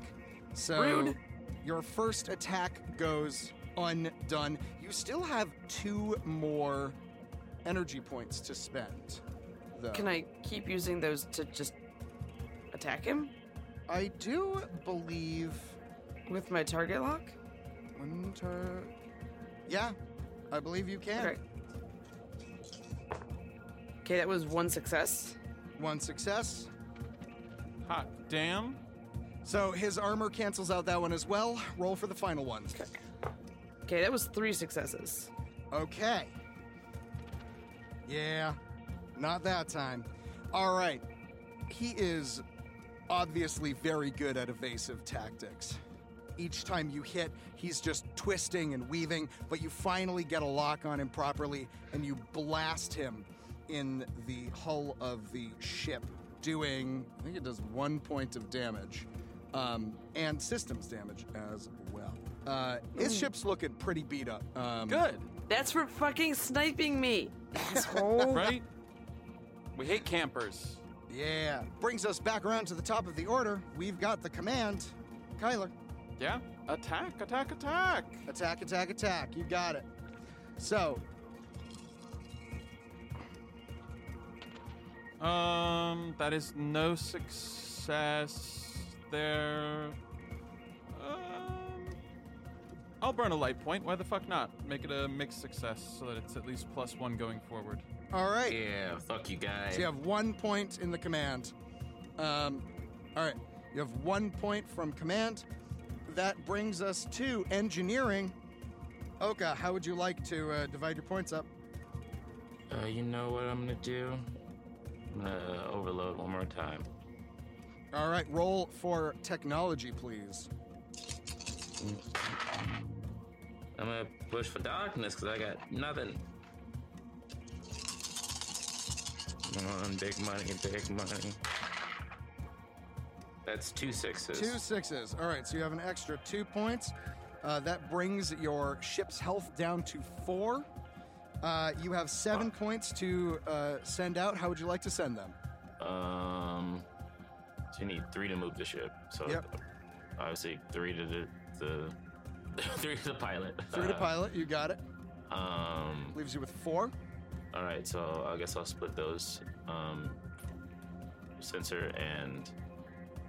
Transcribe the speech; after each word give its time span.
So 0.53 0.81
Rude. 0.81 1.17
your 1.65 1.81
first 1.81 2.29
attack 2.29 2.97
goes 2.97 3.53
undone. 3.77 4.57
You 4.81 4.91
still 4.91 5.23
have 5.23 5.49
two 5.67 6.15
more 6.25 6.91
energy 7.65 7.99
points 7.99 8.39
to 8.41 8.55
spend. 8.55 9.21
Though. 9.81 9.91
Can 9.91 10.07
I 10.07 10.25
keep 10.43 10.67
using 10.67 10.99
those 10.99 11.25
to 11.33 11.45
just 11.45 11.73
attack 12.73 13.05
him 13.05 13.29
I 13.89 14.11
do 14.19 14.61
believe 14.83 15.53
with 16.29 16.51
my 16.51 16.63
target 16.63 17.01
lock? 17.01 17.21
Winter. 17.99 18.83
Yeah, 19.69 19.91
I 20.51 20.59
believe 20.59 20.89
you 20.89 20.99
can. 20.99 21.25
Okay. 21.25 21.37
Okay, 24.01 24.17
that 24.17 24.27
was 24.27 24.45
one 24.45 24.69
success. 24.69 25.35
One 25.79 25.99
success. 25.99 26.67
Hot 27.87 28.07
damn. 28.29 28.75
So 29.43 29.71
his 29.71 29.97
armor 29.97 30.29
cancels 30.29 30.69
out 30.69 30.85
that 30.85 30.99
one 30.99 31.13
as 31.13 31.25
well. 31.25 31.61
Roll 31.77 31.95
for 31.95 32.07
the 32.07 32.15
final 32.15 32.43
one. 32.43 32.65
Okay, 32.65 32.83
that 33.89 34.11
was 34.11 34.25
three 34.25 34.53
successes. 34.53 35.29
Okay. 35.73 36.25
Yeah, 38.09 38.53
not 39.19 39.43
that 39.43 39.67
time. 39.67 40.03
All 40.53 40.77
right. 40.77 41.01
He 41.69 41.89
is 41.91 42.41
obviously 43.09 43.73
very 43.73 44.11
good 44.11 44.37
at 44.37 44.49
evasive 44.49 45.03
tactics. 45.05 45.77
Each 46.37 46.63
time 46.63 46.89
you 46.89 47.01
hit, 47.01 47.31
he's 47.55 47.81
just 47.81 48.05
twisting 48.15 48.73
and 48.73 48.87
weaving, 48.89 49.27
but 49.49 49.61
you 49.61 49.69
finally 49.69 50.23
get 50.23 50.41
a 50.41 50.45
lock 50.45 50.85
on 50.85 50.99
him 50.99 51.09
properly 51.09 51.67
and 51.93 52.05
you 52.05 52.15
blast 52.31 52.93
him 52.93 53.25
in 53.69 54.05
the 54.27 54.45
hull 54.53 54.95
of 55.01 55.31
the 55.31 55.49
ship, 55.59 56.05
doing, 56.41 57.05
I 57.19 57.23
think 57.23 57.37
it 57.37 57.43
does 57.43 57.61
one 57.73 57.99
point 57.99 58.35
of 58.35 58.49
damage, 58.49 59.07
um, 59.53 59.93
and 60.15 60.41
systems 60.41 60.87
damage 60.87 61.25
as. 61.53 61.69
Uh, 62.47 62.77
his 62.97 63.15
ship's 63.15 63.43
looking 63.43 63.69
pretty 63.73 64.03
beat 64.03 64.29
up. 64.29 64.41
Um, 64.55 64.87
Good. 64.87 65.19
That's 65.49 65.71
for 65.71 65.85
fucking 65.85 66.33
sniping 66.33 66.99
me, 66.99 67.29
asshole. 67.55 68.33
Right? 68.33 68.63
We 69.75 69.85
hate 69.85 70.05
campers. 70.05 70.77
Yeah. 71.13 71.63
Brings 71.79 72.05
us 72.05 72.19
back 72.19 72.45
around 72.45 72.65
to 72.67 72.73
the 72.73 72.81
top 72.81 73.05
of 73.07 73.15
the 73.15 73.25
order. 73.25 73.61
We've 73.77 73.99
got 73.99 74.23
the 74.23 74.29
command. 74.29 74.85
Kyler, 75.41 75.69
Yeah. 76.19 76.39
Attack! 76.67 77.21
Attack! 77.21 77.51
Attack! 77.51 78.05
attack, 78.27 78.61
attack, 78.61 78.89
attack. 78.89 79.35
You 79.37 79.43
got 79.43 79.75
it. 79.75 79.85
So, 80.57 80.99
Um, 85.21 86.13
that 86.19 86.31
is 86.33 86.53
no 86.55 86.93
success 86.95 88.77
there. 89.09 89.89
I'll 93.01 93.13
burn 93.13 93.31
a 93.31 93.35
light 93.35 93.63
point. 93.63 93.85
Why 93.85 93.95
the 93.95 94.03
fuck 94.03 94.27
not? 94.27 94.49
Make 94.67 94.83
it 94.83 94.91
a 94.91 95.07
mixed 95.07 95.41
success 95.41 95.97
so 95.99 96.07
that 96.07 96.17
it's 96.17 96.35
at 96.35 96.45
least 96.47 96.67
plus 96.73 96.95
one 96.97 97.15
going 97.15 97.39
forward. 97.47 97.81
all 98.11 98.29
right. 98.29 98.51
Yeah, 98.51 98.97
fuck 98.97 99.29
you 99.29 99.37
guys. 99.37 99.73
So 99.73 99.79
you 99.79 99.85
have 99.85 99.97
one 100.05 100.33
point 100.33 100.79
in 100.81 100.89
the 100.91 100.97
command. 100.97 101.53
Um, 102.17 102.63
all 103.15 103.23
right. 103.23 103.35
You 103.73 103.79
have 103.81 103.91
one 104.03 104.31
point 104.31 104.67
from 104.69 104.91
command. 104.93 105.43
That 106.15 106.43
brings 106.45 106.81
us 106.81 107.05
to 107.11 107.45
engineering. 107.51 108.33
Oka, 109.21 109.53
how 109.53 109.73
would 109.73 109.85
you 109.85 109.93
like 109.93 110.23
to 110.29 110.51
uh, 110.51 110.65
divide 110.67 110.95
your 110.95 111.03
points 111.03 111.31
up? 111.33 111.45
Uh, 112.71 112.85
you 112.87 113.03
know 113.03 113.29
what 113.29 113.43
I'm 113.43 113.59
gonna 113.59 113.75
do? 113.75 114.13
I'm 115.13 115.21
gonna 115.21 115.69
overload 115.71 116.17
one 116.17 116.31
more 116.31 116.45
time. 116.45 116.83
All 117.93 118.09
right. 118.09 118.25
Roll 118.31 118.69
for 118.81 119.15
technology, 119.23 119.91
please. 119.91 120.49
I'm 123.79 123.85
gonna 123.85 124.05
push 124.31 124.47
for 124.47 124.59
darkness 124.59 125.15
because 125.15 125.29
I 125.29 125.37
got 125.37 125.71
nothing. 125.71 126.17
Come 129.53 129.67
on, 129.83 129.95
big 129.95 130.17
money, 130.19 130.43
big 130.63 130.89
money. 130.89 131.31
That's 133.45 133.71
two 133.71 133.91
sixes. 133.91 134.39
Two 134.39 134.59
sixes. 134.59 135.15
All 135.19 135.27
right, 135.27 135.47
so 135.47 135.55
you 135.57 135.63
have 135.63 135.71
an 135.71 135.79
extra 135.79 136.19
two 136.25 136.43
points. 136.43 136.91
Uh, 137.43 137.59
that 137.61 137.89
brings 137.89 138.33
your 138.41 138.77
ship's 138.81 139.19
health 139.19 139.55
down 139.55 139.83
to 139.83 139.99
four. 140.25 140.65
Uh, 141.43 141.71
you 141.81 141.91
have 141.93 142.09
seven 142.09 142.51
points 142.51 142.91
to 142.91 143.39
uh, 143.47 143.75
send 143.83 144.17
out. 144.17 144.35
How 144.35 144.49
would 144.49 144.59
you 144.59 144.65
like 144.65 144.81
to 144.81 144.89
send 144.89 145.17
them? 145.17 145.31
Um, 145.87 146.83
so 147.71 147.81
you 147.81 147.85
need 147.85 148.11
three 148.11 148.27
to 148.27 148.35
move 148.35 148.57
the 148.57 148.65
ship. 148.65 148.91
So 149.11 149.29
Yep. 149.29 149.45
obviously 150.19 150.59
three 150.71 150.93
to 150.93 151.27
the, 151.59 151.89
the 152.55 152.61
three 152.77 152.95
to 152.95 153.03
the 153.09 153.13
pilot. 153.13 153.59
Three 153.71 153.87
to 153.87 153.95
Uh, 153.95 153.99
pilot, 153.99 154.33
you 154.35 154.45
got 154.45 154.71
it. 154.71 154.79
Um, 155.31 156.13
Leaves 156.15 156.33
you 156.33 156.39
with 156.39 156.51
four. 156.63 156.89
all 157.53 157.63
right, 157.63 157.85
so 157.85 158.25
I 158.31 158.37
guess 158.37 158.55
I'll 158.55 158.65
split 158.65 158.95
those. 158.95 159.41
Um, 159.67 160.09
sensor 161.39 161.91
and 161.97 162.49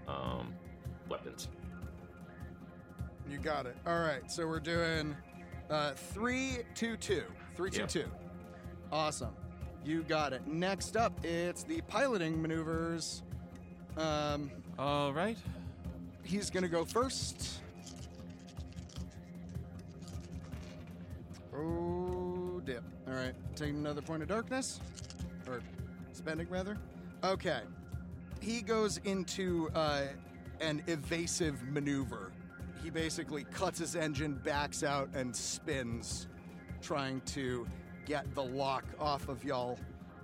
um, 0.07 0.55
weapons. 1.09 1.49
You 3.29 3.39
got 3.39 3.67
it. 3.67 3.77
All 3.87 3.99
right, 4.01 4.31
so 4.31 4.47
we're 4.47 4.61
doing 4.61 5.15
uh, 5.69 5.93
three, 5.93 6.59
two, 6.75 6.97
two. 6.97 7.25
Three, 7.55 7.71
two, 7.71 7.81
Yep. 7.81 7.89
two. 7.89 8.05
Awesome. 8.91 9.35
You 9.85 10.03
got 10.05 10.33
it. 10.33 10.47
Next 10.47 10.97
up, 10.97 11.13
it's 11.25 11.63
the 11.65 11.81
piloting 11.83 12.41
maneuvers. 12.41 13.23
Um, 13.97 14.51
All 14.79 15.13
right. 15.13 15.37
he's 16.23 16.49
gonna 16.51 16.69
go 16.69 16.85
first. 16.85 17.61
Oh, 21.59 22.61
dip. 22.65 22.85
All 23.07 23.15
right, 23.15 23.35
taking 23.57 23.77
another 23.77 24.03
point 24.03 24.23
of 24.23 24.29
darkness, 24.29 24.81
or 25.49 25.61
spending 26.13 26.49
rather. 26.49 26.79
Okay, 27.25 27.61
he 28.41 28.63
goes 28.63 28.99
into 28.99 29.71
uh, 29.75 30.03
an 30.61 30.83
evasive 30.87 31.63
maneuver. 31.65 32.33
He 32.83 32.91
basically 32.91 33.45
cuts 33.45 33.81
his 33.81 33.97
engine, 33.97 34.35
backs 34.45 34.85
out, 34.85 35.09
and 35.15 35.35
spins, 35.35 36.29
trying 36.81 37.21
to 37.23 37.67
get 38.07 38.33
the 38.35 38.45
lock 38.45 38.85
off 39.01 39.29
of 39.29 39.43
y'all. 39.43 39.79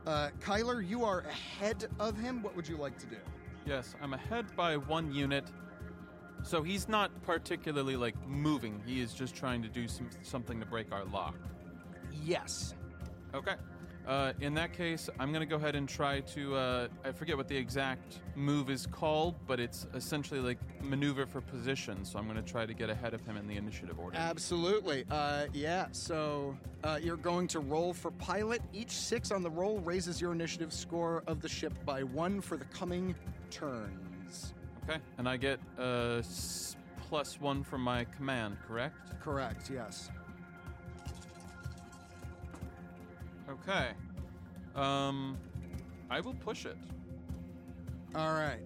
Uh, 0.06 0.28
Kyler, 0.40 0.86
you 0.86 1.04
are 1.04 1.20
ahead 1.20 1.88
of 1.98 2.16
him. 2.16 2.42
What 2.42 2.54
would 2.54 2.68
you 2.68 2.76
like 2.76 2.96
to 2.98 3.06
do? 3.06 3.16
Yes, 3.66 3.94
I'm 4.00 4.12
ahead 4.12 4.54
by 4.54 4.76
one 4.76 5.12
unit. 5.12 5.44
So 6.44 6.62
he's 6.62 6.88
not 6.88 7.10
particularly 7.22 7.96
like 7.96 8.14
moving. 8.28 8.80
He 8.86 9.00
is 9.00 9.14
just 9.14 9.34
trying 9.34 9.62
to 9.62 9.68
do 9.68 9.88
some, 9.88 10.08
something 10.22 10.60
to 10.60 10.66
break 10.66 10.92
our 10.92 11.04
lock. 11.04 11.34
Yes. 12.22 12.74
Okay. 13.34 13.54
Uh, 14.06 14.34
in 14.42 14.52
that 14.52 14.74
case, 14.74 15.08
I'm 15.18 15.30
going 15.30 15.40
to 15.40 15.46
go 15.46 15.56
ahead 15.56 15.74
and 15.74 15.88
try 15.88 16.20
to. 16.20 16.54
Uh, 16.54 16.88
I 17.02 17.12
forget 17.12 17.38
what 17.38 17.48
the 17.48 17.56
exact 17.56 18.20
move 18.34 18.68
is 18.68 18.86
called, 18.86 19.34
but 19.46 19.58
it's 19.58 19.86
essentially 19.94 20.40
like 20.40 20.58
maneuver 20.82 21.24
for 21.24 21.40
position. 21.40 22.04
So 22.04 22.18
I'm 22.18 22.28
going 22.28 22.36
to 22.36 22.42
try 22.42 22.66
to 22.66 22.74
get 22.74 22.90
ahead 22.90 23.14
of 23.14 23.24
him 23.24 23.38
in 23.38 23.46
the 23.46 23.56
initiative 23.56 23.98
order. 23.98 24.18
Absolutely. 24.18 25.06
Uh, 25.10 25.46
yeah, 25.54 25.86
so 25.92 26.54
uh, 26.84 26.98
you're 27.02 27.16
going 27.16 27.48
to 27.48 27.60
roll 27.60 27.94
for 27.94 28.10
pilot. 28.10 28.60
Each 28.74 28.90
six 28.90 29.30
on 29.30 29.42
the 29.42 29.50
roll 29.50 29.78
raises 29.78 30.20
your 30.20 30.32
initiative 30.32 30.74
score 30.74 31.22
of 31.26 31.40
the 31.40 31.48
ship 31.48 31.72
by 31.86 32.02
one 32.02 32.42
for 32.42 32.58
the 32.58 32.66
coming 32.66 33.14
turns. 33.50 34.52
Okay. 34.88 34.98
And 35.18 35.28
I 35.28 35.36
get 35.36 35.58
uh, 35.78 36.16
s- 36.18 36.76
plus 37.08 37.40
one 37.40 37.62
from 37.62 37.80
my 37.82 38.04
command, 38.16 38.56
correct? 38.66 38.96
Correct, 39.22 39.70
yes. 39.72 40.10
Okay. 43.48 43.88
Um, 44.74 45.36
I 46.10 46.20
will 46.20 46.34
push 46.34 46.66
it. 46.66 46.76
All 48.14 48.32
right. 48.32 48.60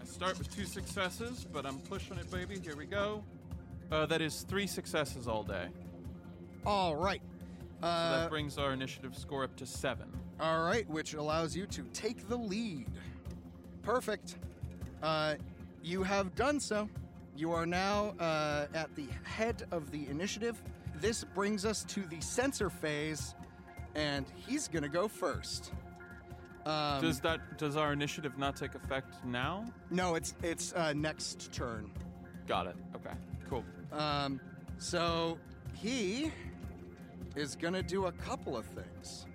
I 0.00 0.04
start 0.04 0.38
with 0.38 0.54
two 0.54 0.64
successes, 0.64 1.46
but 1.52 1.66
I'm 1.66 1.78
pushing 1.80 2.16
it, 2.18 2.30
baby. 2.30 2.58
Here 2.62 2.76
we 2.76 2.86
go. 2.86 3.22
Uh, 3.90 4.06
that 4.06 4.20
is 4.20 4.42
three 4.42 4.66
successes 4.66 5.28
all 5.28 5.42
day. 5.42 5.66
All 6.64 6.96
right. 6.96 7.22
So 7.80 7.86
Uh, 7.88 8.20
that 8.20 8.30
brings 8.30 8.58
our 8.58 8.72
initiative 8.72 9.16
score 9.16 9.44
up 9.44 9.56
to 9.56 9.66
seven. 9.66 10.08
all 10.40 10.62
right, 10.64 10.88
which 10.88 11.14
allows 11.14 11.54
you 11.56 11.66
to 11.66 11.82
take 11.92 12.28
the 12.28 12.36
lead. 12.36 12.86
Perfect. 13.82 14.36
Uh, 15.02 15.34
you 15.82 16.02
have 16.02 16.34
done 16.34 16.60
so. 16.60 16.88
You 17.36 17.52
are 17.52 17.66
now 17.66 18.14
uh, 18.20 18.66
at 18.74 18.94
the 18.94 19.06
head 19.24 19.64
of 19.72 19.90
the 19.90 20.06
initiative. 20.08 20.62
This 20.96 21.24
brings 21.24 21.64
us 21.64 21.84
to 21.84 22.02
the 22.02 22.20
sensor 22.20 22.70
phase, 22.70 23.34
and 23.94 24.26
he's 24.46 24.68
going 24.68 24.82
to 24.82 24.88
go 24.88 25.08
first. 25.08 25.72
Um, 26.64 27.00
does 27.00 27.18
that 27.20 27.58
does 27.58 27.76
our 27.76 27.92
initiative 27.92 28.38
not 28.38 28.54
take 28.54 28.76
effect 28.76 29.24
now? 29.24 29.64
No, 29.90 30.14
it's 30.14 30.34
it's 30.44 30.72
uh, 30.74 30.92
next 30.92 31.52
turn. 31.52 31.90
Got 32.46 32.68
it. 32.68 32.76
Okay. 32.94 33.16
Cool. 33.48 33.64
Um, 33.90 34.40
so 34.78 35.38
he 35.74 36.30
is 37.34 37.56
gonna 37.56 37.82
do 37.82 38.06
a 38.06 38.12
couple 38.12 38.56
of 38.56 38.64
things. 38.66 39.26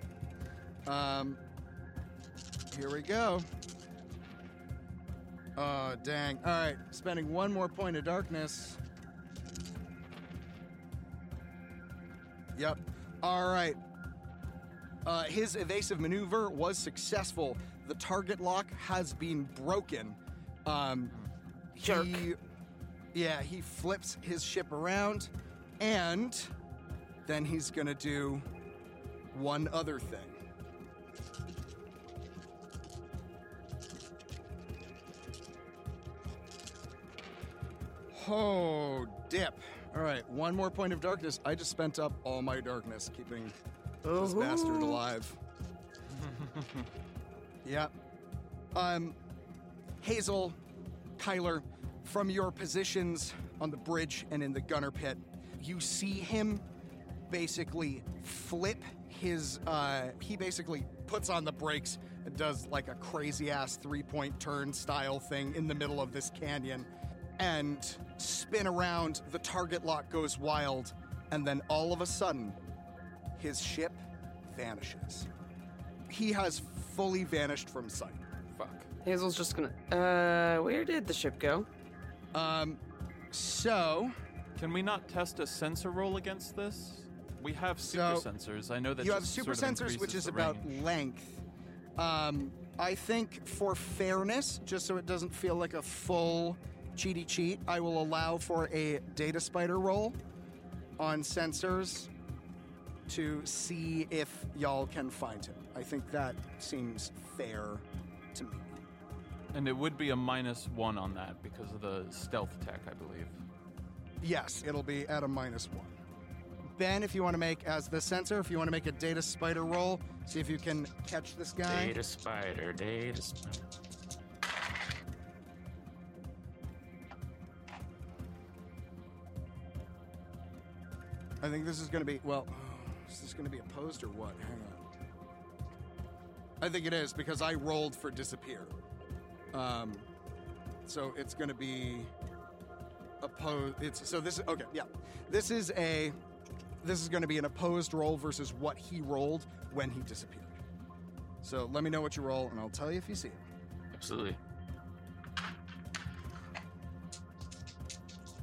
Um, 0.86 1.36
here 2.78 2.90
we 2.90 3.02
go. 3.02 3.40
Oh 5.60 5.96
dang! 6.04 6.38
All 6.44 6.52
right, 6.52 6.76
spending 6.92 7.32
one 7.32 7.52
more 7.52 7.68
point 7.68 7.96
of 7.96 8.04
darkness. 8.04 8.78
Yep. 12.56 12.78
All 13.24 13.48
right. 13.48 13.74
Uh, 15.04 15.24
his 15.24 15.56
evasive 15.56 15.98
maneuver 15.98 16.48
was 16.48 16.78
successful. 16.78 17.56
The 17.88 17.94
target 17.94 18.40
lock 18.40 18.66
has 18.78 19.14
been 19.14 19.48
broken. 19.64 20.14
Um, 20.64 21.10
Jerk. 21.74 22.06
He, 22.06 22.34
yeah, 23.14 23.42
he 23.42 23.60
flips 23.60 24.16
his 24.20 24.44
ship 24.44 24.70
around, 24.70 25.28
and 25.80 26.40
then 27.26 27.44
he's 27.44 27.72
gonna 27.72 27.94
do 27.94 28.40
one 29.40 29.68
other 29.72 29.98
thing. 29.98 30.27
Oh, 38.30 39.06
dip. 39.30 39.58
All 39.96 40.02
right, 40.02 40.28
one 40.30 40.54
more 40.54 40.70
point 40.70 40.92
of 40.92 41.00
darkness. 41.00 41.40
I 41.46 41.54
just 41.54 41.70
spent 41.70 41.98
up 41.98 42.12
all 42.24 42.42
my 42.42 42.60
darkness 42.60 43.10
keeping 43.16 43.50
this 44.02 44.34
bastard 44.34 44.82
alive. 44.82 45.34
yep. 47.66 47.90
Um, 48.76 49.14
Hazel, 50.02 50.52
Kyler, 51.16 51.62
from 52.04 52.28
your 52.28 52.50
positions 52.50 53.32
on 53.62 53.70
the 53.70 53.78
bridge 53.78 54.26
and 54.30 54.42
in 54.42 54.52
the 54.52 54.60
gunner 54.60 54.90
pit, 54.90 55.16
you 55.62 55.80
see 55.80 56.12
him 56.12 56.60
basically 57.30 58.02
flip 58.22 58.82
his. 59.08 59.58
Uh, 59.66 60.08
he 60.20 60.36
basically 60.36 60.84
puts 61.06 61.30
on 61.30 61.46
the 61.46 61.52
brakes 61.52 61.98
and 62.26 62.36
does 62.36 62.66
like 62.66 62.88
a 62.88 62.94
crazy 62.96 63.50
ass 63.50 63.78
three 63.78 64.02
point 64.02 64.38
turn 64.38 64.70
style 64.70 65.18
thing 65.18 65.54
in 65.54 65.66
the 65.66 65.74
middle 65.74 66.00
of 66.00 66.12
this 66.12 66.30
canyon 66.38 66.84
and 67.38 67.96
spin 68.18 68.66
around. 68.66 69.22
The 69.30 69.38
target 69.38 69.84
lock 69.84 70.10
goes 70.10 70.38
wild, 70.38 70.92
and 71.30 71.46
then 71.46 71.62
all 71.68 71.92
of 71.92 72.00
a 72.00 72.06
sudden, 72.06 72.52
his 73.38 73.60
ship 73.60 73.92
vanishes. 74.56 75.28
He 76.08 76.32
has 76.32 76.62
fully 76.94 77.24
vanished 77.24 77.68
from 77.68 77.88
sight. 77.88 78.14
Fuck. 78.56 78.68
Hazel's 79.04 79.36
just 79.36 79.54
gonna. 79.56 79.70
Uh, 79.92 80.62
where 80.62 80.84
did 80.84 81.06
the 81.06 81.14
ship 81.14 81.38
go? 81.38 81.64
Um, 82.34 82.78
so 83.30 84.10
Can 84.58 84.72
we 84.72 84.82
not 84.82 85.06
test 85.08 85.38
a 85.40 85.46
sensor 85.46 85.90
roll 85.90 86.16
against 86.16 86.56
this? 86.56 87.02
We 87.42 87.52
have 87.52 87.78
super 87.80 88.16
So, 88.16 88.30
sensors. 88.30 88.70
I 88.72 88.80
know 88.80 88.92
that 88.94 89.06
you 89.06 89.12
have 89.12 89.24
super 89.24 89.54
sort 89.54 89.70
of 89.70 89.78
sensors, 89.78 90.00
which 90.00 90.14
is 90.16 90.26
about 90.26 90.56
range. 90.66 90.82
length. 90.82 91.40
Um, 91.96 92.50
I 92.78 92.94
think 92.96 93.46
for 93.46 93.74
fairness, 93.76 94.60
just 94.64 94.86
so 94.86 94.96
it 94.96 95.06
doesn't 95.06 95.32
feel 95.34 95.54
like 95.54 95.74
a 95.74 95.82
full 95.82 96.56
cheaty 96.98 97.26
cheat, 97.26 97.60
I 97.68 97.80
will 97.80 98.02
allow 98.02 98.36
for 98.36 98.68
a 98.72 98.98
data 99.14 99.40
spider 99.40 99.78
roll 99.78 100.12
on 100.98 101.22
sensors 101.22 102.08
to 103.10 103.40
see 103.44 104.06
if 104.10 104.44
y'all 104.56 104.86
can 104.86 105.08
find 105.08 105.44
him. 105.44 105.54
I 105.76 105.82
think 105.82 106.10
that 106.10 106.34
seems 106.58 107.12
fair 107.36 107.78
to 108.34 108.44
me. 108.44 108.50
And 109.54 109.66
it 109.68 109.76
would 109.76 109.96
be 109.96 110.10
a 110.10 110.16
minus 110.16 110.68
one 110.74 110.98
on 110.98 111.14
that 111.14 111.42
because 111.42 111.72
of 111.72 111.80
the 111.80 112.04
stealth 112.10 112.54
tech, 112.66 112.80
I 112.90 112.94
believe. 112.94 113.26
Yes, 114.22 114.64
it'll 114.66 114.82
be 114.82 115.06
at 115.06 115.22
a 115.22 115.28
minus 115.28 115.70
one. 115.72 115.86
Ben, 116.76 117.02
if 117.02 117.14
you 117.14 117.22
want 117.22 117.34
to 117.34 117.38
make, 117.38 117.64
as 117.64 117.88
the 117.88 118.00
sensor, 118.00 118.38
if 118.40 118.50
you 118.50 118.58
want 118.58 118.68
to 118.68 118.72
make 118.72 118.86
a 118.86 118.92
data 118.92 119.22
spider 119.22 119.64
roll, 119.64 120.00
see 120.26 120.40
if 120.40 120.50
you 120.50 120.58
can 120.58 120.86
catch 121.06 121.36
this 121.36 121.52
guy. 121.52 121.86
Data 121.86 122.02
spider, 122.02 122.72
data 122.72 123.22
spider. 123.22 123.58
I 131.48 131.50
think 131.50 131.64
this 131.64 131.80
is 131.80 131.88
going 131.88 132.04
to 132.04 132.12
be, 132.12 132.20
well, 132.24 132.46
is 133.10 133.20
this 133.20 133.32
going 133.32 133.46
to 133.46 133.50
be 133.50 133.58
opposed 133.58 134.04
or 134.04 134.08
what? 134.08 134.34
Hang 134.38 134.60
on. 134.60 134.68
I 136.60 136.68
think 136.68 136.84
it 136.84 136.92
is 136.92 137.14
because 137.14 137.40
I 137.40 137.54
rolled 137.54 137.96
for 137.96 138.10
disappear. 138.10 138.66
Um, 139.54 139.92
so 140.84 141.14
it's 141.16 141.32
going 141.32 141.48
to 141.48 141.54
be 141.54 142.00
opposed. 143.22 143.76
It's 143.80 144.06
so 144.06 144.20
this 144.20 144.38
is 144.38 144.44
okay. 144.46 144.64
Yeah, 144.74 144.82
this 145.30 145.50
is 145.50 145.72
a 145.78 146.12
this 146.84 147.00
is 147.00 147.08
going 147.08 147.22
to 147.22 147.28
be 147.28 147.38
an 147.38 147.46
opposed 147.46 147.94
roll 147.94 148.18
versus 148.18 148.52
what 148.52 148.76
he 148.76 149.00
rolled 149.00 149.46
when 149.72 149.88
he 149.88 150.02
disappeared. 150.02 150.44
So 151.40 151.70
let 151.72 151.82
me 151.82 151.88
know 151.88 152.02
what 152.02 152.14
you 152.14 152.22
roll, 152.22 152.48
and 152.50 152.60
I'll 152.60 152.68
tell 152.68 152.92
you 152.92 152.98
if 152.98 153.08
you 153.08 153.14
see 153.14 153.28
it. 153.28 153.34
Absolutely. 153.94 154.36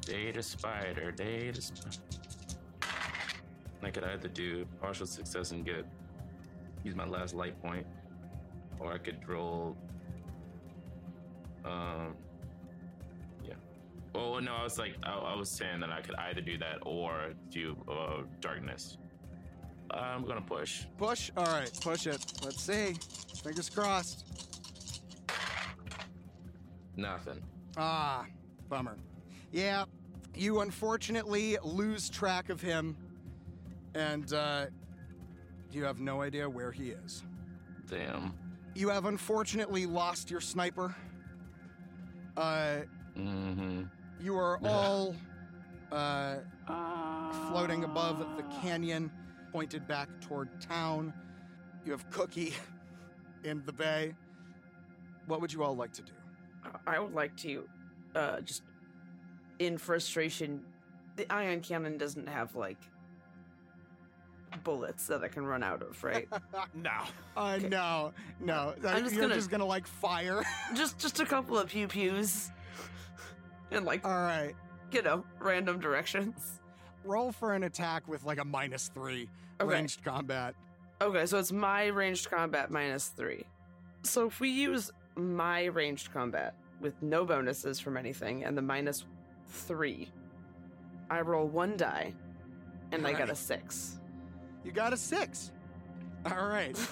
Data 0.01 0.41
spider, 0.41 1.12
data 1.12 1.62
spider. 1.62 2.14
I 3.86 3.91
could 3.91 4.03
either 4.03 4.27
do 4.27 4.65
partial 4.81 5.05
success 5.05 5.51
and 5.51 5.63
get 5.63 5.86
use 6.83 6.95
my 6.95 7.05
last 7.05 7.36
light 7.36 7.61
point, 7.61 7.86
or 8.79 8.91
I 8.91 8.97
could 8.97 9.27
roll. 9.27 9.77
Um. 11.63 12.15
Yeah. 13.43 13.53
Oh 14.15 14.39
no, 14.39 14.55
I 14.55 14.63
was 14.63 14.79
like, 14.79 14.95
I, 15.03 15.13
I 15.13 15.36
was 15.36 15.49
saying 15.49 15.79
that 15.81 15.91
I 15.91 16.01
could 16.01 16.15
either 16.15 16.41
do 16.41 16.57
that 16.57 16.79
or 16.81 17.33
do 17.49 17.77
uh, 17.89 18.23
darkness. 18.41 18.97
I'm 19.91 20.25
gonna 20.25 20.41
push. 20.41 20.86
Push. 20.97 21.31
All 21.38 21.45
right, 21.45 21.71
push 21.81 22.07
it. 22.07 22.25
Let's 22.43 22.61
see. 22.61 22.95
Fingers 23.43 23.69
crossed. 23.69 24.25
Nothing. 26.97 27.41
Ah, 27.77 28.25
bummer. 28.67 28.97
Yeah, 29.51 29.86
you 30.36 30.61
unfortunately 30.61 31.57
lose 31.63 32.09
track 32.09 32.49
of 32.49 32.61
him, 32.61 32.97
and 33.95 34.31
uh, 34.33 34.65
you 35.71 35.83
have 35.83 35.99
no 35.99 36.21
idea 36.21 36.47
where 36.49 36.71
he 36.71 36.89
is. 36.89 37.23
Damn. 37.89 38.33
You 38.75 38.89
have 38.89 39.05
unfortunately 39.05 39.85
lost 39.85 40.29
your 40.29 40.41
sniper. 40.41 40.95
Uh, 42.37 42.77
Mm-hmm. 43.17 43.83
you 44.19 44.35
are 44.35 44.59
all 44.65 45.15
uh, 45.93 46.35
floating 47.47 47.85
above 47.85 48.19
the 48.35 48.43
canyon, 48.61 49.09
pointed 49.53 49.87
back 49.87 50.09
toward 50.19 50.49
town. 50.59 51.13
You 51.85 51.93
have 51.93 52.09
Cookie 52.09 52.53
in 53.45 53.63
the 53.65 53.71
bay. 53.71 54.13
What 55.27 55.39
would 55.39 55.53
you 55.53 55.63
all 55.63 55.77
like 55.77 55.93
to 55.93 56.01
do? 56.01 56.11
I 56.85 56.99
would 56.99 57.13
like 57.13 57.37
to, 57.37 57.69
uh, 58.15 58.41
just 58.41 58.63
in 59.59 59.77
frustration, 59.77 60.59
the 61.15 61.31
ion 61.31 61.61
cannon 61.61 61.97
doesn't 61.97 62.27
have 62.27 62.53
like 62.53 62.79
bullets 64.64 65.08
that 65.08 65.24
I 65.24 65.28
can 65.28 65.45
run 65.45 65.64
out 65.64 65.82
of, 65.82 66.03
right? 66.03 66.28
No. 66.74 66.91
Uh, 67.38 67.58
no, 67.70 68.14
no. 68.39 68.74
I'm 68.88 69.03
just 69.03 69.14
You're 69.16 69.24
gonna- 69.24 69.36
just 69.36 69.49
gonna 69.49 69.66
like 69.66 69.88
fire. 69.88 70.43
just 70.76 70.97
just 70.99 71.20
a 71.20 71.26
couple 71.26 71.58
of 71.58 71.70
pew 71.70 71.88
pews, 71.88 72.51
and 73.72 73.86
like 73.86 74.06
all 74.06 74.12
right. 74.12 74.53
you 74.91 75.01
know 75.01 75.24
random 75.39 75.80
directions. 75.80 76.60
Roll 77.03 77.32
for 77.32 77.53
an 77.53 77.64
attack 77.64 78.08
with 78.08 78.24
like 78.24 78.39
a 78.39 78.45
minus 78.45 78.89
three 78.93 79.30
Okay. 79.62 79.70
ranged 79.72 80.03
combat. 80.03 80.56
Okay, 81.01 81.26
so 81.26 81.38
it's 81.38 81.51
my 81.51 81.86
ranged 81.88 82.30
combat 82.30 82.72
minus 82.72 83.08
three. 83.08 83.45
So 84.03 84.28
if 84.28 84.39
we 84.39 84.49
use 84.49 84.91
my 85.16 85.66
ranged 85.66 86.12
combat 86.14 86.56
with 86.82 87.01
no 87.01 87.26
bonuses 87.26 87.80
from 87.80 87.95
anything 87.97 88.43
and 88.43 88.58
the 88.58 88.62
minus 88.62 89.06
three, 89.47 90.10
I 91.10 91.22
roll 91.22 91.47
one 91.47 91.78
die, 91.78 92.14
and 92.91 93.06
I 93.08 93.14
got 93.14 93.30
a 93.30 93.36
six. 93.36 93.99
You 94.66 94.72
got 94.72 94.91
a 94.93 94.97
six. 94.97 95.51
All 96.26 96.47
right. 96.47 96.78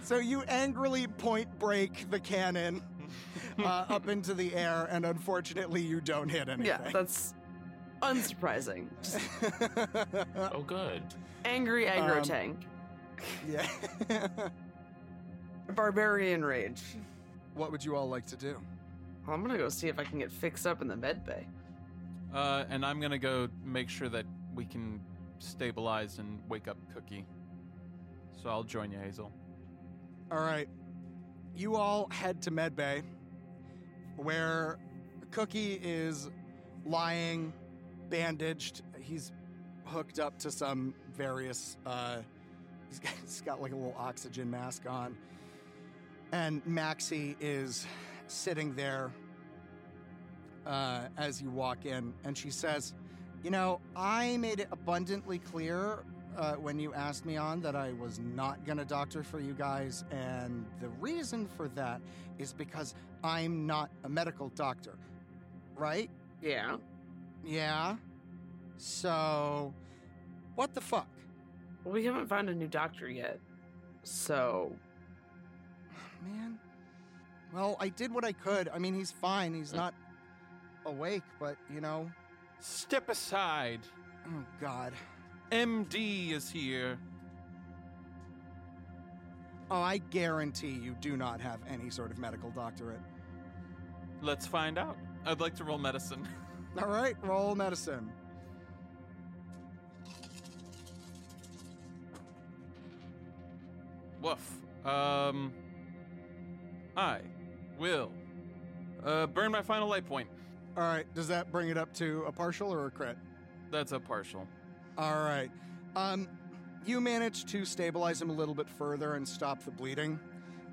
So 0.00 0.16
you 0.16 0.40
angrily 0.44 1.06
point 1.06 1.58
break 1.58 2.08
the 2.10 2.18
cannon 2.18 2.80
uh, 3.58 3.84
up 3.90 4.08
into 4.08 4.32
the 4.32 4.54
air, 4.54 4.88
and 4.90 5.04
unfortunately, 5.04 5.82
you 5.82 6.00
don't 6.00 6.30
hit 6.30 6.48
anything. 6.48 6.64
yeah, 6.64 6.78
that's 6.90 7.34
unsurprising. 8.00 8.86
Just 9.02 9.20
Oh, 10.54 10.62
good. 10.66 11.02
angry 11.44 11.84
aggro 11.84 12.18
Um, 12.18 12.22
tank, 12.22 12.60
yeah. 13.46 13.68
barbarian 15.74 16.42
rage. 16.44 16.80
what 17.54 17.70
would 17.70 17.84
you 17.84 17.94
all 17.96 18.08
like 18.08 18.24
to 18.26 18.36
do? 18.36 18.56
Well, 19.26 19.34
I'm 19.36 19.42
gonna 19.42 19.58
go 19.58 19.68
see 19.68 19.88
if 19.88 19.98
I 19.98 20.04
can 20.04 20.20
get 20.20 20.32
fixed 20.32 20.66
up 20.66 20.80
in 20.80 20.88
the 20.88 20.96
med 20.96 21.24
bay. 21.26 21.46
Uh, 22.32 22.64
and 22.70 22.86
I'm 22.86 22.98
gonna 23.00 23.18
go 23.18 23.48
make 23.62 23.90
sure 23.90 24.08
that 24.08 24.24
we 24.54 24.64
can 24.64 25.00
stabilize 25.38 26.18
and 26.18 26.40
wake 26.48 26.68
up 26.68 26.76
Cookie. 26.94 27.24
So 28.42 28.50
I'll 28.50 28.62
join 28.62 28.90
you, 28.90 28.98
Hazel. 28.98 29.32
All 30.30 30.40
right. 30.40 30.68
You 31.54 31.76
all 31.76 32.08
head 32.10 32.42
to 32.42 32.50
Medbay, 32.50 33.02
where 34.16 34.78
Cookie 35.30 35.80
is 35.82 36.30
lying, 36.86 37.52
bandaged. 38.10 38.82
He's 39.00 39.32
hooked 39.84 40.18
up 40.18 40.38
to 40.40 40.50
some 40.50 40.94
various. 41.14 41.76
Uh, 41.84 42.18
he's, 42.88 43.00
got, 43.00 43.12
he's 43.22 43.40
got 43.40 43.60
like 43.60 43.72
a 43.72 43.76
little 43.76 43.96
oxygen 43.98 44.50
mask 44.50 44.84
on, 44.88 45.16
and 46.32 46.64
Maxie 46.66 47.36
is 47.40 47.86
sitting 48.28 48.74
there 48.74 49.10
uh, 50.66 51.08
as 51.16 51.40
you 51.42 51.50
walk 51.50 51.86
in, 51.86 52.12
and 52.24 52.36
she 52.36 52.50
says, 52.50 52.94
"You 53.42 53.50
know, 53.50 53.80
I 53.96 54.36
made 54.36 54.60
it 54.60 54.68
abundantly 54.70 55.38
clear 55.38 56.04
uh, 56.36 56.54
when 56.54 56.78
you 56.78 56.94
asked 56.94 57.26
me 57.26 57.36
on 57.36 57.60
that 57.62 57.74
I 57.74 57.92
was 57.92 58.20
not 58.20 58.64
going 58.64 58.78
to 58.78 58.84
doctor 58.84 59.22
for 59.22 59.40
you 59.40 59.54
guys, 59.54 60.04
and 60.10 60.64
the 60.80 60.88
reason 61.00 61.48
for 61.56 61.68
that 61.68 62.00
is 62.38 62.52
because 62.52 62.94
I'm 63.24 63.66
not 63.66 63.90
a 64.04 64.08
medical 64.08 64.48
doctor, 64.50 64.94
right? 65.76 66.08
Yeah. 66.40 66.76
Yeah. 67.44 67.96
So, 68.76 69.74
what 70.54 70.74
the 70.74 70.80
fuck? 70.80 71.08
Well, 71.84 71.94
we 71.94 72.04
haven't 72.04 72.28
found 72.28 72.48
a 72.48 72.54
new 72.54 72.68
doctor 72.68 73.08
yet. 73.08 73.40
So, 74.04 74.72
Man. 76.26 76.58
Well, 77.52 77.76
I 77.80 77.88
did 77.88 78.12
what 78.12 78.24
I 78.24 78.32
could. 78.32 78.68
I 78.68 78.78
mean, 78.78 78.94
he's 78.94 79.10
fine. 79.10 79.54
He's 79.54 79.72
not 79.72 79.94
awake, 80.84 81.22
but, 81.40 81.56
you 81.72 81.80
know. 81.80 82.10
Step 82.60 83.08
aside. 83.08 83.80
Oh, 84.26 84.44
God. 84.60 84.92
MD 85.50 86.32
is 86.32 86.50
here. 86.50 86.98
Oh, 89.70 89.80
I 89.80 89.98
guarantee 89.98 90.70
you 90.70 90.96
do 91.00 91.16
not 91.16 91.40
have 91.40 91.60
any 91.68 91.90
sort 91.90 92.10
of 92.10 92.18
medical 92.18 92.50
doctorate. 92.50 93.00
Let's 94.22 94.46
find 94.46 94.78
out. 94.78 94.96
I'd 95.26 95.40
like 95.40 95.54
to 95.56 95.64
roll 95.64 95.78
medicine. 95.78 96.26
All 96.82 96.88
right, 96.88 97.16
roll 97.22 97.54
medicine. 97.54 98.10
Woof. 104.22 104.58
Um, 104.84 105.52
I 106.96 107.20
will 107.78 108.10
uh, 109.04 109.26
burn 109.26 109.52
my 109.52 109.62
final 109.62 109.88
light 109.88 110.06
point. 110.06 110.28
All 110.78 110.84
right, 110.84 111.12
does 111.12 111.26
that 111.26 111.50
bring 111.50 111.70
it 111.70 111.76
up 111.76 111.92
to 111.94 112.22
a 112.28 112.30
partial 112.30 112.72
or 112.72 112.86
a 112.86 112.90
crit? 112.92 113.16
That's 113.72 113.90
a 113.90 113.98
partial. 113.98 114.46
All 114.96 115.24
right. 115.24 115.50
Um, 115.96 116.28
you 116.86 117.00
manage 117.00 117.46
to 117.46 117.64
stabilize 117.64 118.22
him 118.22 118.30
a 118.30 118.32
little 118.32 118.54
bit 118.54 118.70
further 118.70 119.14
and 119.14 119.26
stop 119.26 119.64
the 119.64 119.72
bleeding, 119.72 120.20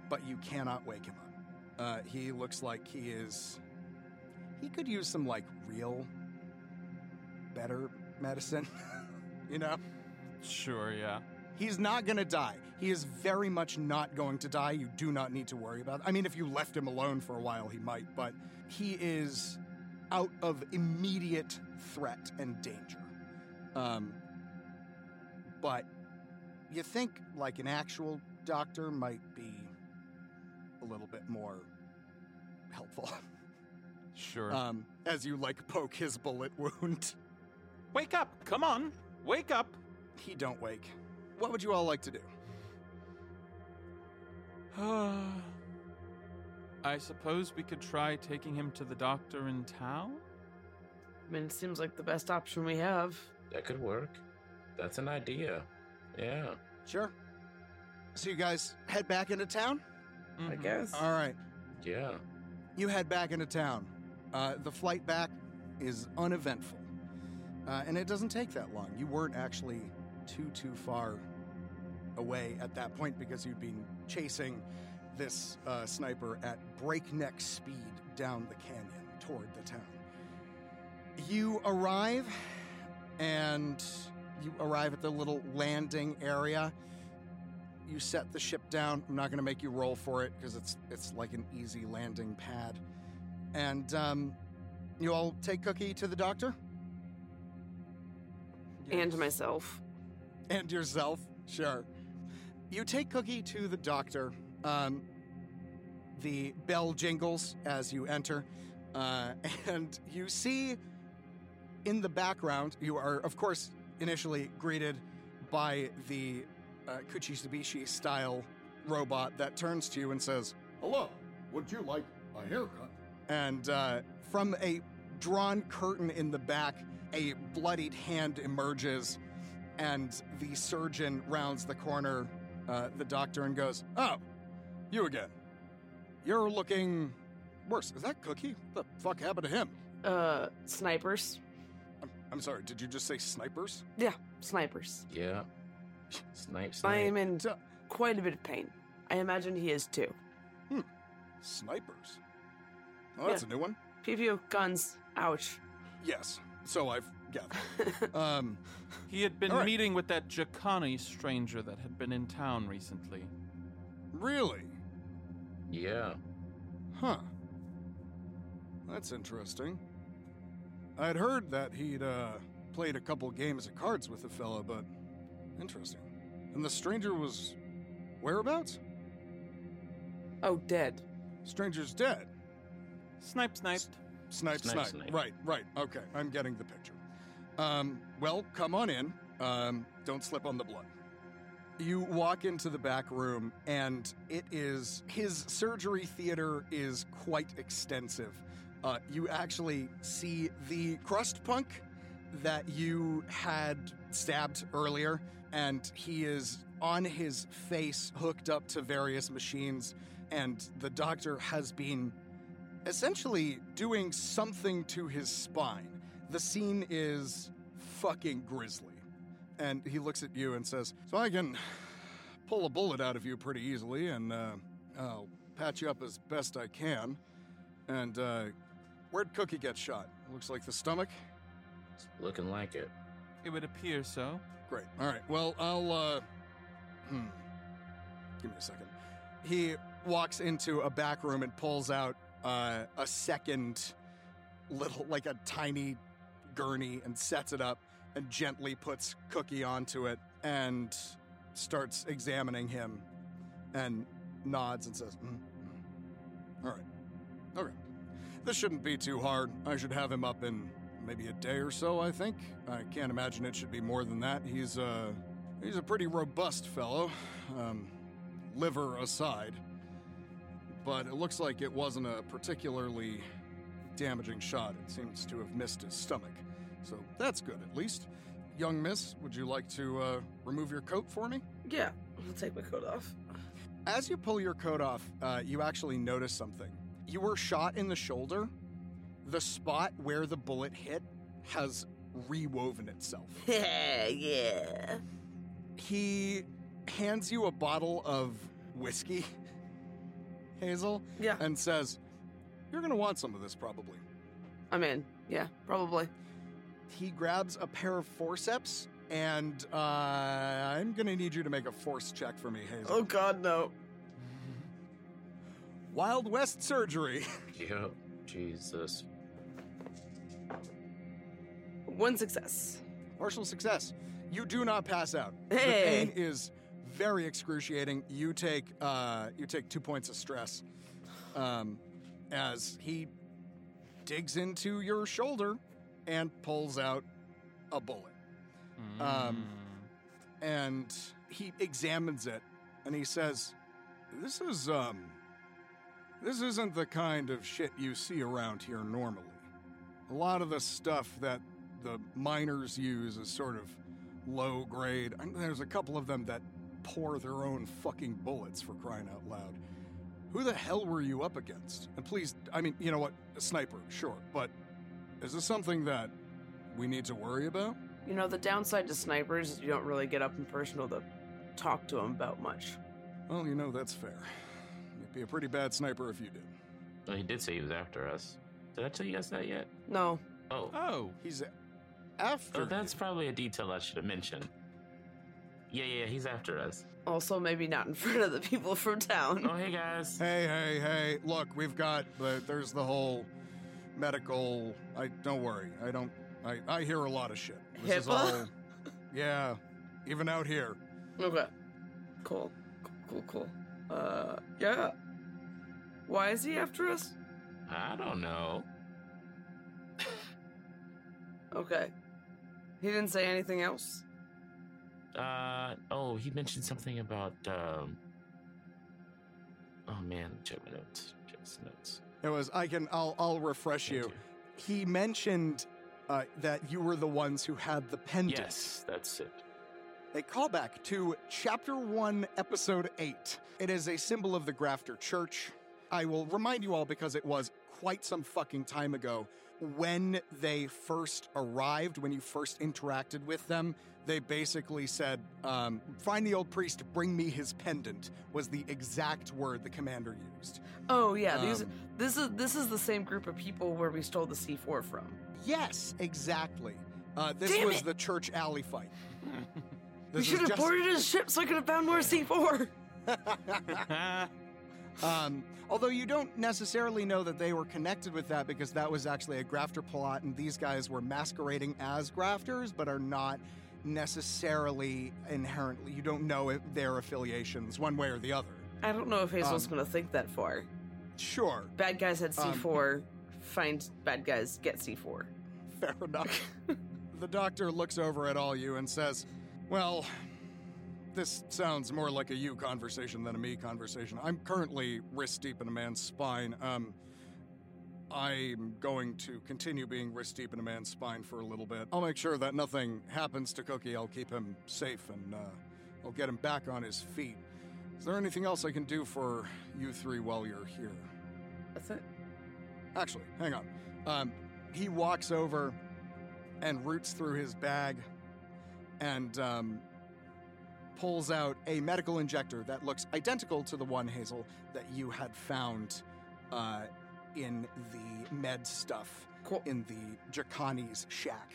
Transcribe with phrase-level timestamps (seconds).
[0.08, 1.32] but you cannot wake him up.
[1.80, 3.60] Uh, he looks like he is.
[4.62, 6.06] He could use some like real,
[7.56, 7.90] better
[8.22, 8.68] medicine.
[9.52, 9.76] you know,
[10.44, 11.18] Sure, yeah.
[11.58, 12.58] he's not gonna die.
[12.80, 14.74] He is very much not going to die.
[14.74, 16.02] You do not need to worry about.
[16.02, 16.04] it.
[16.06, 18.34] I mean, if you left him alone for a while, he might, but
[18.68, 19.58] he is
[20.12, 21.60] out of immediate
[21.94, 23.00] threat and danger.
[23.76, 24.14] Um,
[25.62, 25.86] but
[26.74, 29.54] you think like an actual doctor might be
[30.82, 31.58] a little bit more
[32.72, 33.10] helpful
[34.14, 34.54] Sure.
[34.54, 37.16] um, as you like poke his bullet wound.
[37.94, 38.34] Wake up!
[38.46, 38.92] Come on!
[39.26, 39.68] Wake up!
[40.20, 40.90] He don't wake.
[41.40, 42.20] What would you all like to do?
[46.86, 50.14] I suppose we could try taking him to the doctor in town?
[51.28, 53.18] I mean, it seems like the best option we have.
[53.52, 54.12] That could work.
[54.78, 55.64] That's an idea.
[56.18, 56.54] Yeah.
[56.86, 57.12] Sure.
[58.14, 59.82] So you guys head back into town?
[60.38, 60.62] I Mhm.
[60.62, 60.94] guess.
[60.94, 61.36] All right.
[61.84, 62.14] Yeah.
[62.78, 63.88] You head back into town.
[64.32, 65.32] Uh, the flight back
[65.80, 66.78] is uneventful.
[67.68, 68.94] Uh, and it doesn't take that long.
[68.96, 69.82] You weren't actually
[70.28, 71.16] too, too far
[72.18, 74.62] away at that point because you'd been chasing
[75.18, 77.76] this uh, sniper at breakneck speed
[78.16, 78.88] down the canyon
[79.20, 79.82] toward the town.
[81.30, 82.26] You arrive,
[83.20, 83.84] and
[84.44, 86.74] you arrive at the little landing area.
[87.90, 89.04] You set the ship down.
[89.08, 91.86] I'm not going to make you roll for it because it's it's like an easy
[91.86, 92.80] landing pad.
[93.54, 94.34] And um,
[95.00, 96.54] you all take Cookie to the doctor
[98.92, 99.80] And myself.
[100.50, 101.20] and yourself.
[101.48, 101.86] Sure.
[102.72, 104.34] You take Cookie to the doctor.
[104.66, 105.04] Um,
[106.22, 108.44] the bell jingles as you enter,
[108.96, 109.34] uh,
[109.68, 110.76] and you see
[111.86, 113.70] in the background, you are, of course,
[114.00, 114.98] initially greeted
[115.52, 116.44] by the
[116.88, 118.44] uh, Kuchisubishi style
[118.88, 121.10] robot that turns to you and says, Hello,
[121.52, 122.04] would you like
[122.36, 122.90] a haircut?
[123.30, 124.02] and uh,
[124.32, 124.82] from a
[125.20, 126.76] drawn curtain in the back,
[127.14, 129.18] a bloodied hand emerges,
[129.78, 132.28] and the surgeon rounds the corner,
[132.68, 134.18] uh, the doctor, and goes, "Oh,
[134.92, 135.30] you again?
[136.26, 137.14] You're looking
[137.70, 137.92] worse.
[137.96, 138.56] Is that Cookie?
[138.74, 139.70] What the fuck happened to him?
[140.04, 141.40] Uh, snipers.
[142.02, 142.64] I'm, I'm sorry.
[142.64, 143.84] Did you just say snipers?
[143.98, 145.06] Yeah, snipers.
[145.12, 145.44] Yeah.
[146.34, 147.56] Snipe, I am in So-
[147.90, 148.70] quite a bit of pain.
[149.12, 150.12] I imagine he is too.
[150.70, 150.82] Hmm.
[151.42, 152.20] Snipers.
[153.20, 153.48] Oh, that's Yeah.
[153.48, 153.76] a new one.
[154.04, 154.98] Pew pew, guns.
[155.18, 155.58] Ouch.
[156.06, 156.40] Yes.
[156.64, 158.16] So I've gathered.
[158.16, 158.58] um,
[159.08, 159.66] He had been All right.
[159.66, 163.24] meeting with that Jakani stranger that had been in town recently.
[164.14, 164.62] really?
[165.76, 166.14] Yeah.
[166.96, 167.18] Huh.
[168.90, 169.78] That's interesting.
[170.98, 172.34] I'd heard that he'd uh,
[172.72, 174.86] played a couple games of cards with the fella, but
[175.60, 176.00] interesting.
[176.54, 177.56] And the stranger was
[178.22, 178.80] whereabouts?
[180.44, 181.02] Oh, dead.
[181.44, 182.26] Stranger's dead.
[183.20, 183.90] Snipe, sniped.
[184.30, 184.88] Snipe, Snipe, snipe.
[184.88, 185.14] snipe.
[185.14, 185.64] Right, right.
[185.78, 186.94] Okay, I'm getting the picture.
[187.58, 189.14] Um, well, come on in.
[189.42, 190.86] Um, don't slip on the blood.
[191.78, 198.32] You walk into the back room, and it is his surgery theater is quite extensive.
[198.82, 201.82] Uh, you actually see the crust punk
[202.44, 203.78] that you had
[204.12, 205.20] stabbed earlier,
[205.52, 209.96] and he is on his face, hooked up to various machines,
[210.32, 212.12] and the doctor has been
[212.86, 215.90] essentially doing something to his spine.
[216.30, 217.50] The scene is
[218.00, 218.95] fucking grisly.
[219.60, 221.58] And he looks at you and says, So I can
[222.48, 224.52] pull a bullet out of you pretty easily, and uh,
[225.00, 225.28] I'll
[225.58, 227.18] patch you up as best I can.
[227.88, 228.44] And uh,
[229.12, 230.10] where'd Cookie get shot?
[230.32, 231.10] Looks like the stomach.
[231.96, 232.90] It's looking like it.
[233.44, 234.40] It would appear so.
[234.70, 234.86] Great.
[235.00, 235.22] All right.
[235.30, 235.92] Well, I'll.
[235.92, 236.20] Uh,
[237.10, 237.26] hmm.
[238.42, 238.88] Give me a second.
[239.44, 239.76] He
[240.06, 243.94] walks into a back room and pulls out uh, a second
[244.70, 245.96] little, like a tiny
[246.56, 247.80] gurney, and sets it up
[248.16, 250.96] and gently puts Cookie onto it and
[251.54, 253.02] starts examining him
[253.74, 254.06] and
[254.46, 256.66] nods and says, "Mm, mm.
[256.66, 256.86] All right.
[257.58, 257.74] Okay.
[258.46, 259.52] This shouldn't be too hard.
[259.66, 260.70] I should have him up in
[261.06, 262.36] maybe a day or so, I think.
[262.68, 264.44] I can't imagine it should be more than that.
[264.46, 265.12] He's uh
[265.64, 267.12] he's a pretty robust fellow.
[267.58, 267.88] Um
[268.56, 269.54] liver aside.
[270.86, 273.22] But it looks like it wasn't a particularly
[273.96, 274.76] damaging shot.
[274.86, 276.32] It seems to have missed his stomach.
[276.86, 278.08] So that's good at least.
[278.58, 281.42] Young miss, would you like to uh, remove your coat for me?
[281.70, 283.14] Yeah, I'll take my coat off.
[283.88, 286.70] As you pull your coat off, uh, you actually notice something.
[287.08, 288.48] You were shot in the shoulder.
[289.28, 291.04] The spot where the bullet hit
[291.50, 291.86] has
[292.30, 293.28] rewoven itself.
[293.48, 294.98] yeah.
[295.76, 296.44] He
[296.98, 298.38] hands you a bottle of
[298.76, 299.26] whiskey,
[300.60, 302.00] Hazel, Yeah, and says,
[302.72, 303.98] You're going to want some of this probably.
[304.72, 305.04] I'm in.
[305.30, 306.08] Yeah, probably.
[306.90, 311.68] He grabs a pair of forceps, and uh, I'm going to need you to make
[311.68, 312.96] a force check for me, Hazel.
[312.96, 313.72] Oh God, no.
[315.94, 317.26] Wild West surgery.
[317.58, 317.92] Yep.
[318.26, 319.06] Jesus.
[321.86, 322.82] One success.
[323.18, 323.94] Partial success.
[324.30, 325.34] You do not pass out.
[325.50, 325.56] Hey.
[325.56, 326.52] The pain is
[326.94, 328.04] very excruciating.
[328.10, 330.64] You take uh, you take two points of stress
[331.36, 331.78] um,
[332.32, 333.08] as he
[334.04, 335.58] digs into your shoulder
[336.08, 337.04] and pulls out
[337.72, 338.14] a bullet.
[339.00, 339.46] Um,
[340.42, 340.94] and
[341.30, 342.42] he examines it
[342.86, 343.54] and he says,
[344.22, 344.98] "This is um,
[346.22, 349.24] this isn't the kind of shit you see around here normally.
[350.12, 351.42] A lot of the stuff that
[351.84, 353.74] the miners use is sort of
[354.28, 355.14] low grade.
[355.20, 356.42] I there's a couple of them that
[356.84, 359.54] pour their own fucking bullets for crying out loud.
[360.34, 361.90] Who the hell were you up against?
[361.96, 363.14] And please, I mean, you know what?
[363.38, 364.18] A sniper, sure.
[364.34, 364.50] But
[365.22, 366.10] is this something that
[366.78, 367.76] we need to worry about?
[368.08, 371.02] You know, the downside to snipers is you don't really get up and personal to
[371.56, 372.74] talk to them about much.
[373.30, 374.20] Well, you know, that's fair.
[375.00, 376.44] You'd be a pretty bad sniper if you did.
[377.08, 378.38] Well, he did say he was after us.
[378.76, 379.68] Did I tell you guys that yet?
[379.88, 380.20] No.
[380.52, 380.70] Oh.
[380.76, 381.12] Oh.
[381.24, 381.42] He's
[382.20, 382.62] after.
[382.62, 384.48] Oh, that's probably a detail I should have mentioned.
[385.72, 386.86] Yeah, yeah, he's after us.
[387.08, 389.48] Also, maybe not in front of the people from town.
[389.50, 390.18] Oh, hey guys.
[390.18, 391.18] Hey, hey, hey!
[391.24, 392.42] Look, we've got the.
[392.48, 393.26] There's the whole
[393.98, 394.74] medical.
[394.98, 395.72] I don't worry.
[395.84, 396.12] I don't.
[396.46, 397.60] I I hear a lot of shit.
[397.84, 398.42] This is HIPAA?
[398.42, 398.46] all.
[399.14, 399.56] Yeah,
[400.06, 400.76] even out here.
[401.20, 401.46] Okay.
[402.24, 402.52] Cool.
[402.84, 403.48] Cool, cool, cool.
[403.90, 404.92] Uh, yeah.
[406.08, 407.14] Why is he after us?
[407.70, 408.64] I don't know.
[411.56, 411.88] Okay.
[412.82, 414.04] He didn't say anything else?
[415.18, 417.98] Uh oh, he mentioned something about um.
[419.88, 421.14] Oh man, check my notes.
[421.28, 422.02] Check my notes.
[422.26, 422.50] It was.
[422.56, 422.90] I can.
[422.92, 423.16] I'll.
[423.20, 424.12] I'll refresh you.
[424.56, 425.68] He mentioned
[426.10, 428.40] uh, that you were the ones who had the pendant.
[428.40, 429.44] Yes, that's it.
[430.16, 433.38] A callback to Chapter 1, Episode 8.
[433.60, 435.52] It is a symbol of the Grafter Church.
[435.92, 439.28] I will remind you all because it was quite some fucking time ago.
[439.76, 446.26] When they first arrived, when you first interacted with them, they basically said, um, Find
[446.26, 450.60] the old priest, bring me his pendant, was the exact word the commander used.
[450.90, 454.02] Oh yeah, these Um, this is this is the same group of people where we
[454.02, 455.08] stole the C4 from.
[455.46, 456.74] Yes, exactly.
[457.18, 457.86] Uh, this Damn was it!
[457.86, 458.90] the church alley fight.
[460.14, 462.68] we should have just- boarded his ship so I could have found more C4.
[465.04, 469.06] Um, although you don't necessarily know that they were connected with that because that was
[469.06, 473.40] actually a grafter plot, and these guys were masquerading as grafters, but are not
[473.86, 475.92] necessarily inherently.
[475.92, 478.48] You don't know if their affiliations one way or the other.
[478.84, 480.64] I don't know if Hazel's Um, gonna think that far.
[481.18, 483.02] Sure, Bad guys had Um, C4.
[483.42, 485.26] find bad guys, get C4.
[485.80, 486.52] fair enough.
[487.20, 489.26] the doctor looks over at all you and says,
[489.70, 490.06] "Well."
[491.14, 494.20] This sounds more like a you conversation than a me conversation.
[494.22, 496.54] I'm currently wrist deep in a man's spine.
[496.62, 496.94] Um,
[498.12, 501.88] I'm going to continue being wrist deep in a man's spine for a little bit.
[501.92, 503.96] I'll make sure that nothing happens to Cookie.
[503.96, 505.38] I'll keep him safe and uh,
[506.06, 507.38] I'll get him back on his feet.
[507.98, 509.46] Is there anything else I can do for
[509.80, 510.92] you three while you're here?
[511.74, 512.04] That's it.
[512.96, 513.66] Actually, hang on.
[514.06, 514.32] Um,
[514.72, 515.74] he walks over
[516.62, 517.98] and roots through his bag
[519.02, 519.80] and um,
[521.00, 525.36] pulls out a medical injector that looks identical to the one, Hazel, that you had
[525.36, 526.02] found
[526.52, 526.82] uh,
[527.36, 529.28] in the med stuff
[529.66, 531.54] in the Jacani's shack.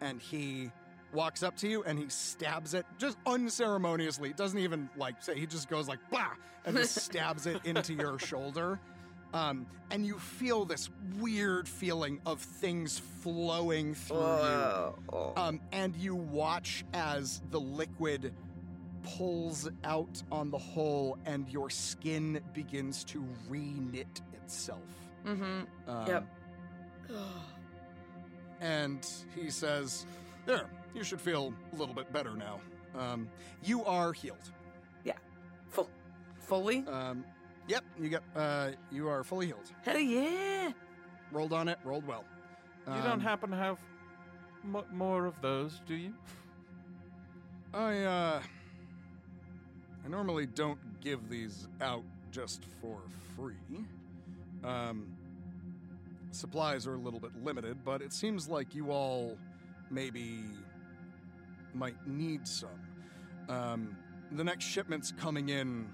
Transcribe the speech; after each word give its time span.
And 0.00 0.20
he 0.20 0.70
walks 1.12 1.42
up 1.42 1.56
to 1.56 1.68
you 1.68 1.82
and 1.84 1.98
he 1.98 2.08
stabs 2.08 2.74
it 2.74 2.86
just 2.98 3.18
unceremoniously. 3.26 4.32
Doesn't 4.32 4.58
even 4.58 4.88
like 4.96 5.22
say, 5.22 5.38
he 5.38 5.46
just 5.46 5.68
goes 5.68 5.88
like, 5.88 5.98
blah, 6.10 6.30
and 6.64 6.76
just 6.76 6.94
stabs 7.04 7.46
it 7.46 7.64
into 7.64 7.94
your 7.94 8.18
shoulder. 8.18 8.80
Um, 9.34 9.66
and 9.90 10.06
you 10.06 10.18
feel 10.18 10.64
this 10.64 10.88
weird 11.18 11.68
feeling 11.68 12.20
of 12.24 12.40
things 12.40 12.98
flowing 12.98 13.94
through 13.94 14.16
you. 14.16 15.32
Um, 15.36 15.60
and 15.70 15.94
you 15.96 16.14
watch 16.14 16.84
as 16.94 17.42
the 17.50 17.60
liquid 17.60 18.32
pulls 19.02 19.68
out 19.84 20.22
on 20.32 20.50
the 20.50 20.58
hole 20.58 21.18
and 21.26 21.48
your 21.50 21.68
skin 21.68 22.40
begins 22.54 23.04
to 23.04 23.24
re-knit 23.48 24.22
itself. 24.32 24.80
Mm-hmm. 25.28 25.90
Um, 25.90 26.06
yep. 26.06 26.26
And 28.60 29.06
he 29.36 29.50
says, 29.50 30.04
There, 30.46 30.68
you 30.94 31.04
should 31.04 31.20
feel 31.20 31.52
a 31.72 31.76
little 31.76 31.94
bit 31.94 32.12
better 32.12 32.34
now. 32.34 32.60
Um, 32.98 33.28
you 33.62 33.84
are 33.84 34.12
healed. 34.12 34.50
Yeah. 35.04 35.12
Full. 35.68 35.88
Fully? 36.40 36.84
Um, 36.88 37.24
yep, 37.68 37.84
you 38.00 38.08
get, 38.08 38.22
uh, 38.34 38.70
you 38.90 39.08
are 39.08 39.22
fully 39.22 39.46
healed. 39.46 39.70
Hell 39.84 39.98
yeah! 39.98 40.72
Rolled 41.30 41.52
on 41.52 41.68
it, 41.68 41.78
rolled 41.84 42.06
well. 42.06 42.24
You 42.86 42.94
Um, 42.94 43.02
don't 43.04 43.20
happen 43.20 43.50
to 43.50 43.56
have 43.56 43.78
m- 44.64 44.84
more 44.92 45.26
of 45.26 45.40
those, 45.40 45.80
do 45.86 45.94
you? 45.94 46.14
I, 47.74 47.98
uh, 48.02 48.42
I 50.04 50.08
normally 50.08 50.46
don't 50.46 50.78
give 51.00 51.28
these 51.28 51.68
out 51.80 52.02
just 52.32 52.64
for 52.80 52.98
free. 53.36 53.54
Um, 54.64 55.06
supplies 56.30 56.86
are 56.86 56.94
a 56.94 56.98
little 56.98 57.20
bit 57.20 57.30
limited, 57.42 57.78
but 57.84 58.02
it 58.02 58.12
seems 58.12 58.48
like 58.48 58.74
you 58.74 58.90
all 58.90 59.36
maybe 59.90 60.40
might 61.74 62.06
need 62.06 62.46
some. 62.46 62.68
Um, 63.48 63.96
the 64.32 64.44
next 64.44 64.64
shipment's 64.64 65.12
coming 65.12 65.48
in 65.48 65.88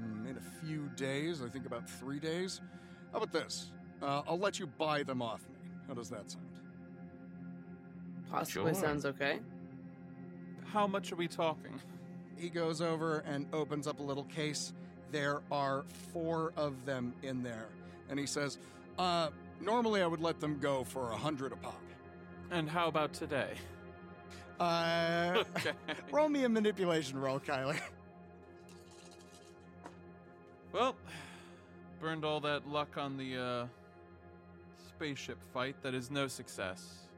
mm, 0.00 0.28
in 0.28 0.36
a 0.36 0.64
few 0.66 0.88
days, 0.96 1.42
I 1.42 1.48
think 1.48 1.66
about 1.66 1.88
three 1.88 2.18
days. 2.18 2.60
How 3.12 3.18
about 3.18 3.32
this? 3.32 3.70
Uh, 4.02 4.22
I'll 4.26 4.38
let 4.38 4.58
you 4.58 4.66
buy 4.66 5.02
them 5.02 5.22
off 5.22 5.40
me. 5.48 5.56
How 5.86 5.94
does 5.94 6.10
that 6.10 6.30
sound? 6.30 6.46
Possibly 8.30 8.72
Sure. 8.72 8.82
sounds 8.82 9.04
okay. 9.06 9.40
How 10.64 10.86
much 10.86 11.12
are 11.12 11.16
we 11.16 11.26
talking? 11.28 11.80
He 12.36 12.48
goes 12.48 12.80
over 12.80 13.18
and 13.26 13.46
opens 13.52 13.86
up 13.86 13.98
a 14.00 14.02
little 14.02 14.24
case. 14.24 14.72
There 15.10 15.42
are 15.50 15.84
four 16.12 16.52
of 16.56 16.84
them 16.86 17.12
in 17.22 17.42
there. 17.42 17.68
And 18.08 18.18
he 18.18 18.26
says, 18.26 18.58
uh, 18.98 19.30
normally 19.60 20.02
I 20.02 20.06
would 20.06 20.20
let 20.20 20.40
them 20.40 20.58
go 20.58 20.84
for 20.84 21.12
a 21.12 21.16
hundred 21.16 21.52
a 21.52 21.56
pop. 21.56 21.80
And 22.50 22.68
how 22.68 22.88
about 22.88 23.12
today? 23.12 23.52
Uh, 24.58 25.44
Okay. 25.56 25.72
roll 26.12 26.28
me 26.28 26.44
a 26.44 26.48
manipulation 26.48 27.18
roll, 27.18 27.40
Kyler. 27.40 27.78
Well, 30.72 30.94
burned 32.00 32.24
all 32.24 32.40
that 32.40 32.68
luck 32.68 32.96
on 32.96 33.16
the 33.16 33.36
uh, 33.36 33.66
spaceship 34.88 35.38
fight. 35.52 35.74
That 35.82 35.94
is 35.94 36.10
no 36.10 36.28
success. 36.28 37.08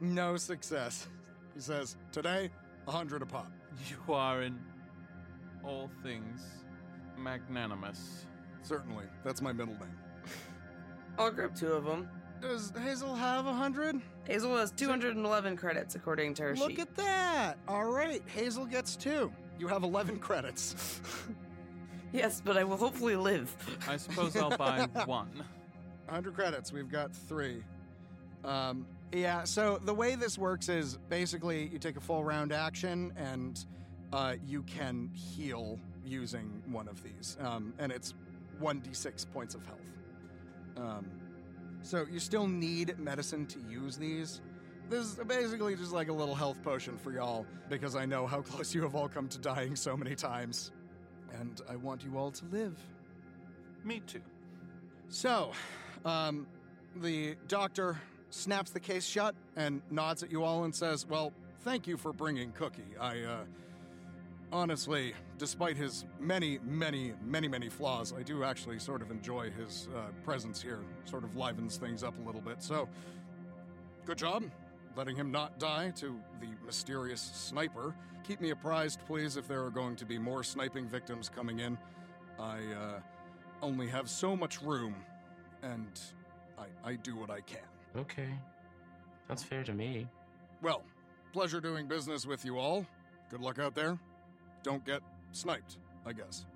No 0.00 0.36
success. 0.36 1.08
He 1.54 1.60
says, 1.60 1.96
today, 2.12 2.50
a 2.86 2.90
hundred 2.90 3.22
a 3.22 3.26
pop. 3.26 3.50
You 3.88 4.14
are 4.14 4.42
in 4.42 4.58
all 5.64 5.90
things 6.02 6.42
magnanimous. 7.18 8.26
Certainly. 8.62 9.04
That's 9.24 9.42
my 9.42 9.52
middle 9.52 9.74
name. 9.74 9.96
I'll 11.18 11.30
grab 11.30 11.54
two 11.54 11.72
of 11.72 11.84
them. 11.84 12.08
Does 12.40 12.72
Hazel 12.82 13.14
have 13.14 13.46
a 13.46 13.52
hundred? 13.52 14.00
Hazel 14.24 14.56
has 14.56 14.70
211 14.72 15.56
credits 15.56 15.94
according 15.94 16.34
to 16.34 16.42
her 16.42 16.56
sheet. 16.56 16.62
Look 16.62 16.70
sheet. 16.72 16.80
at 16.80 16.94
that. 16.96 17.58
All 17.68 17.86
right, 17.86 18.22
Hazel 18.26 18.66
gets 18.66 18.96
two. 18.96 19.32
You 19.58 19.68
have 19.68 19.82
11 19.82 20.18
credits. 20.18 21.00
yes, 22.12 22.42
but 22.44 22.56
I 22.56 22.64
will 22.64 22.76
hopefully 22.76 23.16
live. 23.16 23.54
I 23.88 23.96
suppose 23.96 24.36
I'll 24.36 24.56
buy 24.56 24.88
one. 25.06 25.30
100 26.06 26.34
credits. 26.34 26.72
We've 26.72 26.90
got 26.90 27.14
three. 27.14 27.62
Um, 28.44 28.86
yeah, 29.12 29.44
so 29.44 29.78
the 29.82 29.94
way 29.94 30.16
this 30.16 30.36
works 30.36 30.68
is 30.68 30.98
basically 31.08 31.68
you 31.72 31.78
take 31.78 31.96
a 31.96 32.00
full 32.00 32.24
round 32.24 32.52
action 32.52 33.12
and 33.16 33.64
uh, 34.12 34.34
you 34.46 34.62
can 34.64 35.10
heal 35.14 35.78
using 36.04 36.62
one 36.66 36.88
of 36.88 37.02
these. 37.02 37.36
Um, 37.40 37.72
and 37.78 37.90
it's 37.90 38.14
1d6 38.60 39.26
points 39.32 39.54
of 39.54 39.64
health. 39.64 39.78
Um, 40.76 41.06
so 41.82 42.06
you 42.10 42.18
still 42.18 42.46
need 42.46 42.98
medicine 42.98 43.46
to 43.46 43.58
use 43.68 43.96
these. 43.96 44.40
This 44.88 45.06
is 45.06 45.14
basically 45.26 45.76
just 45.76 45.92
like 45.92 46.08
a 46.08 46.12
little 46.12 46.34
health 46.34 46.62
potion 46.62 46.96
for 46.96 47.12
y'all 47.12 47.46
because 47.68 47.96
I 47.96 48.06
know 48.06 48.26
how 48.26 48.40
close 48.42 48.74
you 48.74 48.82
have 48.82 48.94
all 48.94 49.08
come 49.08 49.28
to 49.28 49.38
dying 49.38 49.76
so 49.76 49.96
many 49.96 50.14
times. 50.14 50.72
And 51.40 51.60
I 51.68 51.76
want 51.76 52.04
you 52.04 52.16
all 52.16 52.30
to 52.30 52.44
live. 52.46 52.78
Me 53.84 54.00
too. 54.06 54.20
So, 55.08 55.52
um, 56.04 56.46
the 56.96 57.36
doctor 57.48 57.98
snaps 58.30 58.70
the 58.70 58.80
case 58.80 59.04
shut 59.04 59.34
and 59.56 59.82
nods 59.90 60.22
at 60.22 60.30
you 60.30 60.42
all 60.42 60.64
and 60.64 60.74
says, 60.74 61.06
Well, 61.06 61.32
thank 61.60 61.86
you 61.86 61.96
for 61.96 62.12
bringing 62.12 62.52
Cookie. 62.52 62.82
I, 63.00 63.20
uh, 63.20 63.44
honestly, 64.52 65.14
despite 65.38 65.76
his 65.76 66.04
many, 66.20 66.58
many, 66.64 67.12
many, 67.24 67.48
many 67.48 67.68
flaws, 67.68 68.12
I 68.12 68.22
do 68.22 68.44
actually 68.44 68.78
sort 68.78 69.02
of 69.02 69.10
enjoy 69.10 69.50
his 69.50 69.88
uh, 69.94 70.10
presence 70.24 70.60
here. 70.60 70.80
Sort 71.04 71.24
of 71.24 71.36
livens 71.36 71.76
things 71.76 72.02
up 72.02 72.14
a 72.18 72.26
little 72.26 72.40
bit. 72.40 72.62
So, 72.62 72.88
good 74.04 74.18
job 74.18 74.44
letting 74.96 75.16
him 75.16 75.32
not 75.32 75.58
die 75.58 75.90
to 75.96 76.20
the 76.40 76.46
mysterious 76.64 77.20
sniper. 77.20 77.94
Keep 78.26 78.40
me 78.40 78.50
apprised, 78.50 79.00
please, 79.06 79.36
if 79.36 79.48
there 79.48 79.64
are 79.64 79.70
going 79.70 79.96
to 79.96 80.04
be 80.04 80.18
more 80.18 80.44
sniping 80.44 80.88
victims 80.88 81.28
coming 81.28 81.58
in. 81.58 81.76
I, 82.38 82.58
uh, 82.58 83.00
only 83.62 83.88
have 83.88 84.08
so 84.08 84.36
much 84.36 84.60
room, 84.62 84.94
and 85.62 86.00
I, 86.58 86.90
I 86.90 86.94
do 86.96 87.16
what 87.16 87.30
I 87.30 87.40
can. 87.40 87.60
Okay. 87.96 88.28
That's 89.28 89.42
fair 89.42 89.64
to 89.64 89.72
me. 89.72 90.06
Well, 90.62 90.82
pleasure 91.32 91.60
doing 91.60 91.86
business 91.86 92.26
with 92.26 92.44
you 92.44 92.58
all. 92.58 92.86
Good 93.30 93.40
luck 93.40 93.58
out 93.58 93.74
there. 93.74 93.98
Don't 94.64 94.84
get 94.84 95.00
sniped, 95.30 95.78
I 96.04 96.12
guess. 96.12 96.46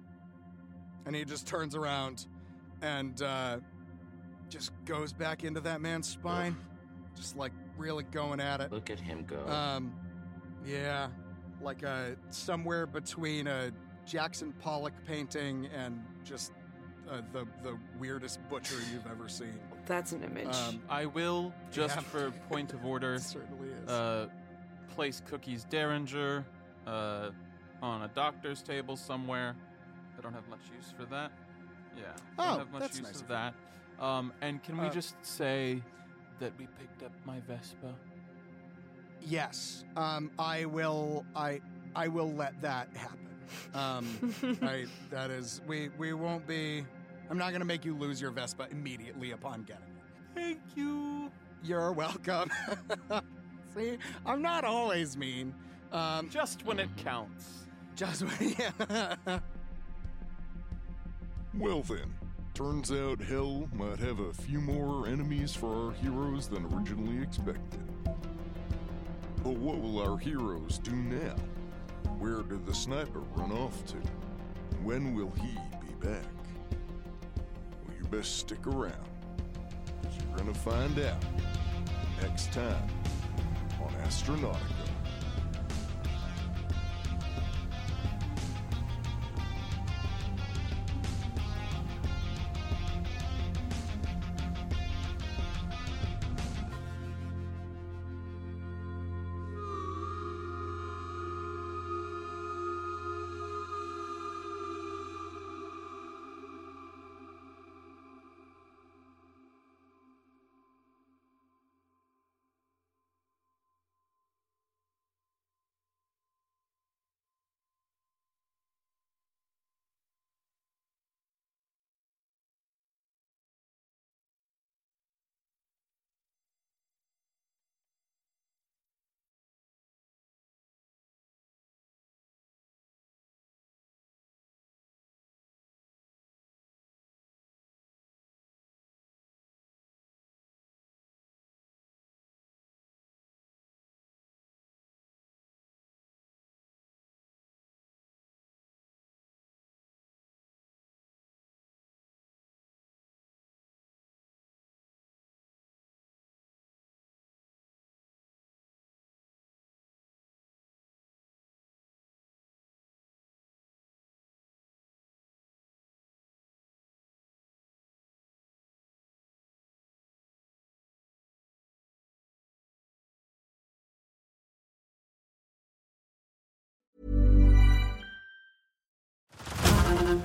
And 1.07 1.15
he 1.15 1.25
just 1.25 1.47
turns 1.47 1.77
around 1.77 2.27
and 2.83 3.21
uh, 3.23 3.59
just 4.49 4.73
goes 4.85 5.13
back 5.13 5.45
into 5.45 5.61
that 5.61 5.81
man's 5.81 6.09
spine, 6.09 6.57
just 7.15 7.37
like 7.37 7.53
really 7.77 8.03
going 8.05 8.41
at 8.41 8.61
it. 8.61 8.73
Look 8.73 8.91
at 8.91 8.99
him 8.99 9.25
go. 9.25 9.47
Um, 9.47 9.95
yeah, 10.67 11.09
like 11.63 11.85
uh, 11.85 12.11
somewhere 12.31 12.87
between 12.87 13.47
a 13.47 13.71
Jackson 14.07 14.53
Pollock 14.61 14.95
painting 15.07 15.69
and 15.77 16.03
just 16.25 16.53
uh, 17.11 17.21
the 17.33 17.47
the 17.63 17.79
weirdest 17.99 18.41
butcher 18.49 18.77
you've 18.93 19.07
ever 19.11 19.29
seen. 19.29 19.59
That's 19.87 20.13
an 20.13 20.23
image. 20.25 20.55
Um, 20.55 20.83
I 20.91 21.07
will, 21.07 21.53
just 21.71 21.97
Yeah. 21.97 22.03
for 22.03 22.31
point 22.51 22.73
of 22.75 22.85
order, 22.85 23.15
It 23.17 23.21
certainly 23.23 23.69
is. 23.69 23.89
uh, 23.89 24.29
place 24.95 25.23
Cookie's 25.27 25.65
Derringer 25.65 26.45
uh, 26.87 27.31
on 27.83 28.03
a 28.03 28.09
doctor's 28.09 28.63
table 28.63 28.97
somewhere. 28.97 29.55
I 30.19 30.21
don't 30.23 30.33
have 30.35 30.49
much 30.49 30.61
use 30.77 30.93
for 30.97 31.05
that. 31.07 31.31
Yeah. 31.97 32.05
Oh, 32.39 32.45
don't 32.51 32.59
have 32.59 32.73
much 32.73 32.81
that's 32.83 32.99
use 32.99 33.07
nice 33.07 33.17
of 33.17 33.23
of 33.23 33.29
you. 33.31 33.35
that. 33.37 33.55
Um, 34.05 34.33
and 34.41 34.63
can 34.63 34.79
we 34.79 34.87
Uh, 34.87 34.91
just 34.91 35.15
say 35.25 35.83
that 36.41 36.53
we 36.59 36.67
picked 36.79 37.03
up 37.03 37.13
my 37.25 37.41
Vespa? 37.41 37.95
Yes, 39.21 39.85
um, 39.97 40.31
I 40.39 40.65
will. 40.67 41.25
I 41.35 41.61
I 41.97 42.09
will 42.09 42.33
let 42.33 42.61
that 42.63 42.89
happen. 42.97 43.29
Um, 43.75 44.35
I 44.63 44.87
that 45.11 45.31
is 45.31 45.61
we 45.67 45.89
we 45.99 46.13
won't 46.13 46.47
be. 46.47 46.85
I'm 47.31 47.37
not 47.39 47.51
going 47.51 47.61
to 47.61 47.67
make 47.67 47.85
you 47.85 47.95
lose 47.95 48.21
your 48.21 48.31
Vespa 48.31 48.69
immediately 48.71 49.33
upon 49.33 49.65
getting 49.65 49.83
it. 49.83 50.03
Thank 50.35 50.61
you. 50.77 51.31
You're 51.63 51.93
welcome. 51.93 52.51
See, 53.75 53.99
I'm 54.25 54.41
not 54.41 54.65
always 54.65 55.17
mean. 55.17 55.53
Um, 55.93 56.31
Just 56.31 56.65
when 56.65 56.79
it 56.79 56.89
counts. 56.97 57.67
Yeah. 58.41 59.39
Well 61.55 61.83
then, 61.83 62.15
turns 62.55 62.93
out 62.93 63.21
hell 63.21 63.69
might 63.73 63.99
have 63.99 64.21
a 64.21 64.33
few 64.33 64.61
more 64.61 65.09
enemies 65.09 65.55
for 65.55 65.87
our 65.87 65.93
heroes 65.93 66.47
than 66.47 66.67
originally 66.67 67.21
expected. 67.21 67.81
But 69.43 69.55
what 69.57 69.81
will 69.81 69.99
our 70.01 70.19
heroes 70.19 70.79
do 70.79 70.93
now? 70.93 71.35
Where 72.19 72.43
did 72.43 72.65
the 72.65 72.75
sniper 72.75 73.21
run 73.35 73.51
off 73.51 73.85
to? 73.87 73.97
When 74.85 75.15
will 75.15 75.33
he 75.33 75.49
be 75.81 75.95
back? 76.07 76.23
Well, 77.87 77.97
you 77.99 78.05
best 78.05 78.37
stick 78.39 78.65
around. 78.67 78.93
'cause 80.03 80.13
you're 80.29 80.37
gonna 80.37 80.55
find 80.55 80.97
out 81.01 81.25
next 82.23 82.53
time 82.53 82.89
on 83.83 83.91
Astronautica. 84.07 84.88